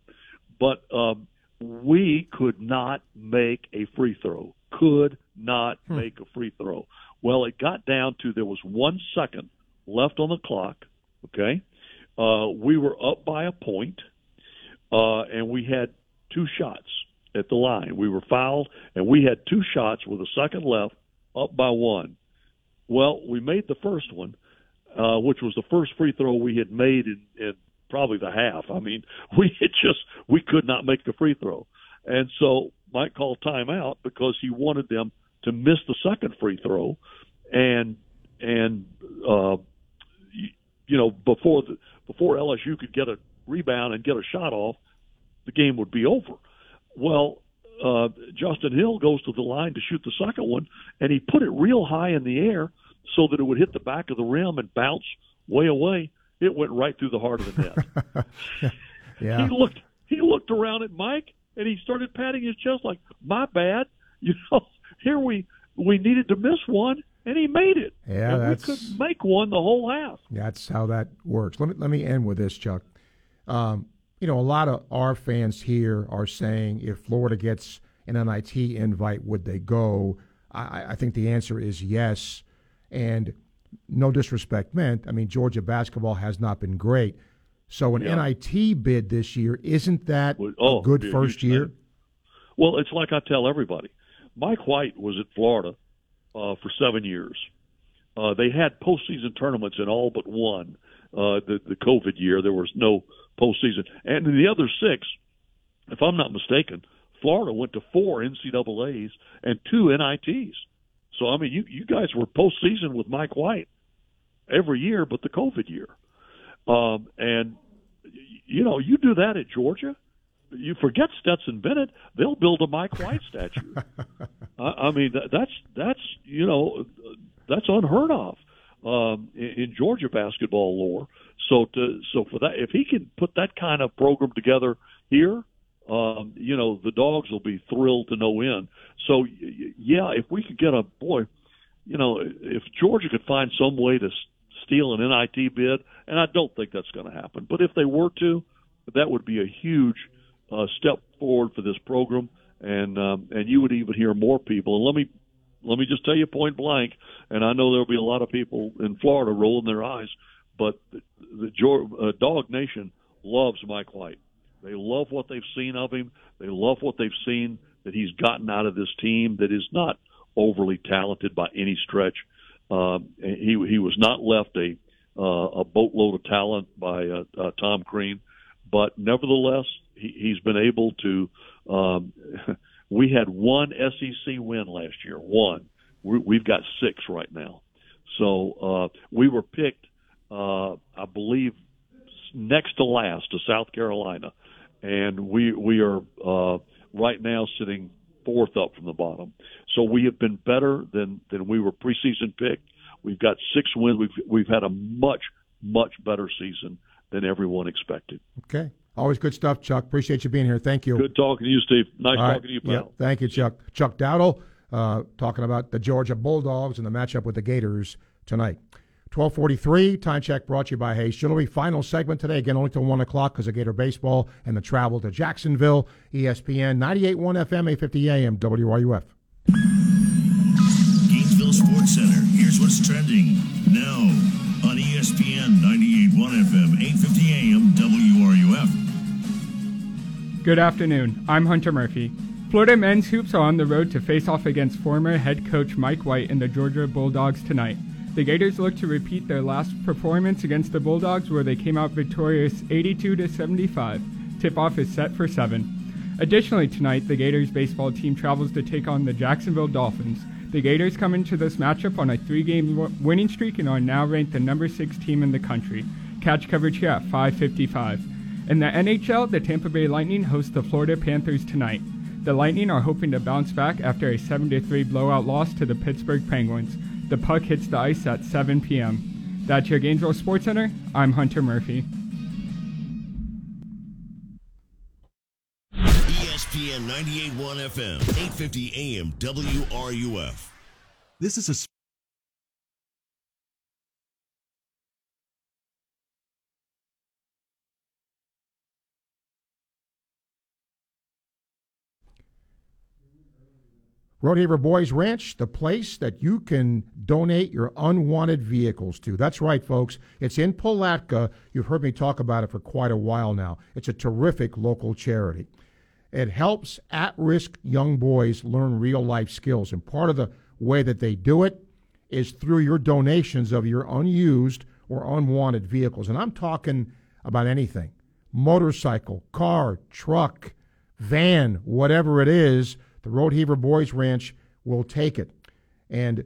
but 0.59 0.83
um, 0.93 1.27
we 1.63 2.27
could 2.31 2.59
not 2.61 3.01
make 3.15 3.67
a 3.73 3.85
free 3.95 4.17
throw. 4.21 4.53
Could 4.71 5.17
not 5.35 5.77
hmm. 5.87 5.97
make 5.97 6.19
a 6.19 6.25
free 6.33 6.51
throw. 6.57 6.87
Well, 7.21 7.45
it 7.45 7.57
got 7.57 7.85
down 7.85 8.15
to 8.21 8.33
there 8.33 8.45
was 8.45 8.59
one 8.63 8.99
second 9.15 9.49
left 9.87 10.19
on 10.19 10.29
the 10.29 10.37
clock. 10.37 10.77
Okay, 11.25 11.61
uh, 12.17 12.49
we 12.49 12.77
were 12.77 12.97
up 13.01 13.23
by 13.23 13.45
a 13.45 13.51
point, 13.51 13.99
uh, 14.91 15.21
and 15.21 15.49
we 15.49 15.63
had 15.63 15.89
two 16.33 16.45
shots 16.57 16.87
at 17.35 17.47
the 17.49 17.55
line. 17.55 17.95
We 17.95 18.09
were 18.09 18.23
fouled, 18.29 18.69
and 18.93 19.07
we 19.07 19.23
had 19.23 19.39
two 19.49 19.61
shots 19.73 20.05
with 20.05 20.19
a 20.19 20.27
second 20.35 20.65
left, 20.65 20.95
up 21.35 21.55
by 21.55 21.69
one. 21.69 22.17
Well, 22.87 23.21
we 23.27 23.39
made 23.39 23.67
the 23.67 23.75
first 23.81 24.11
one, 24.13 24.35
uh, 24.97 25.19
which 25.19 25.39
was 25.41 25.53
the 25.55 25.63
first 25.69 25.93
free 25.97 26.11
throw 26.11 26.33
we 26.33 26.57
had 26.57 26.71
made 26.71 27.05
in, 27.05 27.21
in 27.39 27.53
probably 27.93 28.17
the 28.17 28.31
half. 28.31 28.65
I 28.73 28.79
mean, 28.79 29.03
we 29.37 29.55
had 29.59 29.69
just 29.69 29.99
we 30.27 30.41
could 30.41 30.65
not 30.65 30.83
make 30.83 31.05
the 31.05 31.13
free 31.13 31.35
throw, 31.35 31.67
and 32.05 32.27
so 32.39 32.71
Mike 32.91 33.13
called 33.13 33.37
timeout 33.45 33.97
because 34.03 34.35
he 34.41 34.49
wanted 34.49 34.89
them 34.89 35.11
to 35.43 35.51
miss 35.51 35.77
the 35.87 35.93
second 36.03 36.33
free 36.39 36.59
throw, 36.63 36.97
and 37.51 37.97
and 38.41 38.85
uh, 39.29 39.57
you, 40.31 40.49
you 40.87 40.97
know 40.97 41.11
before 41.11 41.61
the, 41.61 41.77
before 42.07 42.37
LSU 42.37 42.79
could 42.79 42.93
get 42.93 43.07
a 43.07 43.17
rebound 43.45 43.93
and 43.93 44.03
get 44.03 44.15
a 44.15 44.23
shot 44.31 44.53
off, 44.53 44.75
the 45.45 45.51
game 45.51 45.77
would 45.77 45.91
be 45.91 46.07
over. 46.07 46.33
Well, 46.97 47.43
uh, 47.83 48.07
Justin 48.31 48.75
Hill 48.75 48.97
goes 48.97 49.21
to 49.25 49.33
the 49.33 49.41
line 49.43 49.75
to 49.75 49.79
shoot 49.87 50.01
the 50.03 50.25
second 50.25 50.49
one, 50.49 50.67
and 50.99 51.11
he 51.11 51.19
put 51.19 51.43
it 51.43 51.49
real 51.51 51.85
high 51.85 52.09
in 52.09 52.23
the 52.23 52.39
air 52.39 52.71
so 53.15 53.27
that 53.29 53.39
it 53.39 53.43
would 53.43 53.59
hit 53.59 53.71
the 53.71 53.79
back 53.79 54.09
of 54.09 54.17
the 54.17 54.23
rim 54.23 54.57
and 54.57 54.73
bounce 54.73 55.03
way 55.47 55.67
away. 55.67 56.09
It 56.43 56.55
went 56.55 56.71
right 56.71 56.97
through 56.97 57.09
the 57.09 57.19
heart 57.19 57.41
of 57.41 57.55
the 57.55 57.61
net. 57.61 58.73
yeah. 59.21 59.47
He 59.47 59.55
looked 59.55 59.79
he 60.05 60.21
looked 60.21 60.51
around 60.51 60.83
at 60.83 60.91
Mike 60.91 61.33
and 61.55 61.67
he 61.67 61.77
started 61.83 62.13
patting 62.13 62.43
his 62.43 62.55
chest 62.57 62.83
like, 62.83 62.99
"My 63.23 63.45
bad." 63.45 63.87
You 64.25 64.35
know, 64.53 64.65
here 65.01 65.19
we 65.19 65.45
we 65.75 65.97
needed 65.97 66.29
to 66.29 66.37
miss 66.37 66.59
one 66.65 67.03
and 67.25 67.37
he 67.37 67.47
made 67.47 67.75
it. 67.75 67.93
Yeah, 68.07 68.35
and 68.35 68.41
that's 68.41 68.65
we 68.65 68.75
couldn't 68.75 68.97
make 68.97 69.23
one 69.23 69.49
the 69.49 69.57
whole 69.57 69.91
half. 69.91 70.19
That's 70.31 70.69
how 70.69 70.85
that 70.87 71.09
works. 71.25 71.59
Let 71.59 71.69
me 71.69 71.75
let 71.77 71.89
me 71.89 72.05
end 72.05 72.25
with 72.25 72.37
this, 72.37 72.57
Chuck. 72.57 72.83
Um, 73.47 73.87
you 74.19 74.27
know, 74.27 74.39
a 74.39 74.41
lot 74.41 74.69
of 74.69 74.83
our 74.91 75.15
fans 75.15 75.63
here 75.63 76.07
are 76.09 76.25
saying 76.25 76.79
if 76.81 76.99
Florida 76.99 77.35
gets 77.35 77.81
an 78.07 78.13
NIT 78.13 78.55
invite, 78.55 79.25
would 79.25 79.45
they 79.45 79.59
go? 79.59 80.17
I, 80.51 80.91
I 80.91 80.95
think 80.95 81.13
the 81.13 81.29
answer 81.29 81.59
is 81.59 81.83
yes. 81.83 82.43
And 82.91 83.33
no 83.89 84.11
disrespect 84.11 84.73
meant. 84.73 85.05
I 85.07 85.11
mean, 85.11 85.27
Georgia 85.27 85.61
basketball 85.61 86.15
has 86.15 86.39
not 86.39 86.59
been 86.59 86.77
great. 86.77 87.15
So 87.67 87.95
an 87.95 88.03
Yeah. 88.03 88.15
NIT 88.15 88.83
bid 88.83 89.09
this 89.09 89.35
year 89.35 89.59
isn't 89.63 90.05
that 90.05 90.37
oh, 90.59 90.79
a 90.79 90.81
good 90.81 91.09
first 91.11 91.41
year? 91.43 91.71
Well, 92.57 92.77
it's 92.77 92.91
like 92.91 93.11
I 93.11 93.19
tell 93.27 93.47
everybody. 93.47 93.89
Mike 94.35 94.67
White 94.67 94.97
was 94.97 95.17
at 95.19 95.25
Florida 95.33 95.75
uh, 96.35 96.55
for 96.61 96.71
seven 96.79 97.03
years. 97.03 97.37
Uh, 98.15 98.33
they 98.35 98.49
had 98.51 98.79
postseason 98.79 99.37
tournaments 99.37 99.77
in 99.79 99.89
all 99.89 100.11
but 100.11 100.27
one. 100.27 100.77
Uh, 101.13 101.39
the 101.45 101.59
the 101.67 101.75
COVID 101.75 102.13
year, 102.15 102.41
there 102.41 102.53
was 102.53 102.71
no 102.75 103.03
postseason, 103.39 103.85
and 104.03 104.25
in 104.25 104.35
the 104.35 104.47
other 104.47 104.67
six, 104.79 105.07
if 105.91 106.01
I'm 106.01 106.17
not 106.17 106.31
mistaken, 106.31 106.83
Florida 107.21 107.53
went 107.53 107.73
to 107.73 107.81
four 107.91 108.21
NCAA's 108.21 109.11
and 109.43 109.59
two 109.69 109.95
NITs. 109.95 110.55
So 111.19 111.29
I 111.29 111.37
mean, 111.37 111.51
you 111.51 111.63
you 111.69 111.85
guys 111.85 112.13
were 112.15 112.25
postseason 112.25 112.93
with 112.93 113.07
Mike 113.07 113.35
White 113.35 113.67
every 114.49 114.79
year, 114.79 115.05
but 115.05 115.21
the 115.21 115.29
COVID 115.29 115.69
year. 115.69 115.87
Um, 116.67 117.07
and 117.17 117.55
you 118.45 118.63
know, 118.63 118.79
you 118.79 118.97
do 118.97 119.15
that 119.15 119.37
at 119.37 119.49
Georgia, 119.49 119.95
you 120.51 120.75
forget 120.79 121.09
Stetson 121.19 121.59
Bennett, 121.59 121.89
they'll 122.17 122.35
build 122.35 122.61
a 122.61 122.67
Mike 122.67 122.99
White 122.99 123.21
statue. 123.29 123.75
I, 124.59 124.63
I 124.63 124.91
mean, 124.91 125.11
that, 125.13 125.29
that's 125.31 125.51
that's 125.75 125.99
you 126.23 126.45
know, 126.45 126.85
that's 127.47 127.65
unheard 127.67 128.11
of 128.11 128.37
um, 128.85 129.29
in, 129.35 129.63
in 129.63 129.75
Georgia 129.77 130.09
basketball 130.09 130.77
lore. 130.77 131.07
So 131.49 131.65
to 131.73 132.01
so 132.13 132.25
for 132.29 132.39
that, 132.39 132.53
if 132.57 132.69
he 132.71 132.85
can 132.85 133.09
put 133.17 133.35
that 133.35 133.55
kind 133.55 133.81
of 133.81 133.95
program 133.97 134.31
together 134.33 134.77
here, 135.09 135.43
um, 135.89 136.33
you 136.35 136.55
know, 136.55 136.79
the 136.83 136.91
dogs 136.91 137.29
will 137.29 137.41
be 137.41 137.63
thrilled 137.69 138.07
to 138.09 138.15
no 138.15 138.41
end. 138.41 138.67
So 139.07 139.25
yeah, 139.77 140.11
if 140.15 140.25
we 140.29 140.43
could 140.43 140.57
get 140.57 140.73
a 140.73 140.83
boy, 140.83 141.27
you 141.85 141.97
know, 141.97 142.19
if 142.21 142.63
Georgia 142.79 143.09
could 143.09 143.23
find 143.27 143.51
some 143.57 143.77
way 143.77 143.97
to 143.97 144.09
steal 144.65 144.93
an 144.93 145.01
NIT 145.01 145.55
bid, 145.55 145.81
and 146.07 146.19
I 146.19 146.25
don't 146.33 146.55
think 146.55 146.71
that's 146.71 146.89
going 146.91 147.05
to 147.07 147.11
happen, 147.11 147.45
but 147.49 147.61
if 147.61 147.71
they 147.75 147.85
were 147.85 148.09
to, 148.19 148.43
that 148.95 149.09
would 149.09 149.25
be 149.25 149.41
a 149.41 149.55
huge 149.61 149.97
uh, 150.51 150.65
step 150.77 150.99
forward 151.19 151.51
for 151.55 151.61
this 151.61 151.77
program, 151.85 152.29
and 152.61 152.97
um, 152.97 153.27
and 153.31 153.49
you 153.49 153.61
would 153.61 153.71
even 153.71 153.93
hear 153.93 154.13
more 154.13 154.39
people. 154.39 154.77
And 154.77 154.85
let 154.85 154.95
me 154.95 155.09
let 155.63 155.79
me 155.79 155.85
just 155.85 156.05
tell 156.05 156.15
you 156.15 156.27
point 156.27 156.57
blank, 156.57 156.93
and 157.29 157.43
I 157.43 157.53
know 157.53 157.71
there'll 157.71 157.85
be 157.85 157.95
a 157.95 158.01
lot 158.01 158.21
of 158.21 158.29
people 158.29 158.71
in 158.79 158.97
Florida 158.97 159.31
rolling 159.31 159.65
their 159.65 159.83
eyes, 159.83 160.09
but 160.57 160.79
the, 160.91 161.01
the 161.19 161.97
uh, 162.01 162.11
Dog 162.19 162.49
Nation 162.49 162.91
loves 163.23 163.59
Mike 163.65 163.93
White. 163.93 164.19
They 164.63 164.73
love 164.73 165.07
what 165.09 165.27
they've 165.27 165.41
seen 165.55 165.75
of 165.75 165.91
him. 165.91 166.11
They 166.39 166.47
love 166.47 166.77
what 166.81 166.95
they've 166.97 167.09
seen 167.25 167.59
that 167.83 167.93
he's 167.93 168.11
gotten 168.11 168.49
out 168.49 168.65
of 168.65 168.75
this 168.75 168.93
team 169.01 169.37
that 169.39 169.51
is 169.51 169.67
not 169.71 169.99
overly 170.35 170.79
talented 170.83 171.35
by 171.35 171.47
any 171.55 171.77
stretch. 171.83 172.15
Um, 172.71 173.09
he 173.17 173.57
he 173.69 173.77
was 173.77 173.95
not 173.97 174.21
left 174.21 174.55
a 174.55 174.77
uh, 175.19 175.61
a 175.61 175.63
boatload 175.63 176.15
of 176.15 176.23
talent 176.23 176.67
by 176.79 177.05
uh, 177.05 177.23
uh, 177.37 177.51
Tom 177.59 177.83
Crean, 177.83 178.21
but 178.71 178.97
nevertheless 178.97 179.65
he, 179.95 180.15
he's 180.17 180.39
been 180.39 180.57
able 180.57 180.93
to. 181.03 181.29
Um, 181.69 182.13
we 182.89 183.11
had 183.11 183.29
one 183.29 183.71
SEC 183.71 184.35
win 184.37 184.65
last 184.67 184.95
year, 185.05 185.17
one. 185.17 185.65
we 186.01 186.17
we've 186.19 186.43
got 186.43 186.61
six 186.81 187.03
right 187.09 187.31
now. 187.31 187.61
So 188.17 188.53
uh, 188.61 188.97
we 189.11 189.27
were 189.27 189.41
picked, 189.41 189.85
uh, 190.31 190.73
I 190.73 191.05
believe, 191.11 191.53
next 192.33 192.75
to 192.77 192.83
last 192.83 193.29
to 193.31 193.37
South 193.47 193.71
Carolina, 193.71 194.33
and 194.83 195.19
we 195.19 195.53
we 195.53 195.79
are 195.79 196.01
uh, 196.23 196.59
right 196.93 197.19
now 197.19 197.47
sitting 197.57 197.89
fourth 198.25 198.55
up 198.55 198.75
from 198.75 198.85
the 198.85 198.93
bottom. 198.93 199.33
So 199.75 199.83
we 199.83 200.05
have 200.05 200.19
been 200.19 200.35
better 200.35 200.83
than 200.93 201.21
than 201.31 201.47
we 201.47 201.59
were 201.59 201.71
preseason 201.71 202.37
picked. 202.37 202.69
We've 203.01 203.19
got 203.19 203.37
six 203.55 203.71
wins. 203.75 203.97
We've 203.97 204.27
we've 204.27 204.47
had 204.47 204.63
a 204.63 204.69
much 204.69 205.21
much 205.61 205.93
better 206.03 206.29
season 206.37 206.77
than 207.11 207.25
everyone 207.25 207.67
expected. 207.67 208.19
Okay. 208.45 208.71
Always 208.95 209.17
good 209.17 209.33
stuff, 209.33 209.59
Chuck. 209.59 209.85
Appreciate 209.85 210.23
you 210.23 210.29
being 210.29 210.45
here. 210.45 210.59
Thank 210.59 210.85
you. 210.85 210.97
Good 210.97 211.15
talking 211.15 211.45
to 211.45 211.49
you, 211.49 211.59
Steve. 211.61 211.85
Nice 211.97 212.17
All 212.17 212.23
right. 212.23 212.33
talking 212.33 212.47
to 212.47 212.53
you, 212.53 212.61
pal. 212.61 212.73
Yeah, 212.73 212.81
thank 212.99 213.21
you, 213.21 213.27
Chuck. 213.27 213.55
Chuck 213.73 213.97
Dowdle 213.97 214.39
uh, 214.71 215.03
talking 215.17 215.43
about 215.43 215.71
the 215.71 215.79
Georgia 215.79 216.15
Bulldogs 216.15 216.77
and 216.77 216.85
the 216.85 216.91
matchup 216.91 217.23
with 217.23 217.33
the 217.33 217.41
Gators 217.41 217.97
tonight. 218.27 218.59
1243, 219.15 219.97
time 219.97 220.21
check 220.21 220.47
brought 220.47 220.65
to 220.65 220.71
you 220.71 220.77
by 220.77 220.95
Hayes 220.95 221.15
Jewelry. 221.15 221.45
Final 221.45 221.83
segment 221.83 222.19
today, 222.19 222.39
again, 222.39 222.57
only 222.57 222.71
till 222.71 222.83
1 222.83 222.99
o'clock 222.99 223.33
because 223.33 223.47
of 223.47 223.53
Gator 223.53 223.71
Baseball 223.71 224.27
and 224.43 224.57
the 224.57 224.61
travel 224.61 224.99
to 225.01 225.11
Jacksonville. 225.11 225.87
ESPN 226.11 226.79
98.1 226.79 227.45
FM, 227.45 227.69
850 227.71 228.09
AM, 228.09 228.37
WRUF. 228.37 229.03
Gainesville 231.09 231.53
Sports 231.53 231.93
Center. 231.93 232.25
Here's 232.31 232.59
what's 232.59 232.79
trending 232.87 233.35
now 233.69 233.99
on 234.67 234.77
ESPN 234.77 235.59
98.1 235.61 236.43
FM, 236.45 236.81
850 236.81 237.33
AM, 237.33 237.73
WRUF. 237.75 238.69
Good 240.43 240.57
afternoon. 240.57 241.23
I'm 241.29 241.45
Hunter 241.45 241.71
Murphy. 241.71 242.11
Florida 242.49 242.75
men's 242.75 243.09
hoops 243.09 243.35
are 243.35 243.43
on 243.43 243.57
the 243.57 243.67
road 243.67 243.91
to 243.91 244.01
face 244.01 244.27
off 244.27 244.47
against 244.47 244.79
former 244.79 245.17
head 245.17 245.45
coach 245.51 245.77
Mike 245.77 246.03
White 246.03 246.31
and 246.31 246.41
the 246.41 246.47
Georgia 246.47 246.87
Bulldogs 246.87 247.43
tonight. 247.43 247.77
The 248.15 248.23
Gators 248.23 248.59
look 248.59 248.77
to 248.77 248.85
repeat 248.85 249.27
their 249.27 249.41
last 249.41 249.71
performance 249.85 250.43
against 250.43 250.71
the 250.71 250.79
Bulldogs 250.79 251.31
where 251.31 251.43
they 251.43 251.55
came 251.55 251.77
out 251.77 251.89
victorious 251.89 252.61
82 252.69 253.15
to 253.15 253.27
75. 253.27 254.01
Tip-off 254.39 254.77
is 254.77 254.93
set 254.93 255.13
for 255.13 255.27
7. 255.27 256.15
Additionally, 256.19 256.67
tonight 256.67 257.07
the 257.07 257.15
Gators 257.15 257.49
baseball 257.49 257.91
team 257.91 258.13
travels 258.13 258.51
to 258.51 258.61
take 258.61 258.87
on 258.87 259.05
the 259.05 259.13
Jacksonville 259.13 259.67
Dolphins. 259.67 260.19
The 260.51 260.61
Gators 260.61 260.95
come 260.95 261.15
into 261.15 261.35
this 261.35 261.55
matchup 261.55 261.97
on 261.97 262.11
a 262.11 262.17
three-game 262.17 263.03
winning 263.03 263.29
streak 263.29 263.57
and 263.57 263.67
are 263.67 263.79
now 263.79 264.05
ranked 264.05 264.33
the 264.33 264.39
number 264.39 264.67
6 264.67 264.97
team 264.99 265.23
in 265.23 265.31
the 265.31 265.39
country. 265.39 265.83
Catch 266.21 266.49
coverage 266.49 266.77
here 266.77 266.91
at 266.91 267.01
555. 267.05 267.99
In 268.47 268.59
the 268.59 268.67
NHL, 268.67 269.31
the 269.31 269.39
Tampa 269.39 269.69
Bay 269.69 269.87
Lightning 269.87 270.25
host 270.25 270.53
the 270.53 270.61
Florida 270.61 270.95
Panthers 270.95 271.43
tonight. 271.43 271.81
The 272.23 272.33
Lightning 272.33 272.69
are 272.69 272.81
hoping 272.81 273.09
to 273.11 273.19
bounce 273.19 273.51
back 273.51 273.81
after 273.81 274.09
a 274.09 274.19
7-3 274.19 274.87
blowout 274.87 275.25
loss 275.25 275.53
to 275.55 275.65
the 275.65 275.73
Pittsburgh 275.73 276.29
Penguins. 276.29 276.77
The 277.09 277.17
puck 277.17 277.43
hits 277.43 277.67
the 277.67 277.77
ice 277.77 278.07
at 278.07 278.23
7 278.23 278.61
p.m. 278.61 279.43
That's 279.45 279.69
your 279.69 279.79
Gainesville 279.79 280.13
Sports 280.13 280.45
Center. 280.45 280.71
I'm 280.95 281.11
Hunter 281.11 281.41
Murphy. 281.41 281.83
ESPN 285.73 286.87
98.1 286.87 287.69
FM, 287.69 288.01
850 288.01 288.71
AM, 288.75 289.11
WRUF. 289.19 290.49
This 291.19 291.37
is 291.37 291.49
a 291.49 291.53
Rodeheaver 304.23 304.61
Boys 304.61 304.93
Ranch, 304.93 305.35
the 305.35 305.45
place 305.45 305.97
that 305.97 306.23
you 306.23 306.39
can 306.39 306.85
donate 307.03 307.51
your 307.51 307.73
unwanted 307.75 308.41
vehicles 308.41 308.97
to. 309.01 309.17
That's 309.17 309.41
right, 309.41 309.61
folks. 309.61 309.99
It's 310.21 310.37
in 310.37 310.53
Palatka. 310.53 311.29
You've 311.51 311.65
heard 311.65 311.83
me 311.83 311.91
talk 311.91 312.21
about 312.21 312.45
it 312.45 312.49
for 312.49 312.61
quite 312.61 312.91
a 312.91 312.95
while 312.95 313.33
now. 313.33 313.57
It's 313.75 313.89
a 313.89 313.93
terrific 313.93 314.55
local 314.55 314.93
charity. 314.93 315.47
It 316.13 316.29
helps 316.29 316.79
at 316.89 317.13
risk 317.17 317.59
young 317.63 317.97
boys 317.97 318.45
learn 318.45 318.79
real 318.79 319.03
life 319.03 319.29
skills. 319.29 319.73
And 319.73 319.85
part 319.85 320.09
of 320.09 320.15
the 320.15 320.31
way 320.57 320.83
that 320.83 321.01
they 321.01 321.15
do 321.15 321.43
it 321.43 321.61
is 322.09 322.31
through 322.31 322.59
your 322.59 322.77
donations 322.77 323.51
of 323.51 323.65
your 323.65 323.85
unused 323.89 324.63
or 324.87 325.17
unwanted 325.17 325.67
vehicles. 325.67 326.07
And 326.07 326.17
I'm 326.17 326.31
talking 326.31 326.93
about 327.25 327.45
anything 327.45 327.91
motorcycle, 328.31 329.23
car, 329.33 329.79
truck, 329.89 330.53
van, 330.97 331.55
whatever 331.65 332.21
it 332.21 332.27
is, 332.29 332.77
the 333.03 333.09
Rodeheaver 333.09 333.59
Boys 333.59 333.93
Ranch 333.93 334.35
will 334.65 334.83
take 334.83 335.19
it. 335.19 335.29
And 335.89 336.23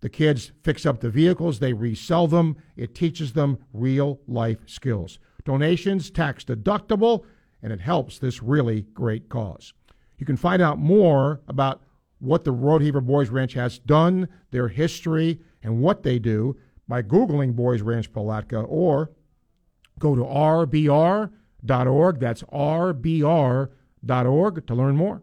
the 0.00 0.08
kids 0.08 0.52
fix 0.62 0.86
up 0.86 1.00
the 1.00 1.10
vehicles, 1.10 1.58
they 1.58 1.72
resell 1.72 2.26
them. 2.26 2.56
It 2.76 2.94
teaches 2.94 3.32
them 3.32 3.58
real 3.72 4.20
life 4.26 4.58
skills. 4.66 5.18
Donations 5.44 6.10
tax 6.10 6.44
deductible, 6.44 7.24
and 7.62 7.72
it 7.72 7.80
helps 7.80 8.18
this 8.18 8.42
really 8.42 8.82
great 8.94 9.28
cause. 9.28 9.74
You 10.18 10.26
can 10.26 10.36
find 10.36 10.62
out 10.62 10.78
more 10.78 11.40
about 11.48 11.82
what 12.18 12.44
the 12.44 12.52
Rodeheaver 12.52 13.04
Boys 13.04 13.28
Ranch 13.30 13.54
has 13.54 13.78
done, 13.80 14.28
their 14.50 14.68
history, 14.68 15.40
and 15.62 15.80
what 15.80 16.02
they 16.02 16.18
do 16.18 16.56
by 16.88 17.02
Googling 17.02 17.54
Boys 17.54 17.82
Ranch 17.82 18.12
Palatka 18.12 18.60
or 18.60 19.10
go 19.98 20.14
to 20.14 20.22
rbr.org. 20.22 21.30
That's 22.20 22.42
rbr.org 22.44 23.70
to 24.66 24.74
learn 24.74 24.96
more. 24.96 25.22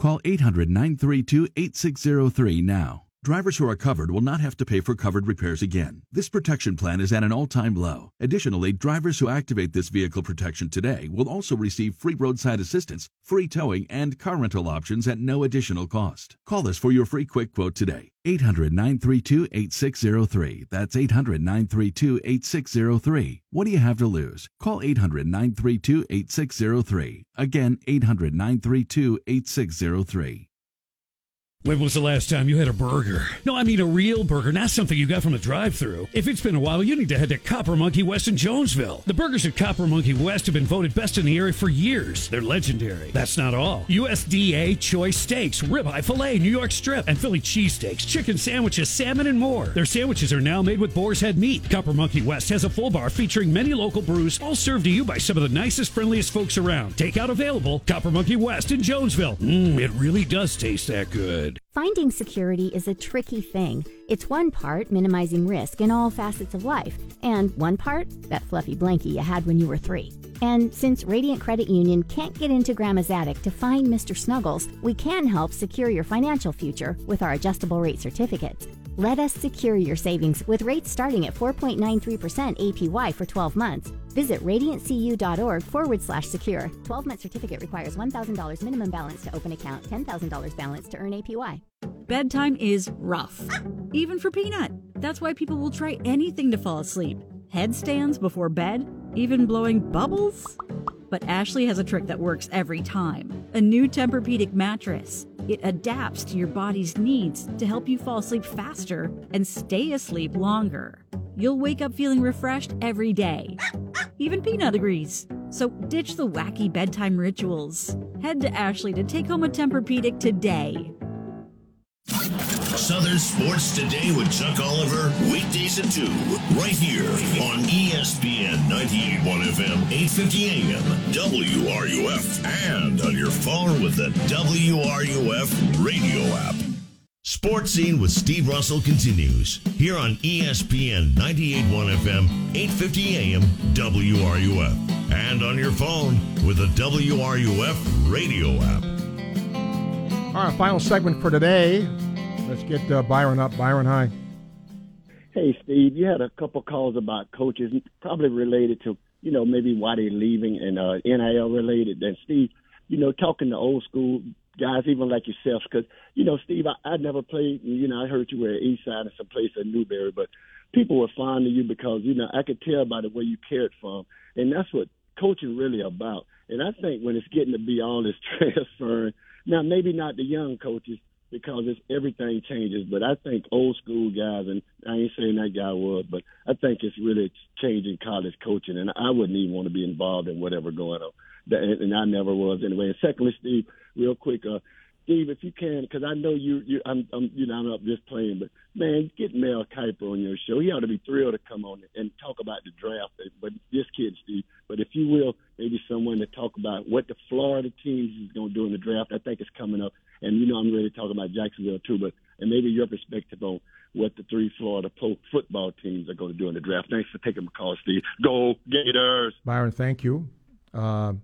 Call 0.00 0.18
800 0.24 0.70
932 0.70 1.48
8603 1.56 2.62
now. 2.62 3.02
Drivers 3.22 3.58
who 3.58 3.68
are 3.68 3.76
covered 3.76 4.10
will 4.10 4.22
not 4.22 4.40
have 4.40 4.56
to 4.56 4.64
pay 4.64 4.80
for 4.80 4.94
covered 4.94 5.26
repairs 5.26 5.60
again. 5.60 6.00
This 6.10 6.30
protection 6.30 6.74
plan 6.74 7.02
is 7.02 7.12
at 7.12 7.22
an 7.22 7.32
all 7.32 7.46
time 7.46 7.74
low. 7.74 8.12
Additionally, 8.18 8.72
drivers 8.72 9.18
who 9.18 9.28
activate 9.28 9.74
this 9.74 9.90
vehicle 9.90 10.22
protection 10.22 10.70
today 10.70 11.06
will 11.12 11.28
also 11.28 11.54
receive 11.54 11.94
free 11.96 12.14
roadside 12.14 12.60
assistance, 12.60 13.10
free 13.22 13.46
towing, 13.46 13.86
and 13.90 14.18
car 14.18 14.38
rental 14.38 14.66
options 14.66 15.06
at 15.06 15.18
no 15.18 15.44
additional 15.44 15.86
cost. 15.86 16.38
Call 16.46 16.66
us 16.66 16.78
for 16.78 16.92
your 16.92 17.04
free 17.04 17.26
quick 17.26 17.52
quote 17.52 17.74
today. 17.74 18.10
800 18.24 18.72
932 18.72 19.48
8603. 19.52 20.64
That's 20.70 20.96
800 20.96 21.42
932 21.42 22.20
8603. 22.24 23.42
What 23.50 23.64
do 23.66 23.70
you 23.70 23.78
have 23.78 23.98
to 23.98 24.06
lose? 24.06 24.48
Call 24.58 24.80
800 24.80 25.26
932 25.26 26.06
8603. 26.08 27.24
Again, 27.36 27.78
800 27.86 28.34
932 28.34 29.20
8603. 29.26 30.49
When 31.62 31.78
was 31.78 31.92
the 31.92 32.00
last 32.00 32.30
time 32.30 32.48
you 32.48 32.56
had 32.56 32.68
a 32.68 32.72
burger? 32.72 33.26
No, 33.44 33.54
I 33.54 33.64
mean 33.64 33.80
a 33.80 33.84
real 33.84 34.24
burger, 34.24 34.50
not 34.50 34.70
something 34.70 34.96
you 34.96 35.04
got 35.04 35.22
from 35.22 35.34
a 35.34 35.38
drive-through. 35.38 36.08
If 36.14 36.26
it's 36.26 36.40
been 36.40 36.54
a 36.54 36.60
while, 36.60 36.82
you 36.82 36.96
need 36.96 37.10
to 37.10 37.18
head 37.18 37.28
to 37.28 37.36
Copper 37.36 37.76
Monkey 37.76 38.02
West 38.02 38.28
in 38.28 38.38
Jonesville. 38.38 39.02
The 39.04 39.12
burgers 39.12 39.44
at 39.44 39.58
Copper 39.58 39.86
Monkey 39.86 40.14
West 40.14 40.46
have 40.46 40.54
been 40.54 40.64
voted 40.64 40.94
best 40.94 41.18
in 41.18 41.26
the 41.26 41.36
area 41.36 41.52
for 41.52 41.68
years. 41.68 42.30
They're 42.30 42.40
legendary. 42.40 43.10
That's 43.10 43.36
not 43.36 43.52
all. 43.52 43.84
USDA 43.90 44.80
choice 44.80 45.18
steaks, 45.18 45.60
ribeye 45.60 46.02
filet, 46.02 46.38
New 46.38 46.50
York 46.50 46.72
strip, 46.72 47.06
and 47.06 47.18
Philly 47.18 47.40
cheesesteaks, 47.40 48.08
chicken 48.08 48.38
sandwiches, 48.38 48.88
salmon, 48.88 49.26
and 49.26 49.38
more. 49.38 49.66
Their 49.66 49.84
sandwiches 49.84 50.32
are 50.32 50.40
now 50.40 50.62
made 50.62 50.80
with 50.80 50.94
boar's 50.94 51.20
head 51.20 51.36
meat. 51.36 51.68
Copper 51.68 51.92
Monkey 51.92 52.22
West 52.22 52.48
has 52.48 52.64
a 52.64 52.70
full 52.70 52.88
bar 52.88 53.10
featuring 53.10 53.52
many 53.52 53.74
local 53.74 54.00
brews, 54.00 54.40
all 54.40 54.54
served 54.54 54.84
to 54.84 54.90
you 54.90 55.04
by 55.04 55.18
some 55.18 55.36
of 55.36 55.42
the 55.42 55.50
nicest, 55.50 55.92
friendliest 55.92 56.32
folks 56.32 56.56
around. 56.56 56.96
Takeout 56.96 57.28
available. 57.28 57.82
Copper 57.86 58.10
Monkey 58.10 58.36
West 58.36 58.72
in 58.72 58.82
Jonesville. 58.82 59.36
Mmm, 59.36 59.78
it 59.78 59.90
really 59.90 60.24
does 60.24 60.56
taste 60.56 60.86
that 60.86 61.10
good. 61.10 61.49
Finding 61.74 62.10
security 62.10 62.68
is 62.68 62.86
a 62.86 62.94
tricky 62.94 63.40
thing. 63.40 63.84
It's 64.08 64.28
one 64.28 64.50
part 64.50 64.90
minimizing 64.90 65.46
risk 65.46 65.80
in 65.80 65.90
all 65.90 66.10
facets 66.10 66.54
of 66.54 66.64
life, 66.64 66.96
and 67.22 67.56
one 67.56 67.76
part 67.76 68.08
that 68.28 68.42
fluffy 68.44 68.76
blankie 68.76 69.14
you 69.14 69.20
had 69.20 69.46
when 69.46 69.58
you 69.58 69.66
were 69.66 69.76
three. 69.76 70.12
And 70.42 70.72
since 70.72 71.04
Radiant 71.04 71.40
Credit 71.40 71.68
Union 71.68 72.02
can't 72.04 72.38
get 72.38 72.50
into 72.50 72.74
Grandma's 72.74 73.10
attic 73.10 73.42
to 73.42 73.50
find 73.50 73.86
Mr. 73.86 74.16
Snuggles, 74.16 74.68
we 74.82 74.94
can 74.94 75.26
help 75.26 75.52
secure 75.52 75.90
your 75.90 76.04
financial 76.04 76.52
future 76.52 76.96
with 77.06 77.22
our 77.22 77.32
adjustable 77.32 77.80
rate 77.80 78.00
certificates. 78.00 78.66
Let 79.00 79.18
us 79.18 79.32
secure 79.32 79.76
your 79.76 79.96
savings 79.96 80.46
with 80.46 80.60
rates 80.60 80.90
starting 80.90 81.26
at 81.26 81.34
4.93% 81.34 82.58
APY 82.58 83.14
for 83.14 83.24
12 83.24 83.56
months. 83.56 83.90
Visit 84.08 84.44
radiantcu.org 84.44 85.62
forward 85.62 86.02
slash 86.02 86.26
secure. 86.26 86.70
12 86.84 87.06
month 87.06 87.20
certificate 87.22 87.62
requires 87.62 87.96
$1,000 87.96 88.62
minimum 88.62 88.90
balance 88.90 89.22
to 89.22 89.34
open 89.34 89.52
account, 89.52 89.88
$10,000 89.88 90.54
balance 90.54 90.86
to 90.88 90.98
earn 90.98 91.12
APY. 91.12 91.62
Bedtime 92.08 92.56
is 92.56 92.90
rough, 92.98 93.40
even 93.94 94.18
for 94.18 94.30
Peanut. 94.30 94.70
That's 94.96 95.22
why 95.22 95.32
people 95.32 95.56
will 95.56 95.70
try 95.70 95.96
anything 96.04 96.50
to 96.50 96.58
fall 96.58 96.80
asleep 96.80 97.16
headstands 97.48 98.18
before 98.18 98.50
bed, 98.50 98.86
even 99.14 99.46
blowing 99.46 99.80
bubbles. 99.80 100.58
But 101.08 101.26
Ashley 101.26 101.64
has 101.64 101.78
a 101.78 101.84
trick 101.84 102.06
that 102.08 102.20
works 102.20 102.50
every 102.52 102.82
time 102.82 103.46
a 103.54 103.62
new 103.62 103.88
Tempur-Pedic 103.88 104.52
mattress. 104.52 105.26
It 105.50 105.58
adapts 105.64 106.22
to 106.26 106.36
your 106.36 106.46
body's 106.46 106.96
needs 106.96 107.48
to 107.58 107.66
help 107.66 107.88
you 107.88 107.98
fall 107.98 108.18
asleep 108.18 108.44
faster 108.44 109.10
and 109.32 109.44
stay 109.44 109.94
asleep 109.94 110.36
longer. 110.36 111.04
You'll 111.34 111.58
wake 111.58 111.82
up 111.82 111.92
feeling 111.92 112.20
refreshed 112.20 112.74
every 112.80 113.12
day. 113.12 113.56
Even 114.20 114.42
Peanut 114.42 114.76
agrees. 114.76 115.26
So 115.50 115.68
ditch 115.88 116.14
the 116.14 116.28
wacky 116.28 116.72
bedtime 116.72 117.16
rituals. 117.16 117.96
Head 118.22 118.40
to 118.42 118.54
Ashley 118.54 118.92
to 118.92 119.02
take 119.02 119.26
home 119.26 119.42
a 119.42 119.48
Tempur-Pedic 119.48 120.20
today. 120.20 120.92
Southern 122.76 123.18
Sports 123.18 123.74
Today 123.74 124.12
with 124.12 124.30
Chuck 124.32 124.60
Oliver, 124.60 125.12
weekdays 125.30 125.78
at 125.78 125.90
2, 125.90 126.06
right 126.58 126.72
here 126.72 127.08
on 127.42 127.62
ESPN 127.64 128.56
98.1 128.68 129.42
FM, 129.42 129.76
850 129.90 130.44
AM, 130.50 130.82
WRUF, 131.12 132.44
and 132.44 133.00
on 133.00 133.16
your 133.16 133.30
phone 133.30 133.82
with 133.82 133.96
the 133.96 134.08
WRUF 134.28 135.84
radio 135.84 136.22
app. 136.36 136.54
Sports 137.24 137.72
Scene 137.72 138.00
with 138.00 138.10
Steve 138.10 138.48
Russell 138.48 138.80
continues 138.80 139.60
here 139.76 139.96
on 139.96 140.16
ESPN 140.16 141.12
98.1 141.14 141.96
FM, 141.96 142.24
850 142.54 143.16
AM, 143.16 143.42
WRUF, 143.74 145.12
and 145.12 145.42
on 145.42 145.58
your 145.58 145.72
phone 145.72 146.18
with 146.46 146.56
the 146.56 146.66
WRUF 146.66 148.10
radio 148.10 148.56
app. 148.62 148.84
Right, 150.34 150.56
final 150.56 150.80
segment 150.80 151.20
for 151.20 151.30
today. 151.30 151.88
Let's 152.50 152.64
get 152.64 152.90
uh, 152.90 153.04
Byron 153.04 153.38
up. 153.38 153.56
Byron, 153.56 153.86
hi. 153.86 154.10
Hey, 155.32 155.56
Steve, 155.62 155.96
you 155.96 156.06
had 156.06 156.20
a 156.20 156.30
couple 156.30 156.60
calls 156.62 156.96
about 156.96 157.30
coaches, 157.30 157.72
probably 158.02 158.28
related 158.28 158.82
to, 158.82 158.98
you 159.20 159.30
know, 159.30 159.44
maybe 159.44 159.72
why 159.72 159.94
they're 159.94 160.10
leaving 160.10 160.58
and 160.60 160.76
uh, 160.76 160.94
NIL 161.04 161.48
related. 161.48 162.02
And 162.02 162.16
Steve, 162.24 162.50
you 162.88 162.98
know, 162.98 163.12
talking 163.12 163.50
to 163.50 163.56
old 163.56 163.84
school 163.88 164.22
guys, 164.58 164.82
even 164.86 165.08
like 165.08 165.28
yourself, 165.28 165.62
because, 165.62 165.88
you 166.14 166.24
know, 166.24 166.38
Steve, 166.42 166.64
I, 166.66 166.88
I 166.88 166.96
never 166.96 167.22
played, 167.22 167.60
you 167.62 167.86
know, 167.86 168.02
I 168.02 168.08
heard 168.08 168.30
you 168.32 168.40
were 168.40 168.52
at 168.52 168.62
Eastside 168.62 169.02
and 169.02 169.12
some 169.16 169.28
place 169.28 169.50
at 169.56 169.64
Newberry, 169.64 170.10
but 170.10 170.26
people 170.74 170.98
were 170.98 171.06
fond 171.16 171.46
of 171.46 171.52
you 171.52 171.62
because, 171.62 172.00
you 172.02 172.16
know, 172.16 172.26
I 172.34 172.42
could 172.42 172.60
tell 172.62 172.84
by 172.84 173.00
the 173.02 173.10
way 173.10 173.22
you 173.22 173.36
cared 173.48 173.70
for 173.80 173.98
them. 173.98 174.06
And 174.34 174.52
that's 174.52 174.74
what 174.74 174.88
coaching 175.20 175.56
really 175.56 175.82
about. 175.82 176.26
And 176.48 176.60
I 176.60 176.72
think 176.80 177.04
when 177.04 177.14
it's 177.14 177.28
getting 177.28 177.52
to 177.52 177.60
be 177.60 177.80
all 177.80 178.02
this 178.02 178.16
transferring, 178.38 179.12
now 179.46 179.62
maybe 179.62 179.92
not 179.92 180.16
the 180.16 180.24
young 180.24 180.58
coaches, 180.58 180.98
because 181.30 181.64
it's 181.66 181.80
everything 181.90 182.42
changes. 182.48 182.86
But 182.90 183.02
I 183.02 183.14
think 183.14 183.44
old 183.52 183.76
school 183.82 184.10
guys, 184.10 184.46
and 184.48 184.62
I 184.86 184.94
ain't 184.94 185.12
saying 185.16 185.36
that 185.36 185.54
guy 185.54 185.72
was, 185.72 186.04
but 186.10 186.22
I 186.46 186.54
think 186.54 186.80
it's 186.82 186.98
really 186.98 187.32
changing 187.60 187.98
college 188.02 188.34
coaching, 188.44 188.78
and 188.78 188.90
I 188.94 189.10
wouldn't 189.10 189.36
even 189.36 189.54
want 189.54 189.68
to 189.68 189.74
be 189.74 189.84
involved 189.84 190.28
in 190.28 190.40
whatever 190.40 190.70
going 190.70 191.02
on. 191.02 191.12
And 191.50 191.94
I 191.94 192.04
never 192.04 192.34
was 192.34 192.60
anyway. 192.64 192.86
And 192.86 192.96
secondly, 193.00 193.34
Steve, 193.40 193.66
real 193.96 194.14
quick, 194.14 194.42
uh, 194.46 194.60
Steve, 195.10 195.28
if 195.28 195.38
you 195.42 195.50
can, 195.50 195.80
because 195.80 196.04
I 196.04 196.14
know 196.14 196.30
you, 196.30 196.62
you, 196.64 196.80
I'm, 196.86 197.08
I'm, 197.12 197.32
you 197.34 197.44
know, 197.44 197.54
I'm 197.54 197.72
up 197.72 197.82
just 197.82 198.06
playing, 198.06 198.38
but 198.38 198.48
man, 198.76 199.10
get 199.18 199.34
Mel 199.34 199.64
Kiper 199.64 200.12
on 200.12 200.20
your 200.20 200.36
show. 200.48 200.60
He 200.60 200.70
ought 200.70 200.80
to 200.80 200.86
be 200.86 201.02
thrilled 201.04 201.34
to 201.34 201.40
come 201.48 201.64
on 201.64 201.82
and 201.96 202.12
talk 202.22 202.36
about 202.40 202.58
the 202.64 202.70
draft. 202.80 203.10
But 203.40 203.50
this 203.72 203.86
kid, 203.96 204.14
Steve, 204.22 204.44
but 204.68 204.78
if 204.78 204.86
you 204.92 205.08
will, 205.08 205.34
maybe 205.58 205.80
someone 205.88 206.18
to 206.18 206.26
talk 206.26 206.52
about 206.56 206.88
what 206.88 207.08
the 207.08 207.16
Florida 207.28 207.72
teams 207.82 208.12
is 208.22 208.32
going 208.32 208.50
to 208.50 208.54
do 208.54 208.66
in 208.66 208.72
the 208.72 208.78
draft. 208.78 209.10
I 209.12 209.18
think 209.18 209.40
it's 209.40 209.50
coming 209.58 209.82
up, 209.82 209.92
and 210.22 210.38
you 210.38 210.46
know, 210.46 210.58
I'm 210.58 210.72
ready 210.72 210.88
to 210.88 210.94
talk 210.94 211.10
about 211.10 211.32
Jacksonville 211.32 211.80
too. 211.80 211.98
But 211.98 212.12
and 212.38 212.48
maybe 212.48 212.68
your 212.68 212.86
perspective 212.86 213.42
on 213.42 213.60
what 213.94 214.14
the 214.16 214.22
three 214.30 214.52
Florida 214.58 214.92
football 215.32 215.72
teams 215.82 216.08
are 216.08 216.14
going 216.14 216.34
to 216.34 216.38
do 216.38 216.46
in 216.46 216.54
the 216.54 216.60
draft. 216.60 216.86
Thanks 216.88 217.10
for 217.10 217.18
taking 217.18 217.46
my 217.46 217.50
call, 217.50 217.76
Steve. 217.82 218.02
Go 218.22 218.54
Gators! 218.70 219.34
Byron, 219.44 219.72
thank 219.72 220.04
you. 220.04 220.28
Uh, 220.72 221.14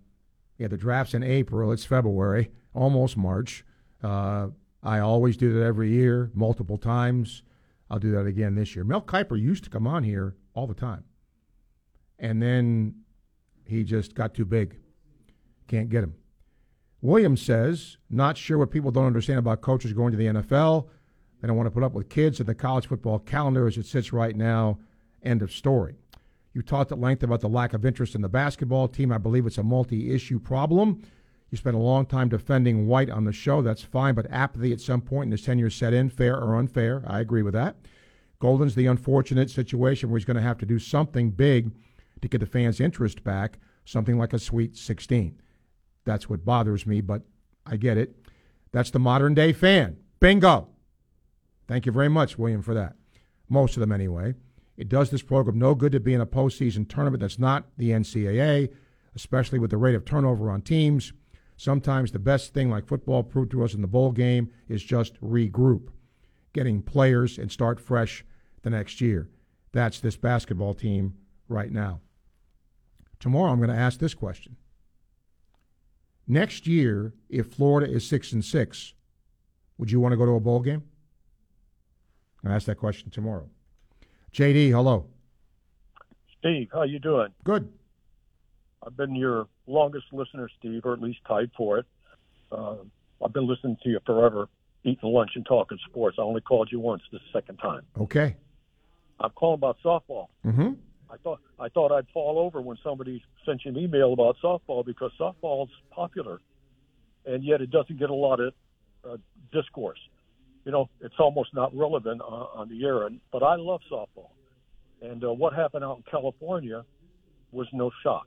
yeah, 0.59 0.67
the 0.67 0.77
draft's 0.77 1.15
in 1.15 1.23
April. 1.23 1.71
It's 1.71 1.85
February, 1.85 2.51
almost 2.75 3.17
March. 3.17 3.63
Uh, 4.07 4.51
I 4.85 5.01
always 5.01 5.37
do 5.37 5.53
that 5.55 5.65
every 5.65 5.91
year, 5.91 6.31
multiple 6.33 6.79
times. 6.79 7.43
I'll 7.91 7.99
do 7.99 8.13
that 8.13 8.27
again 8.27 8.55
this 8.55 8.77
year. 8.77 8.85
Mel 8.85 9.03
Kiper 9.03 9.41
used 9.41 9.65
to 9.65 9.71
come 9.71 9.87
on 9.87 10.05
here 10.05 10.37
all 10.55 10.69
the 10.69 10.75
time. 10.75 11.03
And 12.19 12.41
then 12.41 12.95
he 13.65 13.83
just 13.83 14.15
got 14.15 14.33
too 14.33 14.45
big. 14.45 14.77
Can't 15.67 15.89
get 15.89 16.05
him. 16.05 16.15
Williams 17.01 17.43
says, 17.43 17.97
not 18.09 18.37
sure 18.37 18.59
what 18.59 18.71
people 18.71 18.93
don't 18.93 19.07
understand 19.07 19.41
about 19.41 19.61
coaches 19.61 19.93
going 19.93 20.13
to 20.13 20.19
the 20.19 20.27
NFL. 20.27 20.87
They 21.41 21.49
don't 21.49 21.57
want 21.57 21.67
to 21.67 21.73
put 21.73 21.83
up 21.83 21.93
with 21.93 22.09
kids 22.09 22.41
at 22.41 22.47
the 22.47 22.55
college 22.55 22.87
football 22.87 23.19
calendar 23.19 23.67
as 23.67 23.77
it 23.77 23.87
sits 23.87 24.13
right 24.13 24.37
now. 24.37 24.79
End 25.23 25.43
of 25.43 25.51
story. 25.51 25.97
You 26.55 26.63
talked 26.63 26.93
at 26.93 27.01
length 27.01 27.25
about 27.25 27.41
the 27.41 27.49
lack 27.49 27.75
of 27.75 27.85
interest 27.85 28.15
in 28.15 28.23
the 28.23 28.29
basketball 28.29 28.87
team. 28.87 29.11
I 29.11 29.19
believe 29.19 29.47
it's 29.47 29.59
a 29.59 29.65
multi 29.65 30.15
issue 30.15 30.39
problem. 30.39 31.03
You 31.51 31.59
spent 31.59 31.77
a 31.77 31.81
long 31.81 32.07
time 32.07 32.29
defending 32.29 32.87
White 32.87 33.11
on 33.11 33.25
the 33.25 33.33
show. 33.33 33.63
That's 33.63 33.83
fine, 33.83 34.15
but 34.15 34.31
apathy 34.31 34.73
at 34.73 34.81
some 34.81 35.01
point 35.01 35.29
in 35.29 35.33
his 35.33 35.43
tenure 35.43 35.71
set 35.71 35.93
in, 35.93 36.09
fair 36.09 36.37
or 36.37 36.57
unfair. 36.57 37.03
I 37.07 37.21
agree 37.21 37.43
with 37.43 37.55
that. 37.55 37.77
Golden's 38.39 38.75
the 38.75 38.87
unfortunate 38.87 39.51
situation 39.51 40.11
where 40.11 40.19
he's 40.19 40.25
going 40.25 40.37
to 40.37 40.43
have 40.43 40.59
to 40.59 40.67
do 40.67 40.79
something 40.79 41.31
big 41.31 41.71
to 42.21 42.29
get 42.29 42.39
the 42.39 42.47
fans' 42.47 42.81
interest 42.81 43.23
back, 43.25 43.59
something 43.85 44.19
like 44.19 44.33
a 44.33 44.39
Sweet 44.39 44.77
16. 44.77 45.41
That's 46.05 46.29
what 46.29 46.45
bothers 46.45 46.87
me, 46.87 47.01
but 47.01 47.23
I 47.65 47.77
get 47.77 47.97
it. 47.97 48.17
That's 48.73 48.91
the 48.91 48.99
modern 48.99 49.35
day 49.35 49.53
fan. 49.53 49.97
Bingo. 50.21 50.69
Thank 51.69 51.87
you 51.87 51.93
very 51.93 52.09
much, 52.09 52.39
William, 52.39 52.63
for 52.63 52.75
that. 52.75 52.97
Most 53.49 53.77
of 53.77 53.81
them, 53.81 53.93
anyway. 53.93 54.35
It 54.77 54.89
does 54.89 55.11
this 55.11 55.23
program 55.23 55.59
no 55.59 55.75
good 55.75 55.93
to 55.93 56.01
be 56.01 56.15
in 56.15 56.21
a 56.21 56.27
postseason 56.27 56.89
tournament 56.89 57.21
that's 57.21 57.39
not 57.39 57.67
the 57.79 57.91
NCAA, 57.91 58.69
especially 59.15 59.59
with 59.59 59.71
the 59.71 59.79
rate 59.79 59.95
of 59.95 60.05
turnover 60.05 60.51
on 60.51 60.61
teams. 60.61 61.13
Sometimes 61.57 62.13
the 62.13 62.19
best 62.19 62.53
thing, 62.53 62.71
like 62.71 62.87
football 62.87 63.23
proved 63.23 63.51
to 63.53 63.65
us 63.65 63.75
in 63.75 63.81
the 63.81 63.87
bowl 63.87 64.13
game, 64.13 64.51
is 64.69 64.83
just 64.83 65.21
regroup, 65.21 65.89
getting 66.53 66.83
players 66.83 67.39
and 67.39 67.51
start 67.51 67.81
fresh 67.81 68.25
the 68.63 68.71
next 68.71 69.01
year. 69.01 69.31
That's 69.73 70.01
this 70.01 70.17
basketball 70.17 70.75
team 70.75 71.15
right 71.49 71.71
now. 71.71 72.01
Tomorrow, 73.19 73.53
I'm 73.53 73.59
going 73.59 73.71
to 73.71 73.77
ask 73.77 73.99
this 73.99 74.15
question. 74.15 74.57
Next 76.29 76.67
year, 76.67 77.15
if 77.29 77.47
Florida 77.47 77.91
is 77.91 78.07
six 78.07 78.33
and 78.33 78.45
six, 78.45 78.95
would 79.79 79.91
you 79.91 80.01
want 80.01 80.13
to 80.13 80.17
go 80.17 80.27
to 80.27 80.33
a 80.33 80.41
bowl 80.41 80.61
game? 80.61 80.83
I'll 82.45 82.53
ask 82.53 82.67
that 82.67 82.77
question 82.77 83.11
tomorrow. 83.11 83.49
JD, 84.33 84.71
hello. 84.71 85.07
Steve, 86.39 86.69
how 86.73 86.83
you 86.83 86.99
doing? 86.99 87.29
Good. 87.45 87.73
I've 88.87 88.97
been 88.97 89.17
your 89.17 89.49
longest 89.67 90.07
listener, 90.13 90.49
Steve, 90.59 90.83
or 90.85 90.93
at 90.93 91.03
least 91.03 91.19
tied 91.27 91.51
for 91.57 91.79
it. 91.79 91.87
Uh, 92.53 92.77
I've 93.23 93.33
been 93.33 93.49
listening 93.49 93.77
to 93.83 93.89
you 93.89 94.01
forever, 94.07 94.49
eating 94.85 95.11
lunch 95.11 95.33
and 95.35 95.45
talking 95.45 95.79
sports. 95.89 96.17
I 96.21 96.23
only 96.23 96.41
called 96.41 96.69
you 96.71 96.79
once, 96.79 97.03
this 97.11 97.21
second 97.33 97.57
time. 97.57 97.83
Okay. 97.99 98.37
I'm 99.19 99.31
calling 99.31 99.55
about 99.55 99.79
softball. 99.85 100.29
Mm-hmm. 100.47 100.75
I 101.11 101.17
thought 101.19 101.41
I 101.59 101.69
thought 101.69 101.93
I'd 101.93 102.07
fall 102.13 102.39
over 102.39 102.61
when 102.61 102.77
somebody 102.83 103.23
sent 103.45 103.65
you 103.65 103.71
an 103.71 103.79
email 103.79 104.13
about 104.13 104.37
softball 104.43 104.85
because 104.85 105.11
softball's 105.19 105.71
popular, 105.91 106.41
and 107.25 107.43
yet 107.45 107.61
it 107.61 107.71
doesn't 107.71 107.99
get 107.99 108.11
a 108.11 108.15
lot 108.15 108.41
of 108.41 108.53
uh, 109.09 109.17
discourse. 109.53 110.01
You 110.65 110.73
know, 110.73 110.91
it's 111.01 111.15
almost 111.19 111.55
not 111.55 111.77
relevant 111.77 112.21
uh, 112.21 112.25
on 112.25 112.69
the 112.69 112.85
air. 112.85 113.07
And, 113.07 113.21
but 113.33 113.43
I 113.43 113.55
love 113.57 113.81
softball, 113.91 114.31
and 115.01 115.25
uh, 115.25 115.33
what 115.33 115.55
happened 115.55 115.85
out 115.85 115.99
in 115.99 116.03
California 116.11 116.85
was 117.53 117.67
no 117.73 117.91
shock. 118.03 118.27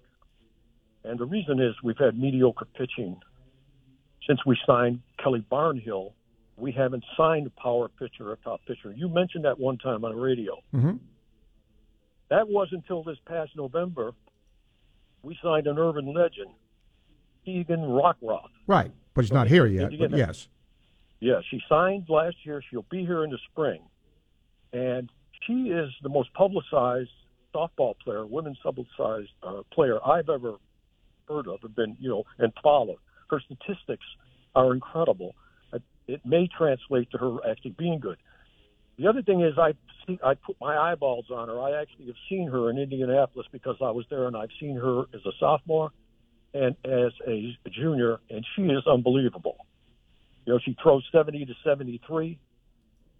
And 1.03 1.19
the 1.19 1.25
reason 1.25 1.59
is 1.59 1.75
we've 1.83 1.97
had 1.97 2.19
mediocre 2.19 2.65
pitching 2.65 3.19
since 4.27 4.45
we 4.45 4.57
signed 4.65 5.01
Kelly 5.21 5.45
Barnhill. 5.51 6.13
We 6.57 6.71
haven't 6.71 7.05
signed 7.15 7.47
a 7.47 7.61
power 7.61 7.87
pitcher, 7.87 8.31
a 8.31 8.37
top 8.37 8.61
pitcher. 8.67 8.91
You 8.91 9.07
mentioned 9.07 9.45
that 9.45 9.59
one 9.59 9.77
time 9.77 10.03
on 10.03 10.13
the 10.13 10.21
radio. 10.21 10.57
Mm-hmm. 10.73 10.97
That 12.29 12.47
was 12.47 12.67
until 12.71 13.03
this 13.03 13.17
past 13.25 13.51
November. 13.55 14.11
We 15.23 15.37
signed 15.41 15.67
an 15.67 15.77
urban 15.77 16.13
legend, 16.13 16.51
Keegan 17.45 17.79
Rockroth. 17.79 18.49
Right, 18.67 18.91
but 19.13 19.21
he's 19.21 19.33
not 19.33 19.47
here 19.47 19.65
yet. 19.65 19.91
But 19.97 20.11
yes. 20.11 20.47
Yeah, 21.19 21.41
she 21.49 21.61
signed 21.67 22.05
last 22.07 22.37
year. 22.43 22.61
She'll 22.69 22.85
be 22.89 23.05
here 23.05 23.23
in 23.23 23.29
the 23.29 23.39
spring. 23.51 23.81
And 24.71 25.09
she 25.45 25.69
is 25.69 25.89
the 26.03 26.09
most 26.09 26.33
publicized 26.33 27.09
softball 27.53 27.97
player, 27.99 28.25
women's 28.25 28.59
publicized 28.59 29.31
uh, 29.43 29.63
player 29.73 29.99
I've 30.05 30.29
ever 30.29 30.55
heard 31.29 31.47
of 31.47 31.59
and 31.63 31.75
been, 31.75 31.95
you 31.99 32.09
know, 32.09 32.23
and 32.37 32.51
followed. 32.61 32.97
Her 33.29 33.39
statistics 33.39 34.05
are 34.55 34.73
incredible. 34.73 35.35
It 36.07 36.25
may 36.25 36.49
translate 36.57 37.11
to 37.11 37.19
her 37.19 37.37
actually 37.47 37.75
being 37.77 37.99
good. 37.99 38.17
The 38.97 39.07
other 39.07 39.21
thing 39.21 39.41
is 39.41 39.53
I 39.59 39.73
see, 40.07 40.19
I 40.23 40.33
put 40.33 40.57
my 40.59 40.75
eyeballs 40.75 41.25
on 41.31 41.47
her. 41.47 41.61
I 41.61 41.79
actually 41.79 42.07
have 42.07 42.15
seen 42.27 42.49
her 42.49 42.71
in 42.71 42.79
Indianapolis 42.79 43.45
because 43.51 43.75
I 43.79 43.91
was 43.91 44.05
there, 44.09 44.25
and 44.25 44.35
I've 44.35 44.49
seen 44.59 44.75
her 44.75 45.01
as 45.13 45.21
a 45.25 45.31
sophomore 45.39 45.91
and 46.55 46.75
as 46.83 47.11
a 47.27 47.55
junior, 47.69 48.19
and 48.31 48.43
she 48.55 48.63
is 48.63 48.83
unbelievable. 48.91 49.57
You 50.45 50.53
know, 50.53 50.59
she 50.65 50.75
throws 50.81 51.07
70 51.11 51.45
to 51.45 51.53
73. 51.63 52.39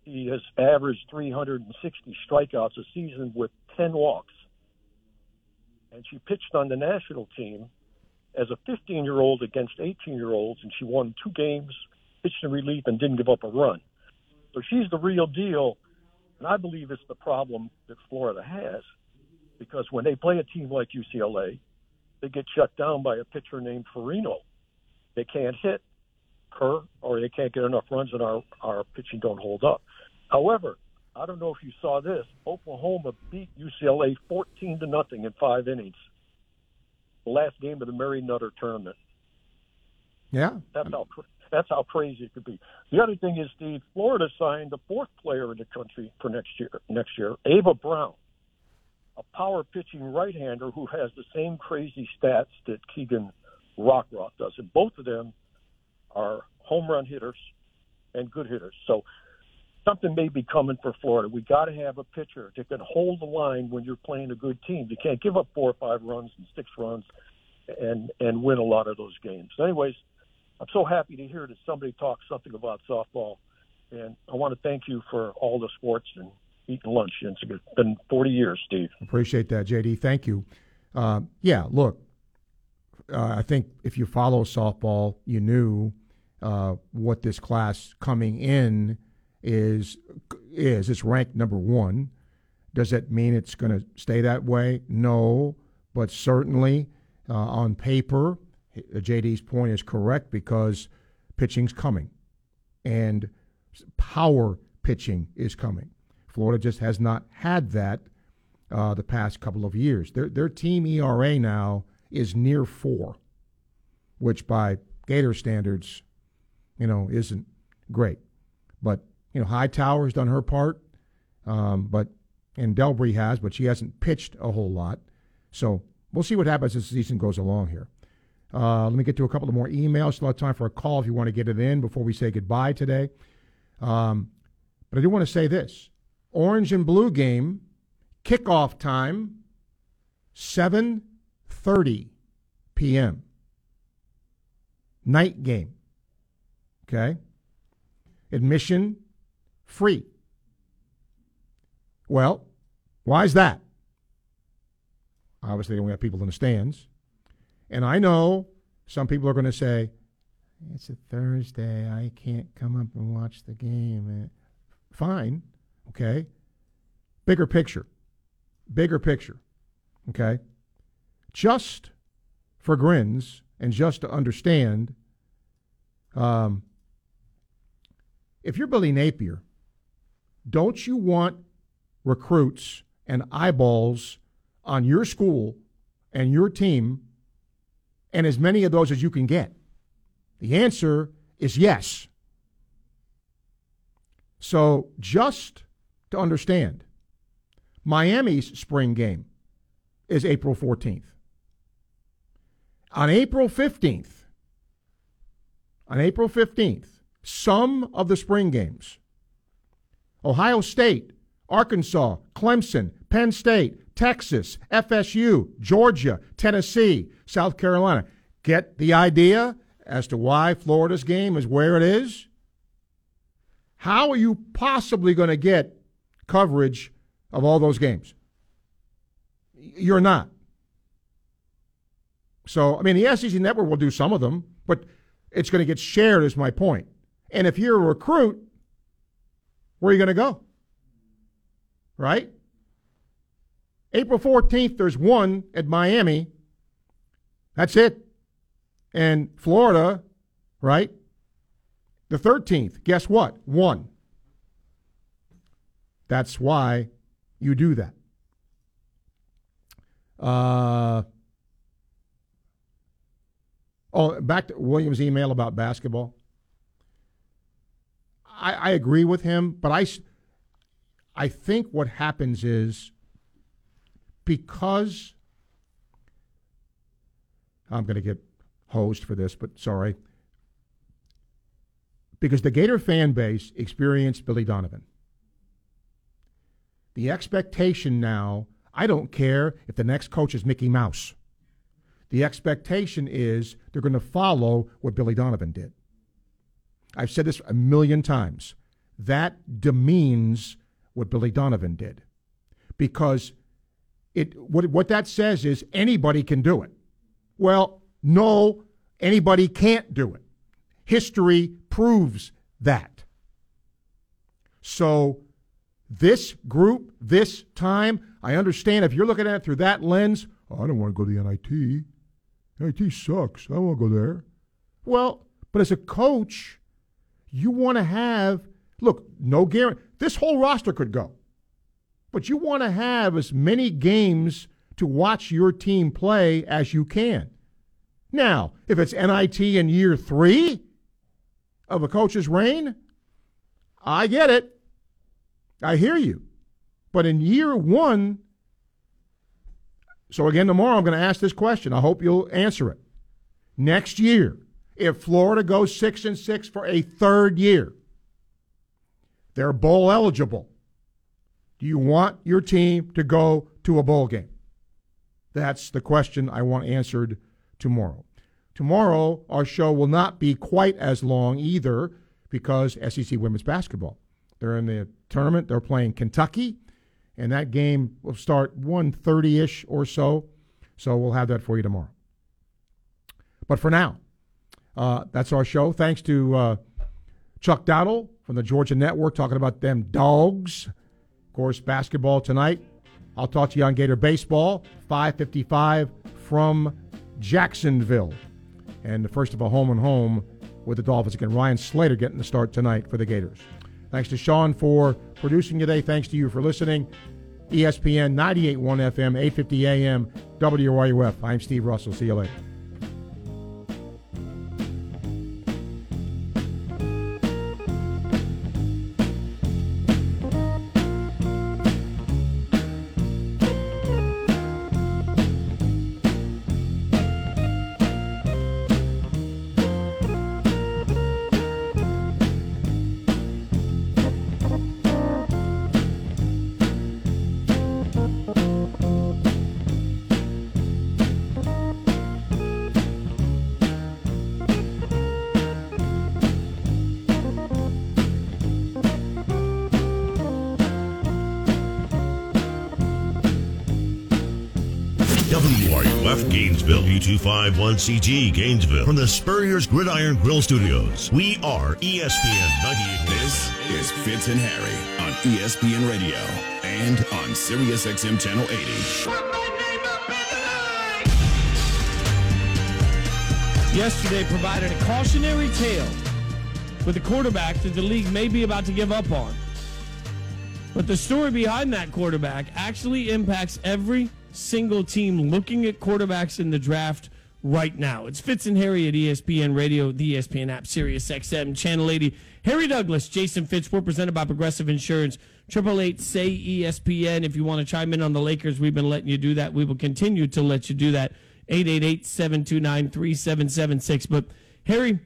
She 0.05 0.27
has 0.31 0.41
averaged 0.57 1.01
360 1.11 2.17
strikeouts 2.27 2.77
a 2.77 2.83
season 2.95 3.31
with 3.35 3.51
10 3.77 3.93
walks. 3.93 4.33
And 5.91 6.03
she 6.09 6.17
pitched 6.27 6.55
on 6.55 6.69
the 6.69 6.75
national 6.75 7.29
team 7.37 7.67
as 8.37 8.47
a 8.51 8.57
15 8.65 9.03
year 9.03 9.19
old 9.19 9.43
against 9.43 9.73
18 9.79 10.15
year 10.15 10.31
olds, 10.31 10.59
and 10.63 10.71
she 10.77 10.85
won 10.85 11.15
two 11.23 11.31
games, 11.31 11.73
pitched 12.23 12.43
in 12.43 12.51
relief, 12.51 12.83
and 12.85 12.99
didn't 12.99 13.17
give 13.17 13.29
up 13.29 13.43
a 13.43 13.49
run. 13.49 13.81
So 14.53 14.61
she's 14.69 14.89
the 14.89 14.97
real 14.97 15.27
deal. 15.27 15.77
And 16.39 16.47
I 16.47 16.57
believe 16.57 16.89
it's 16.91 17.01
the 17.07 17.15
problem 17.15 17.69
that 17.87 17.97
Florida 18.09 18.41
has 18.41 18.81
because 19.59 19.85
when 19.91 20.05
they 20.05 20.15
play 20.15 20.39
a 20.39 20.43
team 20.43 20.71
like 20.71 20.87
UCLA, 20.95 21.59
they 22.21 22.29
get 22.29 22.45
shut 22.55 22.75
down 22.77 23.03
by 23.03 23.17
a 23.17 23.25
pitcher 23.25 23.59
named 23.61 23.85
Faraimo. 23.93 24.37
They 25.15 25.25
can't 25.25 25.55
hit 25.61 25.81
her 26.57 26.79
or 27.01 27.19
they 27.19 27.29
can't 27.29 27.53
get 27.53 27.63
enough 27.63 27.85
runs 27.91 28.11
and 28.13 28.21
our, 28.21 28.41
our 28.61 28.83
pitching 28.95 29.19
don't 29.19 29.39
hold 29.39 29.63
up. 29.63 29.81
However, 30.29 30.77
I 31.15 31.25
don't 31.25 31.39
know 31.39 31.53
if 31.53 31.61
you 31.61 31.71
saw 31.81 32.01
this. 32.01 32.25
Oklahoma 32.47 33.11
beat 33.29 33.49
UCLA 33.59 34.15
14 34.27 34.79
to 34.79 34.87
nothing 34.87 35.25
in 35.25 35.33
five 35.39 35.67
innings. 35.67 35.95
Last 37.29 37.59
game 37.61 37.81
of 37.81 37.87
the 37.87 37.93
Mary 37.93 38.21
Nutter 38.21 38.51
tournament. 38.59 38.95
Yeah. 40.31 40.59
That's 40.73 40.89
how 40.91 41.07
that's 41.51 41.67
how 41.69 41.83
crazy 41.83 42.25
it 42.25 42.33
could 42.33 42.45
be. 42.45 42.59
The 42.91 43.01
other 43.01 43.15
thing 43.15 43.37
is, 43.37 43.49
Steve, 43.55 43.81
Florida 43.93 44.27
signed 44.37 44.71
the 44.71 44.77
fourth 44.87 45.09
player 45.21 45.51
in 45.51 45.57
the 45.57 45.65
country 45.65 46.11
for 46.21 46.29
next 46.29 46.49
year. 46.59 46.69
Next 46.89 47.17
year, 47.17 47.35
Ava 47.45 47.73
Brown, 47.73 48.13
a 49.17 49.23
power 49.35 49.63
pitching 49.63 50.03
right-hander 50.03 50.69
who 50.71 50.85
has 50.87 51.09
the 51.15 51.23
same 51.35 51.57
crazy 51.57 52.07
stats 52.21 52.45
that 52.67 52.79
Keegan 52.93 53.31
Rockroth 53.77 54.31
does, 54.37 54.53
and 54.57 54.71
both 54.73 54.91
of 54.99 55.05
them 55.05 55.33
are 56.11 56.41
home 56.59 56.89
run 56.89 57.05
hitters 57.05 57.37
and 58.13 58.29
good 58.29 58.47
hitters. 58.47 58.75
So 58.85 59.03
something 59.89 60.13
may 60.15 60.29
be 60.29 60.43
coming 60.43 60.77
for 60.81 60.93
Florida. 61.01 61.27
We 61.27 61.41
got 61.41 61.65
to 61.65 61.73
have 61.73 61.97
a 61.97 62.03
pitcher 62.03 62.51
that 62.55 62.69
can 62.69 62.79
hold 62.81 63.21
the 63.21 63.25
line 63.25 63.69
when 63.69 63.83
you're 63.83 63.95
playing 63.95 64.31
a 64.31 64.35
good 64.35 64.59
team. 64.67 64.87
You 64.89 64.97
can't 65.01 65.21
give 65.21 65.35
up 65.35 65.47
four 65.55 65.71
or 65.71 65.75
five 65.79 66.03
runs 66.03 66.31
and 66.37 66.45
six 66.55 66.69
runs 66.77 67.03
and 67.79 68.11
and 68.19 68.41
win 68.41 68.57
a 68.57 68.63
lot 68.63 68.87
of 68.87 68.97
those 68.97 69.17
games. 69.23 69.49
Anyways, 69.59 69.95
I'm 70.59 70.67
so 70.73 70.85
happy 70.85 71.15
to 71.15 71.27
hear 71.27 71.47
that 71.47 71.57
somebody 71.65 71.93
talks 71.93 72.23
something 72.29 72.53
about 72.53 72.81
softball, 72.89 73.37
and 73.91 74.15
I 74.31 74.35
want 74.35 74.53
to 74.53 74.59
thank 74.61 74.83
you 74.87 75.01
for 75.09 75.31
all 75.31 75.59
the 75.59 75.69
sports 75.77 76.07
and 76.15 76.29
eating 76.67 76.91
lunch. 76.91 77.11
It's 77.21 77.39
been 77.75 77.97
40 78.09 78.29
years, 78.29 78.59
Steve. 78.65 78.89
Appreciate 79.01 79.49
that, 79.49 79.67
JD. 79.67 79.99
Thank 79.99 80.27
you. 80.27 80.45
Uh, 80.93 81.21
yeah, 81.41 81.65
look, 81.69 81.99
uh, 83.11 83.35
I 83.37 83.41
think 83.41 83.67
if 83.83 83.97
you 83.97 84.05
follow 84.05 84.43
softball, 84.43 85.15
you 85.25 85.39
knew 85.39 85.93
uh, 86.41 86.75
what 86.91 87.21
this 87.21 87.39
class 87.39 87.93
coming 87.99 88.39
in 88.39 88.97
is. 89.43 89.97
Is 90.51 90.89
it's 90.89 91.03
ranked 91.03 91.35
number 91.35 91.57
one? 91.57 92.09
Does 92.73 92.89
that 92.91 93.11
mean 93.11 93.33
it's 93.33 93.55
going 93.55 93.71
to 93.71 93.85
stay 93.95 94.21
that 94.21 94.43
way? 94.43 94.81
No, 94.87 95.55
but 95.93 96.11
certainly 96.11 96.87
uh, 97.29 97.33
on 97.33 97.75
paper 97.75 98.37
JD's 98.77 99.41
point 99.41 99.71
is 99.71 99.81
correct 99.81 100.31
because 100.31 100.87
pitching's 101.37 101.73
coming, 101.73 102.09
and 102.85 103.29
power 103.97 104.57
pitching 104.83 105.27
is 105.35 105.55
coming. 105.55 105.89
Florida 106.27 106.59
just 106.59 106.79
has 106.79 106.99
not 106.99 107.25
had 107.31 107.71
that 107.71 108.01
uh, 108.71 108.93
the 108.93 109.03
past 109.03 109.39
couple 109.39 109.65
of 109.65 109.75
years. 109.75 110.11
Their 110.11 110.29
their 110.29 110.49
team 110.49 110.85
ERA 110.85 111.39
now 111.39 111.85
is 112.11 112.35
near 112.35 112.65
four, 112.65 113.15
which 114.17 114.47
by 114.47 114.77
Gator 115.07 115.33
standards, 115.33 116.03
you 116.77 116.87
know, 116.87 117.09
isn't 117.11 117.45
great. 117.91 118.19
But 118.81 119.03
you 119.33 119.41
know, 119.41 119.47
Hightower's 119.47 120.13
done 120.13 120.27
her 120.27 120.41
part, 120.41 120.81
um, 121.45 121.83
but 121.83 122.07
and 122.57 122.75
Delbrey 122.75 123.13
has, 123.15 123.39
but 123.39 123.53
she 123.53 123.65
hasn't 123.65 123.99
pitched 123.99 124.35
a 124.39 124.51
whole 124.51 124.71
lot. 124.71 124.99
So 125.51 125.81
we'll 126.11 126.23
see 126.23 126.35
what 126.35 126.47
happens 126.47 126.75
as 126.75 126.89
the 126.89 126.95
season 126.95 127.17
goes 127.17 127.37
along 127.37 127.67
here. 127.67 127.87
Uh, 128.53 128.85
let 128.85 128.93
me 128.93 129.03
get 129.03 129.15
to 129.17 129.23
a 129.23 129.29
couple 129.29 129.47
of 129.47 129.53
more 129.53 129.67
emails. 129.67 130.15
Still 130.15 130.27
have 130.27 130.37
time 130.37 130.55
for 130.55 130.65
a 130.65 130.69
call 130.69 130.99
if 130.99 131.05
you 131.05 131.13
want 131.13 131.27
to 131.27 131.31
get 131.31 131.47
it 131.47 131.59
in 131.59 131.81
before 131.81 132.03
we 132.03 132.13
say 132.13 132.31
goodbye 132.31 132.73
today. 132.73 133.09
Um, 133.79 134.31
but 134.89 134.99
I 134.99 135.01
do 135.01 135.09
want 135.09 135.25
to 135.25 135.31
say 135.31 135.47
this. 135.47 135.89
orange 136.31 136.73
and 136.73 136.85
blue 136.85 137.11
game, 137.11 137.61
kickoff 138.25 138.77
time, 138.77 139.35
7:30 140.35 142.09
p.m. 142.75 143.23
Night 145.05 145.43
game. 145.43 145.75
Okay? 146.87 147.17
Admission 148.31 148.97
free. 149.69 150.03
Well, 152.07 152.45
why 153.03 153.23
is 153.23 153.33
that? 153.35 153.61
Obviously, 155.43 155.79
we 155.79 155.91
have 155.91 155.99
people 155.99 156.19
in 156.19 156.25
the 156.25 156.33
stands. 156.33 156.87
And 157.69 157.85
I 157.85 157.99
know 157.99 158.47
some 158.87 159.07
people 159.07 159.29
are 159.29 159.33
going 159.33 159.45
to 159.45 159.51
say, 159.51 159.91
it's 160.73 160.89
a 160.89 160.97
Thursday. 161.09 161.87
I 161.87 162.11
can't 162.15 162.53
come 162.55 162.75
up 162.75 162.87
and 162.95 163.13
watch 163.13 163.43
the 163.45 163.53
game. 163.53 164.23
Eh, 164.23 164.27
fine. 164.91 165.43
Okay. 165.89 166.25
Bigger 167.25 167.47
picture. 167.47 167.85
Bigger 168.73 168.99
picture. 168.99 169.39
Okay. 170.09 170.39
Just 171.31 171.91
for 172.57 172.75
grins 172.75 173.43
and 173.59 173.71
just 173.71 174.01
to 174.01 174.09
understand, 174.09 174.95
um, 176.15 176.63
if 178.43 178.57
you're 178.57 178.67
Billy 178.67 178.91
Napier, 178.91 179.43
don't 180.49 180.87
you 180.87 180.95
want 180.95 181.37
recruits 182.03 182.83
and 183.05 183.23
eyeballs 183.31 184.17
on 184.63 184.83
your 184.83 185.05
school 185.05 185.57
and 186.13 186.31
your 186.31 186.49
team 186.49 187.01
and 188.13 188.25
as 188.25 188.39
many 188.39 188.63
of 188.63 188.71
those 188.71 188.91
as 188.91 189.03
you 189.03 189.09
can 189.09 189.25
get? 189.25 189.53
The 190.39 190.55
answer 190.55 191.11
is 191.37 191.57
yes. 191.57 192.07
So 194.39 194.89
just 194.99 195.63
to 196.11 196.17
understand, 196.17 196.83
Miami's 197.83 198.57
spring 198.57 198.93
game 198.93 199.25
is 200.07 200.25
April 200.25 200.55
14th. 200.55 201.03
On 202.91 203.09
April 203.09 203.47
15th, 203.47 204.23
on 205.87 205.99
April 205.99 206.29
15th, 206.29 206.87
some 207.23 207.89
of 207.93 208.07
the 208.07 208.15
spring 208.15 208.51
games, 208.51 208.98
Ohio 210.23 210.61
State, 210.61 211.11
Arkansas, 211.47 212.17
Clemson, 212.35 212.91
Penn 213.09 213.31
State, 213.31 213.95
Texas, 213.95 214.57
FSU, 214.71 215.49
Georgia, 215.59 216.19
Tennessee, 216.37 217.09
South 217.25 217.57
Carolina. 217.57 218.05
Get 218.43 218.77
the 218.77 218.93
idea 218.93 219.55
as 219.85 220.07
to 220.07 220.17
why 220.17 220.53
Florida's 220.53 221.03
game 221.03 221.35
is 221.35 221.47
where 221.47 221.75
it 221.75 221.83
is? 221.83 222.27
How 223.77 224.09
are 224.11 224.15
you 224.15 224.37
possibly 224.53 225.13
going 225.13 225.29
to 225.29 225.37
get 225.37 225.77
coverage 226.27 226.93
of 227.33 227.43
all 227.43 227.59
those 227.59 227.79
games? 227.79 228.13
You're 229.53 229.99
not. 229.99 230.29
So, 232.45 232.77
I 232.77 232.81
mean, 232.81 232.95
the 232.95 233.15
SEC 233.15 233.33
network 233.33 233.69
will 233.69 233.77
do 233.77 233.91
some 233.91 234.13
of 234.13 234.21
them, 234.21 234.43
but 234.65 234.83
it's 235.31 235.49
going 235.49 235.59
to 235.59 235.65
get 235.65 235.79
shared, 235.79 236.23
is 236.23 236.37
my 236.37 236.51
point. 236.51 236.87
And 237.31 237.45
if 237.45 237.59
you're 237.59 237.75
a 237.75 237.79
recruit, 237.79 238.41
where 239.79 239.89
are 239.89 239.93
you 239.93 239.97
going 239.97 240.07
to 240.07 240.13
go? 240.13 240.41
Right? 241.97 242.29
April 243.93 244.19
14th, 244.19 244.77
there's 244.77 244.97
one 244.97 245.43
at 245.53 245.67
Miami. 245.67 246.27
That's 247.55 247.75
it. 247.75 248.05
And 248.93 249.29
Florida, 249.35 250.03
right? 250.61 250.91
The 252.09 252.17
13th, 252.17 252.83
guess 252.83 253.09
what? 253.09 253.35
One. 253.45 253.89
That's 256.07 256.39
why 256.39 256.89
you 257.39 257.55
do 257.55 257.75
that. 257.75 257.93
Uh, 260.19 261.03
oh, 263.93 264.19
back 264.21 264.47
to 264.47 264.57
Williams' 264.57 265.01
email 265.01 265.31
about 265.31 265.55
basketball. 265.55 266.15
I, 268.39 268.53
I 268.53 268.69
agree 268.71 269.03
with 269.03 269.21
him, 269.21 269.51
but 269.51 269.71
I, 269.71 269.85
I 271.15 271.27
think 271.27 271.67
what 271.71 271.87
happens 271.87 272.43
is 272.43 272.91
because 274.25 275.13
I'm 277.69 277.85
going 277.85 277.95
to 277.95 278.01
get 278.01 278.23
hosed 278.67 279.03
for 279.03 279.15
this, 279.15 279.35
but 279.35 279.59
sorry. 279.59 279.95
Because 282.19 282.41
the 282.41 282.51
Gator 282.51 282.79
fan 282.79 283.11
base 283.13 283.51
experienced 283.55 284.25
Billy 284.25 284.43
Donovan. 284.43 284.83
The 286.95 287.11
expectation 287.11 287.99
now, 287.99 288.47
I 288.73 288.87
don't 288.87 289.11
care 289.11 289.55
if 289.67 289.75
the 289.75 289.83
next 289.83 290.09
coach 290.09 290.35
is 290.35 290.45
Mickey 290.45 290.69
Mouse. 290.69 291.13
The 292.09 292.23
expectation 292.23 293.07
is 293.07 293.55
they're 293.71 293.81
going 293.81 293.93
to 293.93 293.99
follow 293.99 294.69
what 294.81 294.95
Billy 294.95 295.13
Donovan 295.13 295.51
did. 295.51 295.73
I've 296.95 297.11
said 297.11 297.25
this 297.25 297.41
a 297.47 297.53
million 297.53 298.01
times. 298.01 298.55
That 298.97 299.61
demeans 299.61 300.57
what 300.93 301.09
Billy 301.09 301.31
Donovan 301.31 301.75
did. 301.75 302.03
Because 302.77 303.33
it 304.15 304.37
what, 304.37 304.65
what 304.67 304.87
that 304.87 305.07
says 305.07 305.45
is 305.45 305.63
anybody 305.73 306.23
can 306.23 306.41
do 306.41 306.61
it. 306.61 306.71
Well, 307.37 307.81
no, 308.01 308.63
anybody 308.99 309.47
can't 309.47 309.93
do 309.93 310.13
it. 310.13 310.21
History 310.83 311.53
proves 311.69 312.31
that. 312.59 313.03
So, 314.61 315.21
this 315.89 316.35
group, 316.47 316.93
this 316.99 317.45
time, 317.55 318.17
I 318.21 318.35
understand 318.35 318.85
if 318.85 318.93
you're 318.93 319.05
looking 319.05 319.27
at 319.27 319.35
it 319.35 319.43
through 319.43 319.55
that 319.57 319.81
lens, 319.81 320.27
oh, 320.51 320.63
I 320.63 320.67
don't 320.67 320.77
want 320.77 320.93
to 320.93 320.97
go 320.97 321.05
to 321.05 321.11
the 321.11 321.23
NIT. 321.23 321.85
NIT 322.59 322.93
sucks. 322.93 323.47
I 323.49 323.55
to 323.55 323.75
go 323.75 323.89
there. 323.89 324.25
Well, 324.85 325.25
but 325.51 325.61
as 325.61 325.71
a 325.71 325.77
coach, 325.77 326.58
you 327.31 327.51
want 327.51 327.77
to 327.77 327.83
have, 327.83 328.47
look, 328.81 329.05
no 329.19 329.45
guarantee. 329.45 329.81
This 329.99 330.15
whole 330.15 330.39
roster 330.39 330.73
could 330.73 330.91
go. 330.91 331.13
But 332.11 332.29
you 332.29 332.37
want 332.37 332.63
to 332.63 332.71
have 332.71 333.15
as 333.15 333.33
many 333.33 333.69
games 333.69 334.47
to 334.77 334.87
watch 334.87 335.31
your 335.31 335.51
team 335.51 335.91
play 335.91 336.45
as 336.45 336.73
you 336.73 336.85
can. 336.85 337.29
Now, 338.11 338.53
if 338.67 338.79
it's 338.79 338.93
NIT 338.93 339.39
in 339.39 339.69
year 339.69 339.95
three 339.95 340.63
of 341.67 341.83
a 341.83 341.87
coach's 341.87 342.27
reign, 342.27 342.75
I 343.83 344.07
get 344.07 344.29
it. 344.29 344.59
I 345.61 345.75
hear 345.75 345.95
you. 345.95 346.23
But 346.91 347.05
in 347.05 347.21
year 347.21 347.55
one, 347.55 348.19
so 350.11 350.27
again, 350.27 350.47
tomorrow 350.47 350.77
I'm 350.77 350.83
going 350.83 350.97
to 350.97 351.03
ask 351.03 351.19
this 351.19 351.33
question. 351.33 351.73
I 351.73 351.81
hope 351.81 352.01
you'll 352.01 352.29
answer 352.31 352.69
it. 352.71 352.79
Next 353.57 353.99
year, 353.99 354.37
if 354.79 355.03
Florida 355.03 355.43
goes 355.43 355.75
six 355.75 356.05
and 356.05 356.17
six 356.17 356.47
for 356.47 356.65
a 356.65 356.81
third 356.81 357.37
year, 357.37 357.73
they're 359.35 359.53
bowl 359.53 359.91
eligible. 359.91 360.49
Do 361.59 361.65
you 361.65 361.77
want 361.77 362.19
your 362.23 362.41
team 362.41 362.91
to 362.91 363.03
go 363.03 363.49
to 363.63 363.79
a 363.79 363.83
bowl 363.83 364.07
game? 364.07 364.29
That's 365.33 365.69
the 365.69 365.81
question 365.81 366.29
I 366.29 366.41
want 366.41 366.65
answered 366.65 367.17
tomorrow. 367.59 368.05
Tomorrow, 368.55 369.23
our 369.29 369.45
show 369.45 369.71
will 369.71 369.87
not 369.87 370.19
be 370.19 370.35
quite 370.35 370.77
as 370.77 371.03
long 371.03 371.37
either 371.37 371.91
because 372.29 372.77
SEC 372.89 373.19
women's 373.19 373.43
basketball. 373.43 373.97
They're 374.39 374.57
in 374.57 374.65
the 374.65 374.87
tournament. 375.09 375.47
They're 375.47 375.59
playing 375.59 375.93
Kentucky, 375.93 376.57
and 377.17 377.31
that 377.31 377.51
game 377.51 377.97
will 378.01 378.15
start 378.15 378.59
1.30ish 378.59 379.65
or 379.67 379.85
so. 379.85 380.25
So 380.77 380.95
we'll 380.97 381.13
have 381.13 381.27
that 381.27 381.41
for 381.41 381.57
you 381.57 381.63
tomorrow. 381.63 381.89
But 383.47 383.59
for 383.59 383.69
now, 383.69 383.97
uh, 384.79 385.03
that's 385.11 385.33
our 385.33 385.43
show. 385.43 385.73
Thanks 385.73 386.01
to 386.03 386.35
uh, 386.35 386.55
Chuck 387.41 387.65
Dowdle 387.65 388.07
from 388.23 388.37
the 388.37 388.43
Georgia 388.43 388.75
Network 388.75 389.13
talking 389.13 389.35
about 389.35 389.59
them 389.59 389.83
dogs. 389.91 390.67
Of 390.67 391.33
course, 391.33 391.59
basketball 391.59 392.21
tonight. 392.21 392.61
I'll 393.17 393.27
talk 393.27 393.49
to 393.51 393.59
you 393.59 393.65
on 393.65 393.73
Gator 393.73 393.97
Baseball, 393.97 394.63
555 394.87 395.89
from 396.25 396.79
Jacksonville. 397.19 398.13
And 398.85 399.03
the 399.03 399.09
first 399.09 399.33
of 399.33 399.41
a 399.41 399.49
home 399.49 399.69
and 399.69 399.79
home 399.79 400.23
with 400.65 400.77
the 400.77 400.83
Dolphins 400.83 401.15
again. 401.15 401.33
Ryan 401.33 401.57
Slater 401.57 401.97
getting 401.97 402.17
the 402.17 402.23
start 402.23 402.53
tonight 402.53 402.89
for 402.89 402.95
the 402.95 403.05
Gators. 403.05 403.39
Thanks 403.91 404.07
to 404.09 404.17
Sean 404.17 404.53
for 404.53 404.93
producing 405.15 405.59
today. 405.59 405.81
Thanks 405.81 406.07
to 406.09 406.15
you 406.15 406.29
for 406.29 406.41
listening. 406.41 406.87
ESPN 407.49 408.13
98.1 408.13 408.57
FM, 408.93 409.17
850 409.17 409.67
AM, 409.67 410.05
WRUF. 410.37 411.15
I'm 411.21 411.41
Steve 411.41 411.65
Russell. 411.65 411.91
See 411.91 412.05
you 412.05 412.15
later. 412.15 412.31
Gainesville, 456.29 456.83
U251CG 456.83 458.33
Gainesville, 458.33 458.85
from 458.85 458.95
the 458.95 459.07
Spurrier's 459.07 459.67
Gridiron 459.67 460.15
Grill 460.17 460.41
Studios. 460.41 461.11
We 461.11 461.37
are 461.43 461.75
ESPN 461.75 462.63
98. 462.63 463.09
This 463.09 463.51
is 463.69 463.91
Fitz 463.91 464.27
and 464.27 464.39
Harry 464.39 465.05
on 465.05 465.13
ESPN 465.23 465.89
Radio 465.89 466.17
and 466.63 466.99
on 466.99 467.29
SiriusXM 467.35 468.19
Channel 468.19 468.45
80. 468.49 469.39
yesterday 473.79 474.25
provided 474.25 474.69
a 474.71 474.79
cautionary 474.83 475.47
tale 475.51 475.87
with 476.85 476.97
a 476.97 476.99
quarterback 476.99 477.55
that 477.61 477.73
the 477.73 477.81
league 477.81 478.11
may 478.11 478.27
be 478.27 478.43
about 478.43 478.65
to 478.65 478.73
give 478.73 478.91
up 478.91 479.09
on. 479.09 479.33
But 480.73 480.85
the 480.85 480.97
story 480.97 481.31
behind 481.31 481.71
that 481.73 481.91
quarterback 481.91 482.47
actually 482.55 483.09
impacts 483.09 483.57
every 483.63 484.09
single 484.31 484.83
team 484.83 485.29
looking 485.29 485.65
at 485.65 485.79
quarterbacks 485.79 486.39
in 486.39 486.49
the 486.49 486.59
draft 486.59 487.09
right 487.43 487.77
now. 487.77 488.05
It's 488.05 488.19
Fitz 488.19 488.45
and 488.45 488.57
Harry 488.57 488.87
at 488.87 488.93
ESPN 488.93 489.55
Radio, 489.55 489.91
the 489.91 490.15
ESPN 490.15 490.51
app, 490.51 490.67
Sirius 490.67 491.09
XM, 491.09 491.55
Channel 491.55 491.89
80. 491.89 492.15
Harry 492.45 492.67
Douglas, 492.67 493.09
Jason 493.09 493.45
Fitz, 493.45 493.71
we're 493.71 493.81
presented 493.81 494.13
by 494.13 494.25
Progressive 494.25 494.69
Insurance. 494.69 495.17
Triple 495.49 495.81
eight 495.81 495.99
say 495.99 496.29
ESPN. 496.29 497.23
If 497.23 497.35
you 497.35 497.43
want 497.43 497.59
to 497.59 497.65
chime 497.65 497.93
in 497.93 498.01
on 498.01 498.13
the 498.13 498.21
Lakers, 498.21 498.59
we've 498.59 498.73
been 498.73 498.89
letting 498.89 499.09
you 499.09 499.17
do 499.17 499.33
that. 499.33 499.53
We 499.53 499.65
will 499.65 499.75
continue 499.75 500.27
to 500.27 500.41
let 500.41 500.69
you 500.69 500.75
do 500.75 500.91
that. 500.91 501.11
888-729-3776. 501.49 504.09
But 504.09 504.25
Harry, 504.67 504.99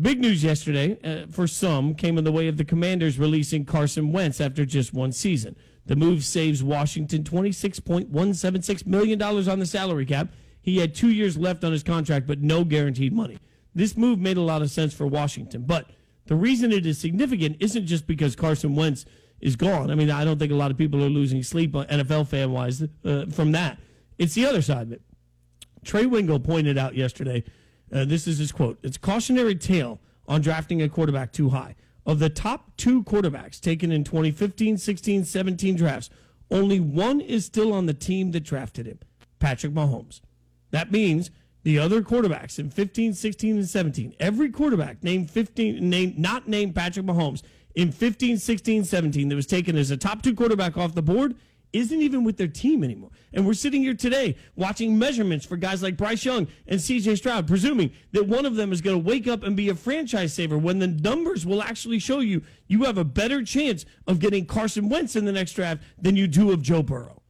big 0.00 0.20
news 0.20 0.42
yesterday 0.42 0.98
uh, 1.04 1.26
for 1.30 1.46
some 1.46 1.94
came 1.94 2.16
in 2.16 2.24
the 2.24 2.32
way 2.32 2.48
of 2.48 2.56
the 2.56 2.64
Commanders 2.64 3.18
releasing 3.18 3.66
Carson 3.66 4.12
Wentz 4.12 4.40
after 4.40 4.64
just 4.64 4.94
one 4.94 5.12
season. 5.12 5.54
The 5.86 5.96
move 5.96 6.24
saves 6.24 6.62
Washington 6.62 7.24
$26.176 7.24 8.86
million 8.86 9.20
on 9.20 9.58
the 9.58 9.66
salary 9.66 10.06
cap. 10.06 10.28
He 10.60 10.78
had 10.78 10.94
two 10.94 11.10
years 11.10 11.36
left 11.36 11.64
on 11.64 11.72
his 11.72 11.82
contract, 11.82 12.26
but 12.26 12.40
no 12.40 12.64
guaranteed 12.64 13.12
money. 13.12 13.38
This 13.74 13.96
move 13.96 14.20
made 14.20 14.36
a 14.36 14.42
lot 14.42 14.62
of 14.62 14.70
sense 14.70 14.94
for 14.94 15.06
Washington. 15.06 15.64
But 15.66 15.90
the 16.26 16.36
reason 16.36 16.70
it 16.72 16.86
is 16.86 16.98
significant 16.98 17.56
isn't 17.58 17.86
just 17.86 18.06
because 18.06 18.36
Carson 18.36 18.76
Wentz 18.76 19.04
is 19.40 19.56
gone. 19.56 19.90
I 19.90 19.96
mean, 19.96 20.10
I 20.10 20.24
don't 20.24 20.38
think 20.38 20.52
a 20.52 20.56
lot 20.56 20.70
of 20.70 20.78
people 20.78 21.02
are 21.02 21.08
losing 21.08 21.42
sleep, 21.42 21.74
uh, 21.74 21.84
NFL 21.86 22.28
fan 22.28 22.52
wise, 22.52 22.82
uh, 23.04 23.26
from 23.26 23.52
that. 23.52 23.78
It's 24.18 24.34
the 24.34 24.46
other 24.46 24.62
side 24.62 24.82
of 24.82 24.92
it. 24.92 25.02
Trey 25.84 26.06
Wingo 26.06 26.38
pointed 26.38 26.78
out 26.78 26.94
yesterday. 26.94 27.42
Uh, 27.92 28.04
this 28.04 28.28
is 28.28 28.38
his 28.38 28.52
quote. 28.52 28.78
It's 28.82 28.96
cautionary 28.96 29.56
tale 29.56 30.00
on 30.28 30.40
drafting 30.40 30.80
a 30.80 30.88
quarterback 30.88 31.32
too 31.32 31.50
high. 31.50 31.74
Of 32.04 32.18
the 32.18 32.30
top 32.30 32.76
two 32.76 33.04
quarterbacks 33.04 33.60
taken 33.60 33.92
in 33.92 34.04
2015, 34.04 34.76
16, 34.78 35.24
17 35.24 35.76
drafts, 35.76 36.10
only 36.50 36.80
one 36.80 37.20
is 37.20 37.44
still 37.44 37.72
on 37.72 37.86
the 37.86 37.94
team 37.94 38.32
that 38.32 38.40
drafted 38.40 38.86
him 38.86 38.98
Patrick 39.38 39.72
Mahomes. 39.72 40.20
That 40.70 40.90
means 40.90 41.30
the 41.62 41.78
other 41.78 42.02
quarterbacks 42.02 42.58
in 42.58 42.70
15, 42.70 43.14
16, 43.14 43.56
and 43.56 43.68
17, 43.68 44.14
every 44.18 44.50
quarterback 44.50 45.02
named 45.02 45.30
15, 45.30 45.88
named, 45.88 46.18
not 46.18 46.48
named 46.48 46.74
Patrick 46.74 47.06
Mahomes 47.06 47.42
in 47.74 47.92
15, 47.92 48.38
16, 48.38 48.84
17 48.84 49.28
that 49.28 49.36
was 49.36 49.46
taken 49.46 49.76
as 49.76 49.90
a 49.90 49.96
top 49.96 50.22
two 50.22 50.34
quarterback 50.34 50.76
off 50.76 50.94
the 50.94 51.02
board 51.02 51.36
isn't 51.72 52.00
even 52.02 52.24
with 52.24 52.36
their 52.36 52.48
team 52.48 52.84
anymore. 52.84 53.10
And 53.32 53.46
we're 53.46 53.54
sitting 53.54 53.82
here 53.82 53.94
today 53.94 54.36
watching 54.56 54.98
measurements 54.98 55.46
for 55.46 55.56
guys 55.56 55.82
like 55.82 55.96
Bryce 55.96 56.24
Young 56.24 56.46
and 56.66 56.78
CJ 56.78 57.16
Stroud, 57.16 57.46
presuming 57.46 57.92
that 58.12 58.26
one 58.26 58.44
of 58.44 58.56
them 58.56 58.72
is 58.72 58.80
going 58.80 58.96
to 59.02 59.02
wake 59.08 59.26
up 59.26 59.42
and 59.42 59.56
be 59.56 59.68
a 59.70 59.74
franchise 59.74 60.34
saver 60.34 60.58
when 60.58 60.78
the 60.78 60.86
numbers 60.88 61.46
will 61.46 61.62
actually 61.62 61.98
show 61.98 62.20
you 62.20 62.42
you 62.68 62.84
have 62.84 62.98
a 62.98 63.04
better 63.04 63.42
chance 63.42 63.84
of 64.06 64.18
getting 64.18 64.44
Carson 64.44 64.88
Wentz 64.88 65.16
in 65.16 65.24
the 65.24 65.32
next 65.32 65.52
draft 65.52 65.82
than 65.98 66.14
you 66.16 66.26
do 66.26 66.52
of 66.52 66.60
Joe 66.62 66.82
Burrow. 66.82 67.22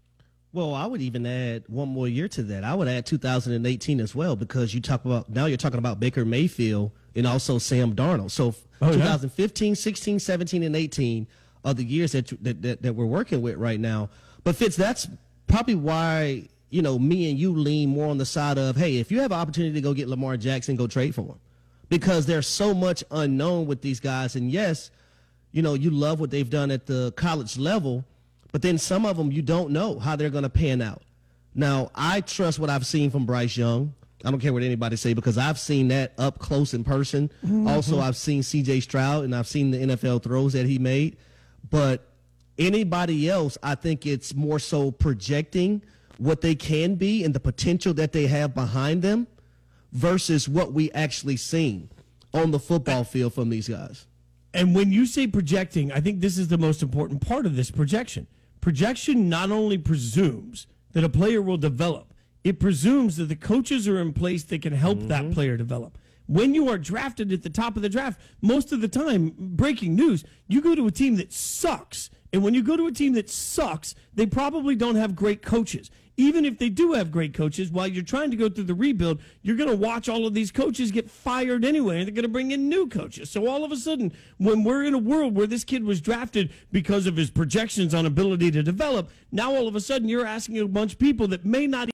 Well, 0.53 0.75
I 0.75 0.85
would 0.87 1.01
even 1.01 1.25
add 1.25 1.65
one 1.69 1.89
more 1.89 2.07
year 2.09 2.29
to 2.29 2.43
that. 2.43 2.63
I 2.63 2.75
would 2.75 2.87
add 2.89 3.07
2018 3.07 4.01
as 4.01 4.15
well 4.15 4.37
because 4.37 4.75
you 4.75 4.81
talk 4.83 5.05
about 5.05 5.31
now 5.31 5.47
you're 5.47 5.57
talking 5.57 5.79
about 5.79 5.99
Baker 5.99 6.25
Mayfield 6.27 6.93
and 7.15 7.27
also 7.27 7.59
Sam 7.59 7.95
Darnold. 7.95 8.31
So 8.31 8.55
Oh, 8.83 8.87
yeah. 8.87 8.95
2015, 8.95 9.77
16, 9.77 10.19
17, 10.19 10.63
and 10.65 10.75
18 10.75 11.29
are 11.65 11.73
the 11.73 11.85
years 11.85 12.11
that, 12.13 12.27
that 12.43 12.61
that 12.63 12.83
that 12.83 12.95
we're 12.95 13.07
working 13.07 13.41
with 13.41 13.55
right 13.57 13.79
now. 13.79 14.11
But 14.45 14.57
Fitz, 14.57 14.77
that's 14.77 15.09
probably 15.47 15.75
why 15.75 16.49
you 16.71 16.83
know 16.83 16.99
me 16.99 17.31
and 17.31 17.39
you 17.39 17.53
lean 17.53 17.91
more 17.91 18.09
on 18.09 18.19
the 18.19 18.27
side 18.27 18.59
of 18.59 18.77
hey, 18.77 18.97
if 18.99 19.11
you 19.13 19.21
have 19.21 19.33
an 19.33 19.39
opportunity 19.39 19.75
to 19.75 19.81
go 19.81 19.95
get 19.95 20.09
Lamar 20.09 20.37
Jackson, 20.37 20.77
go 20.77 20.87
trade 20.87 21.15
for 21.15 21.23
him 21.23 21.39
because 21.89 22.27
there's 22.27 22.47
so 22.47 22.73
much 22.75 23.05
unknown 23.11 23.67
with 23.67 23.83
these 23.83 24.01
guys. 24.01 24.35
And 24.37 24.51
yes, 24.51 24.91
you 25.53 25.63
know 25.63 25.75
you 25.75 25.91
love 25.91 26.19
what 26.21 26.31
they've 26.31 26.49
done 26.49 26.71
at 26.71 26.87
the 26.87 27.13
college 27.17 27.59
level, 27.59 28.05
but 28.53 28.63
then 28.63 28.79
some 28.79 29.05
of 29.07 29.17
them 29.17 29.31
you 29.31 29.43
don't 29.43 29.71
know 29.71 29.99
how 29.99 30.17
they're 30.17 30.31
going 30.31 30.45
to 30.45 30.49
pan 30.51 30.81
out. 30.83 31.03
Now, 31.55 31.91
I 31.95 32.23
trust 32.23 32.59
what 32.59 32.71
I've 32.71 32.87
seen 32.87 33.11
from 33.11 33.27
Bryce 33.27 33.57
Young. 33.59 33.93
I 34.25 34.31
don't 34.31 34.41
care 34.41 34.53
what 34.55 34.63
anybody 34.63 34.97
say 34.97 35.13
because 35.15 35.37
I've 35.37 35.59
seen 35.59 35.89
that 35.89 36.13
up 36.17 36.39
close 36.39 36.73
in 36.73 36.83
person. 36.85 37.31
Mhm. 37.45 37.69
Also, 37.69 38.01
I've 38.01 38.17
seen 38.17 38.43
C.J. 38.43 38.81
Stroud 38.81 39.25
and 39.25 39.35
I've 39.35 39.49
seen 39.49 39.71
the 39.73 39.79
NFL 39.79 40.23
throws 40.23 40.53
that 40.55 40.65
he 40.65 40.79
made. 40.79 41.17
But 41.69 42.09
anybody 42.59 43.29
else, 43.29 43.59
I 43.63 43.75
think 43.75 44.07
it's 44.07 44.35
more 44.35 44.59
so 44.59 44.91
projecting 44.91 45.83
what 46.19 46.41
they 46.41 46.55
can 46.55 46.95
be 46.95 47.25
and 47.25 47.35
the 47.35 47.41
potential 47.41 47.95
that 47.95 48.13
they 48.13 48.27
have 48.27 48.55
behind 48.55 49.03
them 49.03 49.27
versus 49.93 50.49
what 50.49 50.73
we 50.73 50.91
actually 50.93 51.37
seen 51.37 51.91
on 52.33 52.51
the 52.51 52.59
football 52.59 53.05
field 53.05 53.35
from 53.35 53.51
these 53.51 53.69
guys. 53.69 54.07
And 54.55 54.75
when 54.75 54.93
you 54.93 55.07
say 55.07 55.27
projecting, 55.27 55.93
I 55.93 56.01
think 56.01 56.21
this 56.21 56.39
is 56.39 56.49
the 56.49 56.59
most 56.59 56.83
important 56.83 57.27
part 57.27 57.47
of 57.47 57.57
this 57.57 57.71
projection. 57.71 58.27
Projection 58.61 59.29
not 59.29 59.51
only 59.51 59.79
presumes 59.79 60.67
that 60.93 61.05
a 61.05 61.09
player 61.09 61.41
will 61.43 61.57
develop, 61.57 62.13
it 62.45 62.61
presumes 62.61 63.17
that 63.17 63.27
the 63.27 63.37
coaches 63.37 63.89
are 63.89 64.01
in 64.01 64.13
place 64.13 64.43
that 64.45 64.63
can 64.63 64.73
help 64.73 65.01
that 65.01 65.23
mm-hmm. 65.23 65.33
player 65.33 65.57
develop. 65.57 65.99
When 66.27 66.55
you 66.55 66.69
are 66.69 66.79
drafted 66.79 67.33
at 67.33 67.43
the 67.43 67.51
top 67.51 67.77
of 67.77 67.83
the 67.83 67.89
draft, 67.89 68.21
most 68.41 68.73
of 68.73 68.81
the 68.81 68.89
time, 68.89 69.35
breaking 69.37 69.95
news, 69.95 70.25
you 70.49 70.61
go 70.61 70.75
to 70.75 70.87
a 70.87 70.91
team 70.91 71.17
that 71.17 71.33
sucks. 71.33 72.11
And 72.33 72.43
when 72.43 72.55
you 72.55 72.63
go 72.63 72.77
to 72.77 72.87
a 72.87 72.93
team 72.93 73.13
that 73.15 73.29
sucks, 73.29 73.95
they 74.15 74.27
probably 74.27 74.75
don't 74.75 74.97
have 74.97 75.15
great 75.15 75.43
coaches. 75.43 75.91
Even 76.19 76.45
if 76.45 76.59
they 76.59 76.69
do 76.69 76.93
have 76.93 77.11
great 77.11 77.33
coaches, 77.33 77.71
while 77.71 77.87
you're 77.87 78.05
trying 78.05 78.31
to 78.31 78.37
go 78.37 78.49
through 78.49 78.65
the 78.65 78.75
rebuild, 78.75 79.21
you're 79.41 79.57
going 79.57 79.71
to 79.71 79.77
watch 79.77 80.11
all 80.11 80.27
of 80.27 80.35
these 80.35 80.51
coaches 80.51 80.91
get 80.91 81.11
fired 81.11 81.65
anyway, 81.65 81.99
and 81.99 82.07
they're 82.07 82.15
going 82.15 82.23
to 82.23 82.29
bring 82.29 82.51
in 82.51 82.69
new 82.69 82.87
coaches. 82.87 83.31
So 83.31 83.49
all 83.49 83.65
of 83.65 83.73
a 83.73 83.77
sudden, 83.77 84.13
when 84.37 84.63
we're 84.63 84.85
in 84.85 84.93
a 84.93 84.99
world 84.99 85.35
where 85.35 85.47
this 85.47 85.65
kid 85.65 85.85
was 85.85 86.03
drafted 86.03 86.53
because 86.71 87.07
of 87.07 87.17
his 87.17 87.31
projections 87.31 87.95
on 87.95 88.05
ability 88.05 88.51
to 88.51 88.63
develop, 88.63 89.11
now 89.31 89.55
all 89.55 89.67
of 89.67 89.75
a 89.75 89.81
sudden 89.81 90.09
you're 90.09 90.27
asking 90.27 90.59
a 90.59 90.69
bunch 90.69 90.93
of 90.93 90.99
people 90.99 91.29
that 91.29 91.47
may 91.47 91.67
not 91.67 91.89